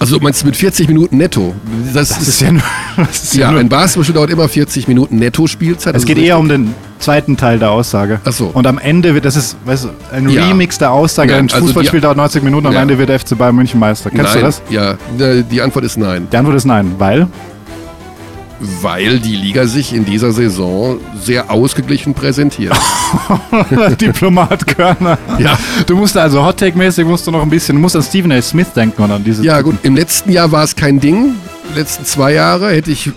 Also, 0.00 0.18
meinst 0.20 0.42
du 0.42 0.46
mit 0.46 0.56
40 0.56 0.86
Minuten 0.88 1.16
netto? 1.16 1.54
Das, 1.92 2.10
Das 2.10 2.28
ist 2.28 2.40
ja 2.40 2.52
nur. 2.52 2.62
Ist 3.10 3.34
ja 3.34 3.50
ja, 3.52 3.58
ein 3.58 3.68
Basketballspiel 3.68 4.14
dauert 4.14 4.30
immer 4.30 4.48
40 4.48 4.86
Minuten 4.88 5.16
netto 5.16 5.46
Spielzeit. 5.46 5.94
es 5.96 6.02
das 6.02 6.06
geht 6.06 6.18
ist 6.18 6.24
eher 6.24 6.38
um 6.38 6.48
den 6.48 6.72
zweiten 7.00 7.36
Teil 7.36 7.58
der 7.58 7.70
Aussage. 7.70 8.20
Ach 8.24 8.32
so. 8.32 8.46
Und 8.46 8.66
am 8.66 8.78
Ende 8.78 9.14
wird, 9.14 9.24
das 9.24 9.34
ist 9.36 9.56
weißt 9.64 9.84
du, 9.84 9.88
ein 10.12 10.28
Ja. 10.28 10.46
Remix 10.46 10.78
der 10.78 10.92
Aussage. 10.92 11.32
Ja, 11.32 11.38
ein 11.38 11.50
also 11.50 11.64
Fußballspiel 11.66 11.98
die- 12.00 12.04
dauert 12.04 12.16
90 12.16 12.42
Minuten, 12.44 12.66
am 12.68 12.72
Ja. 12.74 12.82
Ende 12.82 12.96
wird 12.98 13.08
der 13.08 13.18
FC 13.18 13.36
Bayern 13.36 13.56
München 13.56 13.80
Meister. 13.80 14.10
Kennst 14.10 14.34
nein, 14.34 14.40
du 14.40 14.40
das? 14.46 14.62
Ja, 14.70 14.96
die 15.42 15.60
Antwort 15.60 15.84
ist 15.84 15.96
nein. 15.96 16.28
Die 16.30 16.36
Antwort 16.36 16.56
ist 16.56 16.64
nein, 16.64 16.94
weil 16.98 17.26
Weil 18.60 19.20
die 19.20 19.36
Liga 19.36 19.66
sich 19.66 19.92
in 19.92 20.04
dieser 20.04 20.32
Saison 20.32 20.98
sehr 21.20 21.50
ausgeglichen 21.50 22.12
präsentiert. 22.14 22.74
Diplomat 24.00 24.66
Körner. 24.66 25.18
Ja. 25.38 25.58
Du 25.86 25.96
musst 25.96 26.16
also 26.16 26.42
Hottake-mäßig 26.44 27.04
musst 27.04 27.26
du 27.26 27.30
noch 27.30 27.42
ein 27.42 27.50
bisschen, 27.50 27.76
du 27.76 27.82
musst 27.82 27.94
an 27.96 28.02
Stephen 28.02 28.32
A. 28.32 28.42
Smith 28.42 28.72
denken 28.74 29.02
und 29.02 29.10
an 29.12 29.22
diese. 29.24 29.44
ja, 29.44 29.60
gut, 29.60 29.76
im 29.82 29.94
letzten 29.96 30.32
Jahr 30.32 30.50
war 30.50 30.64
es 30.64 30.74
kein 30.74 30.98
Ding. 31.00 31.34
Die 31.72 31.78
letzten 31.78 32.04
zwei 32.04 32.32
Jahre 32.32 32.70
hätte 32.72 32.90
ich 32.90 33.10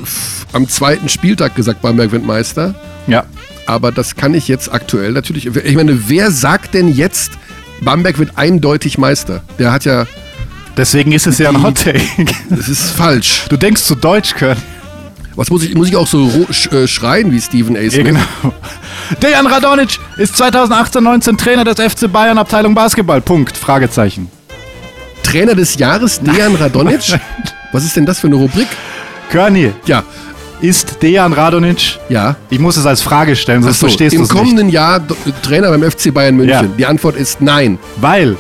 am 0.54 0.68
zweiten 0.68 1.10
Spieltag 1.10 1.56
gesagt, 1.56 1.82
Bamberg 1.82 2.12
wird 2.12 2.26
Meister. 2.26 2.76
Ja. 3.08 3.24
Aber 3.66 3.92
das 3.92 4.16
kann 4.16 4.34
ich 4.34 4.48
jetzt 4.48 4.72
aktuell 4.72 5.12
natürlich. 5.12 5.46
Ich 5.48 5.76
meine, 5.76 6.10
wer 6.10 6.32
sagt 6.32 6.74
denn 6.74 6.88
jetzt, 6.88 7.32
Bamberg 7.82 8.20
wird 8.20 8.38
eindeutig 8.38 8.98
Meister? 8.98 9.42
Der 9.58 9.72
hat 9.72 9.86
ja. 9.86 10.06
Deswegen 10.78 11.12
ist 11.14 11.28
es 11.28 11.38
ja 11.38 11.50
ein 11.50 11.56
Die- 11.56 11.64
Hottake. 11.64 12.02
Das 12.50 12.70
ist 12.70 12.92
falsch. 12.92 13.46
Du 13.50 13.58
denkst 13.58 13.82
zu 13.84 13.96
Deutsch, 13.96 14.36
Körn. 14.36 14.58
Was 15.42 15.50
muss 15.50 15.64
ich, 15.64 15.74
muss 15.74 15.88
ich 15.88 15.96
auch 15.96 16.06
so 16.06 16.30
äh, 16.72 16.88
schreien 16.88 17.32
wie 17.32 17.42
Stephen 17.42 17.76
A. 17.76 17.80
Smith? 17.80 17.96
Ja, 17.96 18.04
genau. 18.04 18.20
Dejan 19.24 19.48
Radonic 19.48 19.98
ist 20.18 20.36
2018-19 20.40 21.36
Trainer 21.36 21.64
des 21.64 21.80
FC 21.80 22.12
Bayern 22.12 22.38
Abteilung 22.38 22.76
Basketball. 22.76 23.22
Punkt. 23.22 23.58
Fragezeichen. 23.58 24.30
Trainer 25.24 25.56
des 25.56 25.80
Jahres, 25.80 26.20
Dejan 26.20 26.54
Radonic? 26.54 27.20
Was 27.72 27.84
ist 27.84 27.96
denn 27.96 28.06
das 28.06 28.20
für 28.20 28.28
eine 28.28 28.36
Rubrik? 28.36 28.68
Körni, 29.32 29.72
Ja, 29.88 30.04
ist 30.62 31.02
Dejan 31.02 31.34
Radonic? 31.34 31.98
ja. 32.10 32.36
Ich 32.52 32.60
muss 32.60 32.78
es 32.78 32.86
als 32.86 33.02
Frage 33.02 33.36
stellen, 33.36 33.64
sonst 33.64 33.78
Ach 33.78 33.80
so, 33.80 33.88
verstehst 33.88 34.14
du 34.14 34.18
Im 34.18 34.24
es 34.26 34.30
nicht. 34.30 34.38
kommenden 34.40 34.70
Jahr 34.70 35.02
Trainer 35.42 35.72
beim 35.72 35.82
FC 35.90 36.14
Bayern 36.14 36.36
München. 36.36 36.54
Ja. 36.54 36.76
Die 36.78 36.86
Antwort 36.86 37.16
ist 37.16 37.42
nein. 37.42 37.80
Weil 37.96 38.38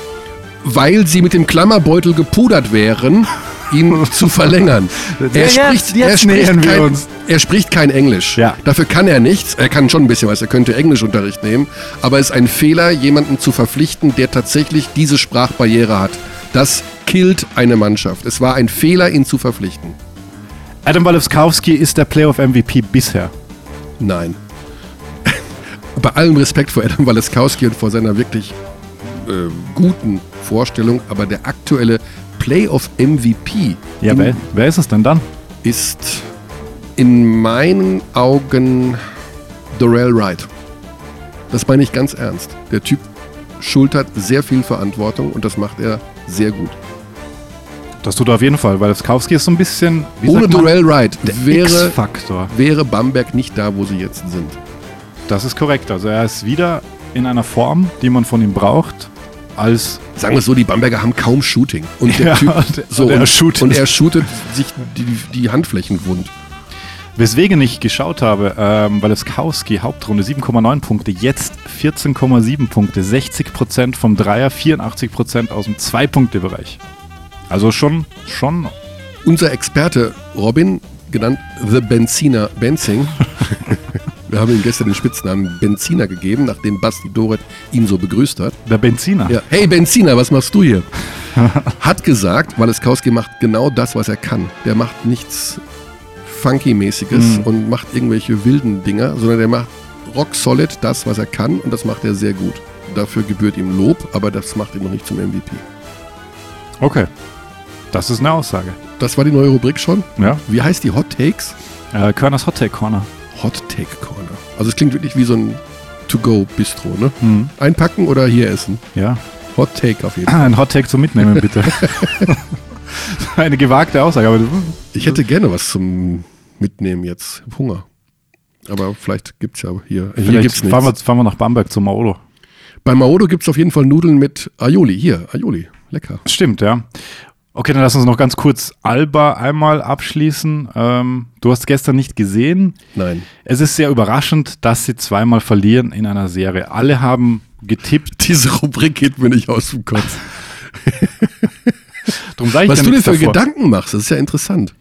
Weil 0.64 1.08
sie 1.08 1.22
mit 1.22 1.34
dem 1.34 1.48
Klammerbeutel 1.48 2.14
gepudert 2.14 2.72
wären, 2.72 3.26
ihn 3.72 4.06
zu 4.12 4.30
verlängern. 4.30 4.90
Ja, 5.34 5.72
jetzt- 5.72 5.96
jetzt 5.96 6.26
nähern 6.26 6.64
wir 6.64 6.72
kein, 6.72 6.98
er 7.28 7.40
spricht 7.40 7.72
kein 7.72 7.90
Englisch. 7.90 8.38
Ja. 8.38 8.56
Dafür 8.64 8.86
kann 8.86 9.08
er 9.08 9.20
nichts. 9.20 9.56
Er 9.56 9.70
kann 9.70 9.90
schon 9.90 10.04
ein 10.04 10.08
bisschen 10.08 10.28
was. 10.30 10.42
Er 10.42 10.48
könnte 10.48 10.76
Englischunterricht 10.76 11.44
nehmen. 11.44 11.68
Aber 12.02 12.20
es 12.20 12.28
ist 12.28 12.32
ein 12.36 12.48
Fehler, 12.48 12.92
jemanden 12.92 13.40
zu 13.40 13.52
verpflichten, 13.52 14.14
der 14.16 14.30
tatsächlich 14.30 14.90
diese 14.96 15.18
Sprachbarriere 15.18 16.00
hat. 16.00 16.12
Das 16.54 16.84
killt 17.08 17.46
eine 17.56 17.76
Mannschaft. 17.76 18.26
Es 18.26 18.40
war 18.42 18.56
ein 18.56 18.70
Fehler, 18.70 19.10
ihn 19.10 19.26
zu 19.26 19.38
verpflichten. 19.38 19.94
Adam 20.86 21.06
Walewskowski 21.06 21.74
ist 21.74 21.98
der 21.98 22.06
Playoff-MVP 22.06 22.82
bisher. 22.82 23.30
Nein. 24.00 24.36
Bei 26.02 26.10
allem 26.12 26.36
Respekt 26.38 26.72
vor 26.72 26.84
Adam 26.84 27.06
Waleskowski 27.06 27.68
und 27.68 27.76
vor 27.76 27.92
seiner 27.92 28.18
wirklich 28.18 28.54
äh, 29.28 29.50
guten 29.76 30.20
Vorstellung, 30.44 31.02
aber 31.10 31.26
der 31.26 31.40
aktuelle 31.46 32.00
Playoff-MVP 32.40 33.76
Ja, 34.02 34.18
wer, 34.18 34.36
wer 34.54 34.68
ist 34.68 34.78
es 34.78 34.88
denn 34.88 35.04
dann? 35.04 35.22
ist 35.64 36.24
in 36.96 37.42
meinen 37.42 38.02
Augen 38.14 38.96
Dorel 39.80 40.16
Wright. 40.16 40.48
Das 41.52 41.68
meine 41.68 41.84
ich 41.84 41.92
ganz 41.92 42.14
ernst. 42.14 42.56
Der 42.72 42.82
Typ 42.82 43.00
schultert 43.60 44.08
sehr 44.16 44.42
viel 44.42 44.64
Verantwortung 44.64 45.32
und 45.32 45.46
das 45.46 45.58
macht 45.58 45.80
er 45.80 46.00
sehr 46.28 46.52
gut. 46.52 46.70
Das 48.04 48.16
tut 48.16 48.28
er 48.30 48.36
auf 48.36 48.42
jeden 48.42 48.58
Fall. 48.58 48.80
Walewskowski 48.80 49.36
ist 49.36 49.46
so 49.46 49.52
ein 49.52 49.58
bisschen. 49.58 50.06
wie 50.22 50.30
Ohne 50.30 50.48
Dorel 50.48 50.86
Wright 50.88 51.18
wäre, 51.46 51.92
wäre 52.58 52.84
Bamberg 52.84 53.36
nicht 53.36 53.56
da, 53.58 53.76
wo 53.76 53.86
sie 53.86 53.98
jetzt 53.98 54.28
sind. 54.32 54.50
Das 55.28 55.46
ist 55.46 55.56
korrekt. 55.56 55.92
Also 55.92 56.08
er 56.08 56.26
ist 56.26 56.44
wieder 56.46 56.82
in 57.14 57.26
einer 57.26 57.44
Form, 57.44 57.90
die 58.02 58.10
man 58.10 58.26
von 58.26 58.42
ihm 58.42 58.54
braucht, 58.54 59.10
als 59.58 60.00
Sagen 60.16 60.36
wir 60.36 60.40
es 60.40 60.46
so, 60.46 60.54
die 60.54 60.64
Bamberger 60.64 61.02
haben 61.02 61.16
kaum 61.16 61.42
Shooting. 61.42 61.84
Und 62.00 62.18
der 62.20 62.28
Ja, 62.28 62.36
Typ, 62.36 62.56
und 62.68 62.78
er- 62.78 62.84
so, 62.90 63.04
und 63.06 63.10
er 63.12 63.26
shootet. 63.26 63.62
und 63.64 63.76
er 63.78 63.86
shootet 63.86 64.26
sich 64.54 64.68
die, 64.98 65.06
die 65.34 65.50
Handflächen 65.50 66.06
wund. 66.06 66.30
Weswegen 67.18 67.60
ich 67.60 67.80
geschaut 67.82 68.22
habe, 68.22 68.56
ähm, 68.58 69.02
Walewskowski, 69.02 69.78
Hauptrunde 69.80 70.24
7,9 70.24 70.80
Punkte, 70.80 71.12
jetzt 71.12 71.54
14,7 71.82 72.70
Punkte, 72.70 73.02
60% 73.04 73.96
vom 73.98 74.16
Dreier, 74.16 74.50
84% 74.50 75.52
aus 75.52 75.66
dem 75.66 75.78
Zwei-Punkte-Bereich. 75.78 76.80
Also 77.50 77.72
schon, 77.74 78.06
schon, 78.28 78.68
Unser 79.26 79.52
Experte 79.52 80.14
Robin, 80.36 80.80
genannt 81.12 81.38
The 81.70 81.82
Benziner 81.82 82.50
Benzing, 82.60 83.06
wir 84.32 84.40
haben 84.40 84.52
ihm 84.52 84.64
gestern 84.64 84.88
den 84.88 84.96
Spitznamen 84.96 85.58
Benziner 85.60 86.08
gegeben, 86.08 86.46
nachdem 86.46 86.80
Basti 86.82 87.10
Doret 87.14 87.42
ihn 87.72 87.86
so 87.86 87.98
begrüßt 87.98 88.40
hat. 88.40 88.54
der 88.70 88.78
Benziner. 88.80 89.30
Ja, 89.30 89.42
hey 89.50 89.68
Benziner, 89.68 90.16
was 90.18 90.32
machst 90.32 90.56
du 90.56 90.64
hier? 90.64 90.82
Hat 91.80 92.04
gesagt, 92.04 92.58
Waleskowski 92.60 93.12
macht 93.12 93.30
genau 93.40 93.70
das, 93.70 93.96
was 93.96 94.08
er 94.10 94.18
kann. 94.18 94.50
Der 94.66 94.74
macht 94.76 95.06
nichts 95.06 95.60
Funky-mäßiges 96.42 97.40
Mhm. 97.40 97.44
und 97.44 97.70
macht 97.70 97.88
irgendwelche 97.94 98.44
wilden 98.46 98.84
Dinger, 98.84 99.16
sondern 99.18 99.38
der 99.38 99.48
macht 99.48 99.68
rock 100.16 100.34
solid 100.34 100.78
das, 100.82 101.06
was 101.06 101.18
er 101.18 101.26
kann 101.26 101.60
und 101.60 101.72
das 101.72 101.86
macht 101.86 102.04
er 102.04 102.14
sehr 102.16 102.34
gut. 102.34 102.54
Dafür 102.96 103.24
gebührt 103.24 103.58
ihm 103.58 103.78
Lob, 103.78 104.10
aber 104.14 104.32
das 104.32 104.56
macht 104.56 104.76
ihn 104.76 104.84
noch 104.84 104.92
nicht 104.92 105.06
zum 105.06 105.18
MVP. 105.18 105.52
Okay. 106.80 107.06
Das 107.92 108.10
ist 108.10 108.20
eine 108.20 108.32
Aussage. 108.32 108.74
Das 109.00 109.18
war 109.18 109.24
die 109.26 109.32
neue 109.32 109.50
Rubrik 109.50 109.80
schon. 109.80 110.04
Ja. 110.18 110.38
Wie 110.48 110.62
heißt 110.62 110.84
die? 110.84 110.92
Hot 110.92 111.10
Takes? 111.18 111.54
Äh, 111.94 112.12
Körners 112.14 112.48
Hot 112.48 112.56
Take 112.56 112.72
Corner. 112.72 113.06
Hot 113.44 113.62
Take 113.70 113.96
Corner. 114.02 114.21
Also 114.62 114.70
es 114.70 114.76
klingt 114.76 114.94
wirklich 114.94 115.16
wie 115.16 115.24
so 115.24 115.34
ein 115.34 115.56
To-Go-Bistro, 116.08 116.90
ne? 117.00 117.12
Mhm. 117.20 117.50
Einpacken 117.60 118.08
oder 118.08 118.28
hier 118.28 118.48
essen? 118.48 118.78
Ja. 118.94 119.18
Hot 119.58 119.74
Take 119.74 120.06
auf 120.06 120.18
jeden 120.18 120.30
Fall. 120.30 120.40
Ein 120.40 120.56
Hot 120.56 120.70
Take 120.70 120.88
zum 120.88 121.02
Mitnehmen, 121.02 121.34
bitte. 121.42 121.64
eine 123.38 123.58
gewagte 123.58 124.04
Aussage, 124.04 124.28
aber 124.28 124.40
Ich 124.94 125.08
hätte 125.08 125.24
gerne 125.24 125.52
was 125.52 125.70
zum 125.70 126.24
Mitnehmen 126.60 127.04
jetzt. 127.04 127.40
Ich 127.40 127.52
hab 127.52 127.58
Hunger. 127.58 127.86
Aber 128.70 128.94
vielleicht 128.94 129.40
gibt 129.40 129.56
es 129.56 129.64
ja 129.64 129.72
hier. 129.88 130.14
hier 130.14 130.26
vielleicht 130.26 130.42
gibt's 130.44 130.62
nichts. 130.62 130.70
fahren 130.70 130.86
wir, 130.86 130.94
fahren 130.94 131.18
wir 131.18 131.24
nach 131.24 131.34
Bamberg 131.34 131.72
zum 131.72 131.86
Maolo. 131.86 132.18
Bei 132.84 132.94
Maodo 132.94 133.26
gibt 133.26 133.42
es 133.42 133.50
auf 133.50 133.58
jeden 133.58 133.72
Fall 133.72 133.88
Nudeln 133.88 134.20
mit 134.20 134.52
Aioli. 134.60 134.96
Hier, 134.96 135.26
Aioli. 135.32 135.70
Lecker. 135.90 136.20
Stimmt, 136.28 136.62
ja. 136.62 136.84
Okay, 137.54 137.74
dann 137.74 137.82
lass 137.82 137.96
uns 137.96 138.06
noch 138.06 138.16
ganz 138.16 138.38
kurz 138.38 138.72
Alba 138.82 139.34
einmal 139.34 139.82
abschließen. 139.82 140.70
Ähm, 140.74 141.26
du 141.42 141.52
hast 141.52 141.68
gestern 141.68 141.98
nicht 141.98 142.16
gesehen. 142.16 142.76
Nein. 142.96 143.24
Es 143.44 143.60
ist 143.60 143.76
sehr 143.76 143.90
überraschend, 143.90 144.64
dass 144.64 144.86
sie 144.86 144.96
zweimal 144.96 145.42
verlieren 145.42 145.92
in 145.92 146.06
einer 146.06 146.30
Serie. 146.30 146.72
Alle 146.72 147.02
haben 147.02 147.42
getippt. 147.62 148.12
Diese 148.28 148.52
Rubrik 148.60 148.96
geht 148.96 149.18
mir 149.18 149.30
nicht 149.30 149.50
aus 149.50 149.72
dem 149.72 149.84
Kopf. 149.84 150.18
Was 152.38 152.82
du 152.82 152.90
dir 152.90 153.04
für 153.04 153.12
davor. 153.12 153.34
Gedanken 153.34 153.70
machst, 153.70 153.94
das 153.94 154.04
ist 154.04 154.10
ja 154.10 154.18
interessant. 154.18 154.74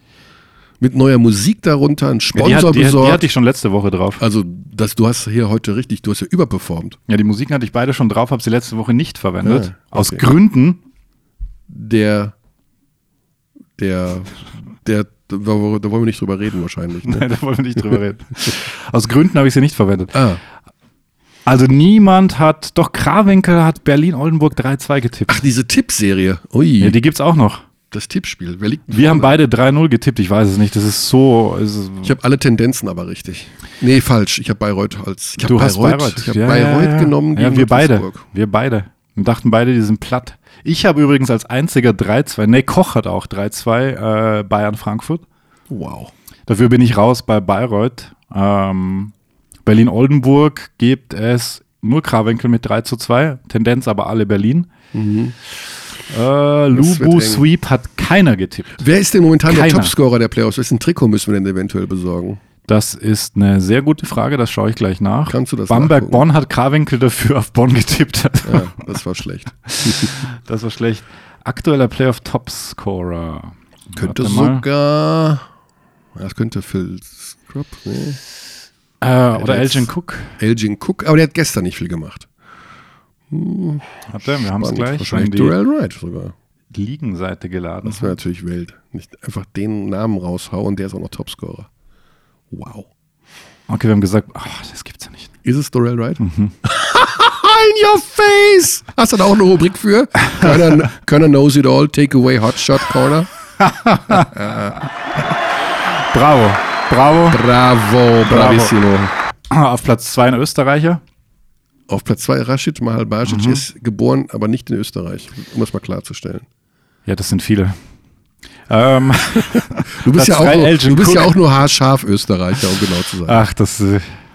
Mit 0.79 0.95
neuer 0.95 1.19
Musik 1.19 1.61
darunter, 1.61 2.09
ein 2.09 2.13
Ja, 2.13 2.17
die, 2.17 2.25
Sponsor 2.25 2.55
hat, 2.55 2.63
die, 2.75 2.79
die 2.79 2.85
besorgt. 2.85 3.11
hatte 3.11 3.25
ich 3.27 3.31
schon 3.31 3.43
letzte 3.43 3.71
Woche 3.71 3.91
drauf. 3.91 4.19
also, 4.19 4.43
das, 4.45 4.95
du 4.95 5.05
hast 5.05 5.29
hier 5.29 5.47
heute 5.49 5.75
richtig, 5.75 6.01
du 6.01 6.09
hast 6.09 6.21
ja 6.21 6.27
überperformt. 6.31 6.97
Ja, 7.07 7.17
die 7.17 7.23
Musiken 7.23 7.53
hatte 7.53 7.65
ich 7.65 7.71
beide 7.71 7.93
schon 7.93 8.09
drauf, 8.09 8.31
habe 8.31 8.41
sie 8.41 8.49
letzte 8.49 8.77
Woche 8.77 8.93
nicht 8.95 9.19
verwendet. 9.19 9.75
Aus 9.91 10.11
okay. 10.11 10.25
Gründen. 10.25 10.79
Der, 11.67 12.33
der, 13.81 14.21
der, 14.87 15.03
da 15.27 15.37
wollen 15.37 15.81
wir 15.83 16.05
nicht 16.05 16.21
drüber 16.21 16.39
reden 16.39 16.61
wahrscheinlich. 16.61 17.03
Ne? 17.05 17.17
Nein, 17.19 17.29
da 17.31 17.41
wollen 17.41 17.57
wir 17.57 17.63
nicht 17.65 17.81
drüber 17.81 17.99
reden. 18.01 18.19
Aus 18.91 19.07
Gründen 19.07 19.37
habe 19.37 19.47
ich 19.47 19.53
sie 19.53 19.61
nicht 19.61 19.75
verwendet. 19.75 20.15
Ah, 20.15 20.35
Also 21.45 21.65
niemand 21.65 22.39
hat, 22.39 22.77
doch 22.77 22.91
Krawinkel 22.91 23.63
hat 23.63 23.83
Berlin-Oldenburg 23.83 24.53
3-2 24.59 25.01
getippt. 25.01 25.31
ach, 25.33 25.39
diese 25.39 25.67
Tippserie. 25.67 26.39
Ui, 26.53 26.65
ja, 26.79 26.89
die 26.89 27.01
gibt's 27.01 27.21
auch 27.21 27.35
noch. 27.35 27.61
das 27.91 28.07
Tippspiel. 28.07 28.57
Wer 28.59 28.69
liegt 28.69 28.83
Wir 28.87 29.09
haben 29.09 29.21
beide 29.21 29.45
3-0 29.45 29.89
getippt, 29.89 30.19
ich 30.19 30.29
weiß 30.29 30.47
es 30.47 30.57
nicht. 30.57 30.75
Das 30.75 30.83
ist 30.83 31.09
so. 31.09 31.57
Es 31.61 31.75
ist, 31.75 31.91
Ich 32.03 32.09
habe 32.11 32.23
alle 32.23 32.37
Tendenzen 32.37 32.87
aber 32.89 33.07
richtig. 33.07 33.47
Nee, 33.81 33.99
falsch. 34.01 34.39
Ich 34.39 34.49
habe 34.49 34.59
Bayreuth 34.59 34.97
als. 35.05 35.35
Ich 35.37 35.43
hab 35.43 35.49
du 35.49 35.59
hast 35.61 35.77
Bayreuth. 35.77 36.15
Ich 36.19 36.29
habe 36.29 36.39
Ja, 36.39 36.47
Bayreuth 36.47 36.83
ja, 36.85 36.97
genommen. 36.99 37.37
Ja, 37.37 37.45
gegen 37.49 37.57
wir 37.57 37.65
beide. 37.67 38.11
Wir 38.33 38.47
beide. 38.47 38.85
Und 39.15 39.27
dachten 39.27 39.49
beide, 39.51 39.73
die 39.73 39.81
sind 39.81 39.99
platt. 39.99 40.37
Ich 40.63 40.85
habe 40.85 41.01
übrigens 41.01 41.29
als 41.29 41.45
einziger 41.45 41.91
3-2. 41.91 42.47
Nee, 42.47 42.63
Koch 42.63 42.95
hat 42.95 43.07
auch 43.07 43.27
3-2 43.27 44.39
äh, 44.39 44.43
Bayern-Frankfurt. 44.43 45.21
Wow. 45.69 46.11
Dafür 46.45 46.69
bin 46.69 46.81
ich 46.81 46.97
raus 46.97 47.23
bei 47.23 47.39
Bayreuth. 47.39 48.13
Ähm, 48.33 49.13
Berlin-Oldenburg 49.65 50.71
gibt 50.77 51.13
es 51.13 51.63
nur 51.81 52.01
Krawinkel 52.01 52.49
mit 52.49 52.67
3 52.67 52.81
zu 52.81 52.95
2, 52.95 53.39
Tendenz 53.47 53.87
aber 53.87 54.07
alle 54.07 54.25
Berlin. 54.25 54.67
Äh, 56.13 56.17
wird 56.17 56.99
Lubu. 56.99 57.19
Sweep 57.19 57.69
hat 57.69 57.97
keiner 57.97 58.35
getippt. 58.35 58.69
Wer 58.83 58.99
ist 58.99 59.13
denn 59.13 59.23
momentan 59.23 59.55
der 59.55 59.63
Keiner. 59.63 59.75
Topscorer 59.75 60.19
der 60.19 60.27
Playoffs? 60.27 60.57
Wessen 60.57 60.79
Trikot 60.79 61.07
müssen 61.07 61.31
wir 61.31 61.39
denn 61.39 61.49
eventuell 61.49 61.87
besorgen? 61.87 62.39
Das 62.71 62.93
ist 62.93 63.35
eine 63.35 63.59
sehr 63.59 63.81
gute 63.81 64.05
Frage, 64.05 64.37
das 64.37 64.49
schaue 64.49 64.69
ich 64.69 64.77
gleich 64.77 65.01
nach. 65.01 65.29
Kannst 65.29 65.51
du 65.51 65.57
das 65.57 65.67
Bamberg-Bonn 65.67 66.31
hat 66.31 66.49
Krawinkel 66.49 66.99
dafür 66.99 67.39
auf 67.39 67.51
Bonn 67.51 67.73
getippt. 67.73 68.29
Ja, 68.49 68.71
das 68.87 69.05
war 69.05 69.13
schlecht. 69.13 69.53
Das 70.47 70.63
war 70.63 70.71
schlecht. 70.71 71.03
Aktueller 71.43 71.89
Playoff-Topscorer. 71.89 73.51
Könnte 73.97 74.23
Warte 74.23 74.35
mal. 74.35 74.55
sogar. 74.55 75.41
Das 76.15 76.33
könnte 76.33 76.61
Phil 76.61 76.97
Scrub, 77.03 77.67
nee. 77.83 78.13
Äh, 79.01 79.35
oder 79.35 79.57
Elgin 79.57 79.85
Cook. 79.93 80.17
Elgin 80.39 80.77
Cook, 80.81 81.05
aber 81.05 81.17
der 81.17 81.27
hat 81.27 81.33
gestern 81.33 81.63
nicht 81.63 81.75
viel 81.75 81.89
gemacht. 81.89 82.29
Warte, 83.31 84.41
wir 84.41 84.49
haben 84.49 84.63
es 84.63 84.73
gleich. 84.73 84.97
Wahrscheinlich 84.97 85.31
Durrell 85.31 85.67
Wright 85.67 85.91
sogar. 85.91 86.35
Liegenseite 86.73 87.49
geladen. 87.49 87.89
Das 87.89 88.01
wäre 88.01 88.13
natürlich 88.13 88.45
wild. 88.45 88.75
Nicht 88.93 89.21
einfach 89.25 89.43
den 89.57 89.89
Namen 89.89 90.17
raushauen, 90.17 90.77
der 90.77 90.85
ist 90.85 90.93
auch 90.93 91.01
noch 91.01 91.09
Topscorer. 91.09 91.69
Wow. 92.51 92.85
Okay, 93.67 93.87
wir 93.87 93.91
haben 93.93 94.01
gesagt, 94.01 94.27
ach, 94.33 94.47
das 94.69 94.83
gibt's 94.83 95.05
ja 95.05 95.11
nicht. 95.11 95.31
Ist 95.43 95.55
es 95.55 95.71
Durrell 95.71 95.97
Wright? 95.97 96.19
Mhm. 96.19 96.51
In 97.61 97.85
your 97.85 97.99
face! 97.99 98.83
Hast 98.97 99.13
du 99.13 99.17
da 99.17 99.23
auch 99.25 99.33
eine 99.33 99.43
Rubrik 99.43 99.77
für? 99.77 100.07
Keiner, 100.41 100.89
keiner 101.05 101.27
knows 101.27 101.55
it 101.55 101.65
all, 101.67 101.87
take 101.87 102.17
away 102.17 102.39
Hotshot 102.39 102.81
Corner. 102.91 103.25
Bravo. 106.13 106.49
Bravo. 106.89 107.29
Bravo, 107.37 108.25
bravissimo. 108.29 108.97
Auf 109.49 109.83
Platz 109.83 110.11
2 110.13 110.27
ein 110.29 110.33
Österreicher. 110.35 111.01
Auf 111.87 112.03
Platz 112.03 112.23
2 112.23 112.41
Rashid 112.43 112.81
Mahalbajic 112.81 113.45
Mhm. 113.45 113.53
ist 113.53 113.75
geboren, 113.83 114.27
aber 114.31 114.47
nicht 114.47 114.69
in 114.69 114.77
Österreich, 114.77 115.29
um 115.53 115.59
das 115.59 115.73
mal 115.73 115.79
klarzustellen. 115.79 116.41
Ja, 117.05 117.15
das 117.15 117.29
sind 117.29 117.41
viele. 117.41 117.73
Ähm, 118.71 119.11
Du 120.05 120.11
bist, 120.13 120.27
ja 120.29 120.37
auch, 120.37 120.55
nur, 120.55 120.77
du 120.77 120.95
bist 120.95 121.13
ja 121.13 121.21
auch 121.21 121.35
nur 121.35 121.51
haarscharf 121.51 122.03
Österreicher, 122.03 122.69
um 122.69 122.79
genau 122.79 123.01
zu 123.01 123.17
sein. 123.17 123.29
ach, 123.29 123.53
das. 123.53 123.83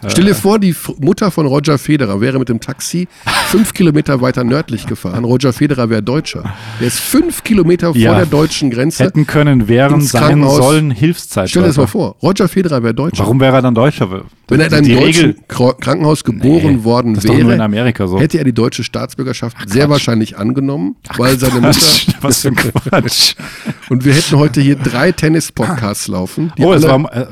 Stell 0.09 0.25
dir 0.25 0.35
vor, 0.35 0.59
die 0.59 0.71
F- 0.71 0.93
Mutter 1.01 1.31
von 1.31 1.47
Roger 1.47 1.79
Federer 1.79 2.21
wäre 2.21 2.39
mit 2.39 2.49
dem 2.49 2.61
Taxi 2.61 3.09
fünf 3.49 3.75
Kilometer 3.75 4.21
weiter 4.21 4.45
nördlich 4.45 4.87
gefahren. 4.87 5.25
Roger 5.25 5.53
Federer 5.53 5.91
wäre 5.91 6.03
Deutscher. 6.03 6.45
Der 6.81 6.87
ist 6.89 6.99
fünf 7.01 7.43
Kilometer 7.45 7.89
vor 7.89 7.97
Ja. 7.97 8.15
der 8.17 8.27
deutschen 8.27 8.71
Grenze. 8.71 9.05
hätten 9.05 9.27
können, 9.27 9.69
wären, 9.69 10.01
sein 10.01 10.43
sollen 10.49 10.91
Hilfszeit. 10.91 11.51
Stell 11.51 11.63
dir 11.63 11.69
das 11.69 11.77
mal 11.77 11.87
vor. 11.87 12.17
Roger 12.23 12.49
Federer 12.49 12.83
wäre 12.83 12.95
Deutscher. 12.95 13.25
Warum 13.25 13.41
wäre 13.41 13.57
er 13.57 13.63
dann 13.63 13.75
Deutscher? 13.75 14.07
Wenn 14.49 14.61
er 14.61 14.67
in 14.69 14.75
einem 14.75 14.89
deutschen 15.01 15.31
Regel, 15.31 15.37
Krankenhaus 15.49 16.23
geboren 16.23 16.77
Nee, 16.77 16.85
worden 16.85 17.15
das 17.15 17.25
nur 17.25 17.37
in 17.39 17.49
wäre, 17.49 17.63
Amerika 17.65 18.07
so. 18.07 18.21
hätte 18.21 18.39
er 18.39 18.45
die 18.45 18.53
deutsche 18.53 18.85
Staatsbürgerschaft 18.85 19.57
sehr 19.69 19.91
wahrscheinlich 19.91 20.39
angenommen, 20.39 20.97
weil 21.17 21.37
seine 21.39 21.55
Mutter. 21.55 21.71
Quatsch, 21.73 22.07
was 22.21 22.43
für 22.43 22.49
ein 22.49 22.55
Quatsch. 22.57 23.35
Und 23.89 24.05
wir 24.05 24.15
hätten 24.15 24.37
heute 24.39 24.61
hier 24.61 24.77
drei 24.77 25.11
Tennis-Podcasts 25.13 26.09
laufen, 26.09 26.53
Oh, 26.59 26.73
es 26.73 26.83
war, 26.85 27.01
äh, 27.15 27.27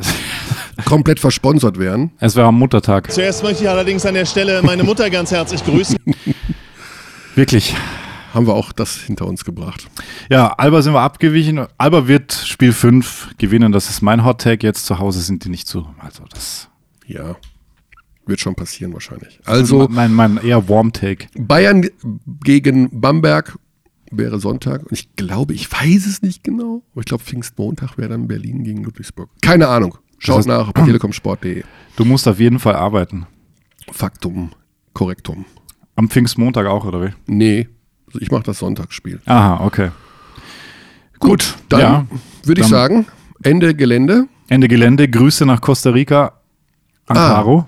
komplett 0.85 1.21
versponsert 1.21 1.79
wären. 1.79 2.13
es 2.21 2.37
war 2.37 2.47
am 2.47 2.59
Muttertag. 2.59 3.11
Zuerst 3.13 3.43
möchte 3.43 3.65
ich 3.65 3.69
allerdings 3.71 4.05
an 4.07 4.15
der 4.15 4.27
Stelle 4.27 4.63
meine 4.63 4.85
Mutter 4.85 5.11
ganz 5.11 5.31
herzlich 5.31 5.65
grüßen. 5.65 5.97
Wirklich. 7.35 7.75
Haben 8.33 8.49
wir 8.49 8.55
auch 8.55 8.73
das 8.73 8.97
hinter 8.97 9.27
uns 9.27 9.45
gebracht. 9.45 9.89
Ja, 10.29 10.49
Alba 10.55 10.83
sind 10.83 10.93
wir 10.93 11.03
abgewichen. 11.03 11.67
Alba 11.79 12.09
wird 12.09 12.33
Spiel 12.33 12.73
5 12.73 13.37
gewinnen. 13.39 13.71
Das 13.71 13.89
ist 13.89 14.03
mein 14.03 14.25
Hot 14.25 14.41
Tag. 14.41 14.65
Jetzt 14.65 14.87
zu 14.87 14.99
Hause 14.99 15.21
sind 15.21 15.45
die 15.45 15.51
nicht 15.51 15.69
zu. 15.69 15.87
Also 16.01 16.25
das. 16.29 16.69
Ja. 17.07 17.37
Wird 18.27 18.41
schon 18.41 18.57
passieren 18.57 18.93
wahrscheinlich. 18.93 19.39
Also 19.45 19.87
mein, 19.89 20.13
mein 20.13 20.39
eher 20.39 20.69
Warm 20.69 20.93
Take. 20.93 21.27
Bayern 21.39 21.89
gegen 22.43 23.01
Bamberg 23.01 23.57
wäre 24.11 24.41
Sonntag. 24.41 24.83
Und 24.83 24.93
ich 24.93 25.15
glaube, 25.15 25.55
ich 25.55 25.71
weiß 25.71 26.07
es 26.07 26.23
nicht 26.23 26.43
genau, 26.43 26.83
aber 26.93 27.01
ich 27.01 27.07
glaube, 27.07 27.23
Pfingstmontag 27.23 27.99
wäre 27.99 28.09
dann 28.09 28.27
Berlin 28.27 28.65
gegen 28.65 28.83
Ludwigsburg. 28.83 29.31
Keine 29.43 29.69
Ahnung. 29.69 29.99
Schaut 30.25 30.39
Das 30.39 30.47
heißt- 30.47 30.49
nach 30.49 30.73
bei 30.73 30.83
telekomsport.de. 30.85 31.63
Du 31.97 32.05
musst 32.05 32.27
auf 32.27 32.41
jeden 32.41 32.59
Fall 32.59 32.75
arbeiten. 32.77 33.27
Faktum, 33.93 34.51
Korrektum. 34.95 35.45
Am 35.97 36.09
Pfingstmontag 36.09 36.67
auch, 36.67 36.85
oder 36.85 37.03
wie? 37.03 37.11
Nee, 37.27 37.69
also 38.07 38.19
ich 38.21 38.31
mache 38.31 38.43
das 38.45 38.59
Sonntagsspiel. 38.59 39.21
Aha, 39.27 39.65
okay. 39.65 39.91
Gut, 41.21 41.55
dann 41.69 41.81
ja, 41.81 42.07
würde 42.45 42.61
ich 42.63 42.67
sagen, 42.67 43.07
Ende 43.43 43.75
Gelände. 43.75 44.27
Ende 44.49 44.69
Gelände. 44.69 45.09
Grüße 45.09 45.47
nach 45.47 45.61
Costa 45.61 45.91
Rica. 45.91 46.41
An 47.07 47.17
Ah. 47.17 47.29
Caro. 47.31 47.67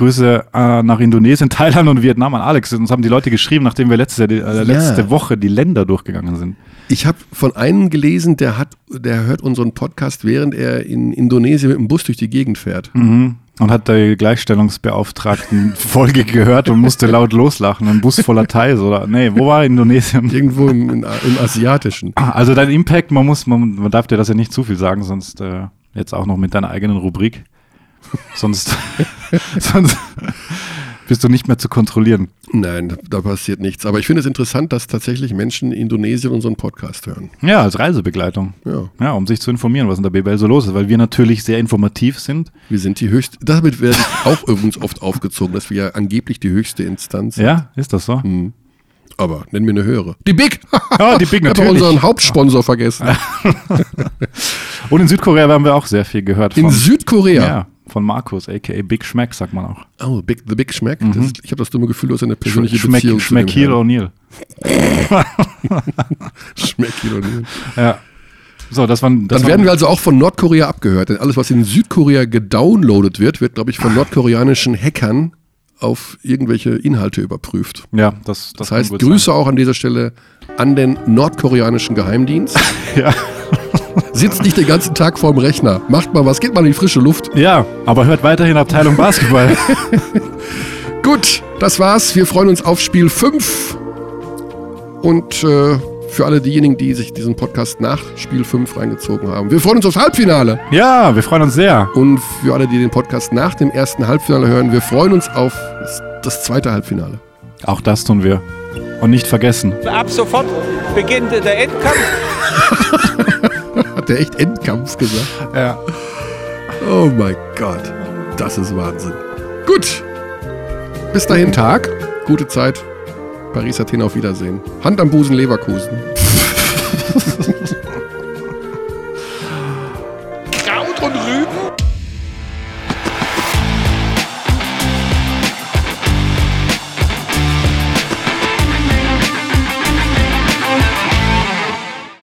Grüße 0.00 0.46
äh, 0.54 0.82
nach 0.82 0.98
Indonesien, 0.98 1.50
Thailand 1.50 1.88
und 1.88 2.02
Vietnam 2.02 2.34
an 2.34 2.40
Alex. 2.40 2.72
Uns 2.72 2.90
haben 2.90 3.02
die 3.02 3.08
Leute 3.08 3.30
geschrieben, 3.30 3.64
nachdem 3.64 3.90
wir 3.90 3.98
Jahr, 3.98 4.28
die, 4.28 4.38
äh, 4.38 4.62
letzte 4.62 5.10
Woche 5.10 5.36
die 5.36 5.48
Länder 5.48 5.84
durchgegangen 5.84 6.36
sind. 6.36 6.56
Ich 6.88 7.04
habe 7.04 7.18
von 7.32 7.54
einem 7.54 7.90
gelesen, 7.90 8.36
der 8.38 8.56
hat, 8.56 8.68
der 8.88 9.26
hört 9.26 9.42
unseren 9.42 9.72
Podcast, 9.72 10.24
während 10.24 10.54
er 10.54 10.86
in 10.86 11.12
Indonesien 11.12 11.68
mit 11.68 11.78
dem 11.78 11.86
Bus 11.86 12.04
durch 12.04 12.16
die 12.16 12.30
Gegend 12.30 12.56
fährt. 12.56 12.90
Mhm. 12.94 13.36
Und 13.58 13.70
hat 13.70 13.88
die 13.88 14.16
Gleichstellungsbeauftragten 14.16 15.74
Folge 15.76 16.24
gehört 16.24 16.70
und 16.70 16.78
musste 16.78 17.06
laut 17.06 17.34
loslachen. 17.34 17.86
Ein 17.86 18.00
Bus 18.00 18.18
voller 18.22 18.46
Thais 18.46 18.78
oder. 18.80 19.06
Nee, 19.06 19.32
wo 19.34 19.48
war 19.48 19.66
Indonesien? 19.66 20.30
Irgendwo 20.30 20.68
im, 20.68 20.88
im 20.88 21.04
Asiatischen. 21.42 22.16
Also 22.16 22.54
dein 22.54 22.70
Impact, 22.70 23.10
man 23.10 23.26
muss, 23.26 23.46
man, 23.46 23.74
man 23.74 23.90
darf 23.90 24.06
dir 24.06 24.16
das 24.16 24.28
ja 24.28 24.34
nicht 24.34 24.50
zu 24.50 24.64
viel 24.64 24.76
sagen, 24.76 25.02
sonst 25.02 25.42
äh, 25.42 25.66
jetzt 25.92 26.14
auch 26.14 26.24
noch 26.24 26.38
mit 26.38 26.54
deiner 26.54 26.70
eigenen 26.70 26.96
Rubrik. 26.96 27.44
Sonst, 28.34 28.76
sonst 29.58 29.96
bist 31.10 31.24
du 31.24 31.28
nicht 31.28 31.48
mehr 31.48 31.58
zu 31.58 31.68
kontrollieren. 31.68 32.28
Nein, 32.52 32.96
da, 33.08 33.20
passiert 33.20 33.58
nichts. 33.58 33.84
Aber 33.84 33.98
ich 33.98 34.06
finde 34.06 34.20
es 34.20 34.26
interessant, 34.26 34.72
dass 34.72 34.86
tatsächlich 34.86 35.34
Menschen 35.34 35.72
in 35.72 35.82
Indonesien 35.82 36.32
unseren 36.32 36.54
Podcast 36.54 37.08
hören. 37.08 37.30
Ja, 37.42 37.62
als 37.62 37.78
Reisebegleitung. 37.78 38.54
Ja, 38.64 38.88
Ja, 39.00 39.12
um 39.12 39.26
sich 39.26 39.40
zu 39.40 39.50
informieren, 39.50 39.88
was 39.88 39.98
in 39.98 40.04
der 40.04 40.10
BBL 40.10 40.38
so 40.38 40.46
los 40.46 40.66
ist, 40.68 40.74
weil 40.74 40.88
wir 40.88 40.98
natürlich 40.98 41.42
sehr 41.42 41.58
informativ 41.58 42.20
sind. 42.20 42.52
wir 42.68 42.78
sind 42.78 43.00
die 43.00 43.08
höchste. 43.08 43.38
Damit 43.40 43.80
werde 43.80 43.96
ich 43.98 44.26
auch 44.26 44.46
übrigens 44.48 44.80
oft 44.80 45.02
aufgezogen, 45.02 45.52
dass 45.52 45.68
wir 45.68 45.76
ja 45.84 45.88
angeblich 45.90 46.38
die 46.38 46.50
höchste 46.50 46.84
Instanz 46.84 47.34
sind. 47.34 47.44
Ja, 47.44 47.70
ist 47.74 47.92
das 47.92 48.06
so? 48.06 48.22
Aber 49.16 49.44
nennen 49.50 49.66
wir 49.66 49.72
eine 49.72 49.84
höhere. 49.84 50.14
Die 50.26 50.32
Big! 50.32 50.60
Ja, 50.98 51.18
die 51.18 51.26
Big 51.26 51.42
Ich 51.42 51.48
habe 51.48 51.60
natürlich. 51.60 51.82
unseren 51.82 52.02
Hauptsponsor 52.02 52.62
vergessen. 52.62 53.08
Und 54.88 55.00
in 55.00 55.08
Südkorea 55.08 55.48
haben 55.48 55.64
wir 55.64 55.74
auch 55.74 55.86
sehr 55.86 56.04
viel 56.04 56.22
gehört. 56.22 56.56
In 56.56 56.64
von, 56.64 56.72
Südkorea. 56.72 57.46
Ja, 57.46 57.66
von 57.90 58.04
Markus, 58.04 58.48
a.k.a. 58.48 58.82
Big 58.82 59.04
Schmeck, 59.04 59.34
sagt 59.34 59.52
man 59.52 59.66
auch. 59.66 59.86
Oh, 60.02 60.22
Big, 60.22 60.42
The 60.48 60.54
Big 60.54 60.72
Schmeck. 60.72 61.00
Das 61.00 61.16
ist, 61.24 61.40
ich 61.42 61.50
habe 61.52 61.58
das 61.60 61.70
dumme 61.70 61.86
Gefühl, 61.86 62.08
du 62.08 62.14
hast 62.14 62.22
eine 62.22 62.36
persönliche 62.36 62.76
Mhm. 62.76 62.80
Schmeck, 62.80 63.02
Beziehung 63.02 63.20
Schmeck 63.20 63.48
zu 63.48 63.54
Heel 63.54 63.70
O'Neill. 63.72 64.10
Schmeck 66.56 66.92
O'Neill. 67.04 67.44
Ja. 67.76 67.98
So, 68.70 68.86
das 68.86 69.02
waren. 69.02 69.26
Das 69.26 69.42
Dann 69.42 69.48
werden 69.50 69.64
wir 69.64 69.70
also 69.72 69.88
auch 69.88 69.98
von 69.98 70.16
Nordkorea 70.18 70.68
abgehört. 70.68 71.08
Denn 71.08 71.16
alles, 71.18 71.36
was 71.36 71.50
in 71.50 71.64
Südkorea 71.64 72.24
gedownloadet 72.24 73.18
wird, 73.18 73.40
wird, 73.40 73.54
glaube 73.56 73.70
ich, 73.70 73.78
von 73.78 73.94
nordkoreanischen 73.94 74.76
Hackern 74.80 75.32
auf 75.80 76.18
irgendwelche 76.22 76.70
Inhalte 76.76 77.20
überprüft. 77.22 77.84
Ja, 77.92 78.12
das, 78.24 78.52
das, 78.52 78.68
Das 78.68 78.70
heißt, 78.70 78.98
Grüße 78.98 79.32
auch 79.32 79.46
an 79.48 79.56
dieser 79.56 79.74
Stelle 79.74 80.12
an 80.56 80.76
den 80.76 80.98
nordkoreanischen 81.06 81.94
Geheimdienst. 81.96 82.54
Sein. 82.54 82.64
Ja. 82.96 83.14
Sitzt 84.12 84.42
nicht 84.42 84.56
den 84.56 84.66
ganzen 84.66 84.94
Tag 84.94 85.18
vorm 85.18 85.38
Rechner. 85.38 85.80
Macht 85.88 86.12
mal 86.14 86.24
was, 86.26 86.40
geht 86.40 86.54
mal 86.54 86.60
in 86.60 86.66
die 86.66 86.72
frische 86.72 87.00
Luft. 87.00 87.30
ja, 87.34 87.64
aber 87.86 88.04
hört 88.06 88.22
weiterhin 88.22 88.56
Abteilung 88.56 88.96
Basketball. 88.96 89.56
Gut, 91.02 91.42
das 91.58 91.78
war's. 91.80 92.14
Wir 92.14 92.26
freuen 92.26 92.48
uns 92.48 92.64
auf 92.64 92.80
Spiel 92.80 93.08
5 93.08 93.76
Und 95.02 95.42
äh, 95.44 95.78
für 96.10 96.26
alle 96.26 96.40
diejenigen, 96.40 96.76
die 96.76 96.92
sich 96.94 97.12
diesen 97.12 97.36
Podcast 97.36 97.80
nach 97.80 98.00
Spiel 98.16 98.44
5 98.44 98.76
reingezogen 98.76 99.28
haben. 99.30 99.50
Wir 99.50 99.60
freuen 99.60 99.76
uns 99.76 99.86
aufs 99.86 99.96
Halbfinale. 99.96 100.60
Ja, 100.70 101.14
wir 101.14 101.22
freuen 101.22 101.42
uns 101.42 101.54
sehr. 101.54 101.88
Und 101.94 102.18
für 102.42 102.52
alle, 102.52 102.66
die 102.66 102.78
den 102.78 102.90
Podcast 102.90 103.32
nach 103.32 103.54
dem 103.54 103.70
ersten 103.70 104.06
Halbfinale 104.06 104.48
hören, 104.48 104.72
wir 104.72 104.80
freuen 104.80 105.12
uns 105.12 105.28
auf 105.28 105.54
das, 105.80 106.02
das 106.22 106.44
zweite 106.44 106.72
Halbfinale. 106.72 107.20
Auch 107.64 107.80
das 107.80 108.04
tun 108.04 108.22
wir. 108.22 108.42
Und 109.00 109.10
nicht 109.10 109.26
vergessen. 109.26 109.72
Ab 109.86 110.10
sofort 110.10 110.46
beginnt 110.94 111.32
der 111.32 111.62
Endkampf. 111.62 111.96
Hat 114.10 114.16
der 114.16 114.22
echt 114.22 114.34
Endkampf 114.40 114.98
gesagt? 114.98 115.54
Ja. 115.54 115.78
Oh 116.90 117.08
mein 117.16 117.36
Gott. 117.56 117.92
Das 118.36 118.58
ist 118.58 118.74
Wahnsinn. 118.74 119.12
Gut. 119.66 120.02
Bis 121.12 121.28
dahin. 121.28 121.52
Tag. 121.52 121.88
Gute 122.26 122.48
Zeit. 122.48 122.82
Paris, 123.52 123.80
Athen 123.80 124.02
auf 124.02 124.16
Wiedersehen. 124.16 124.60
Hand 124.82 125.00
am 125.00 125.10
Busen, 125.10 125.36
Leverkusen. 125.36 125.90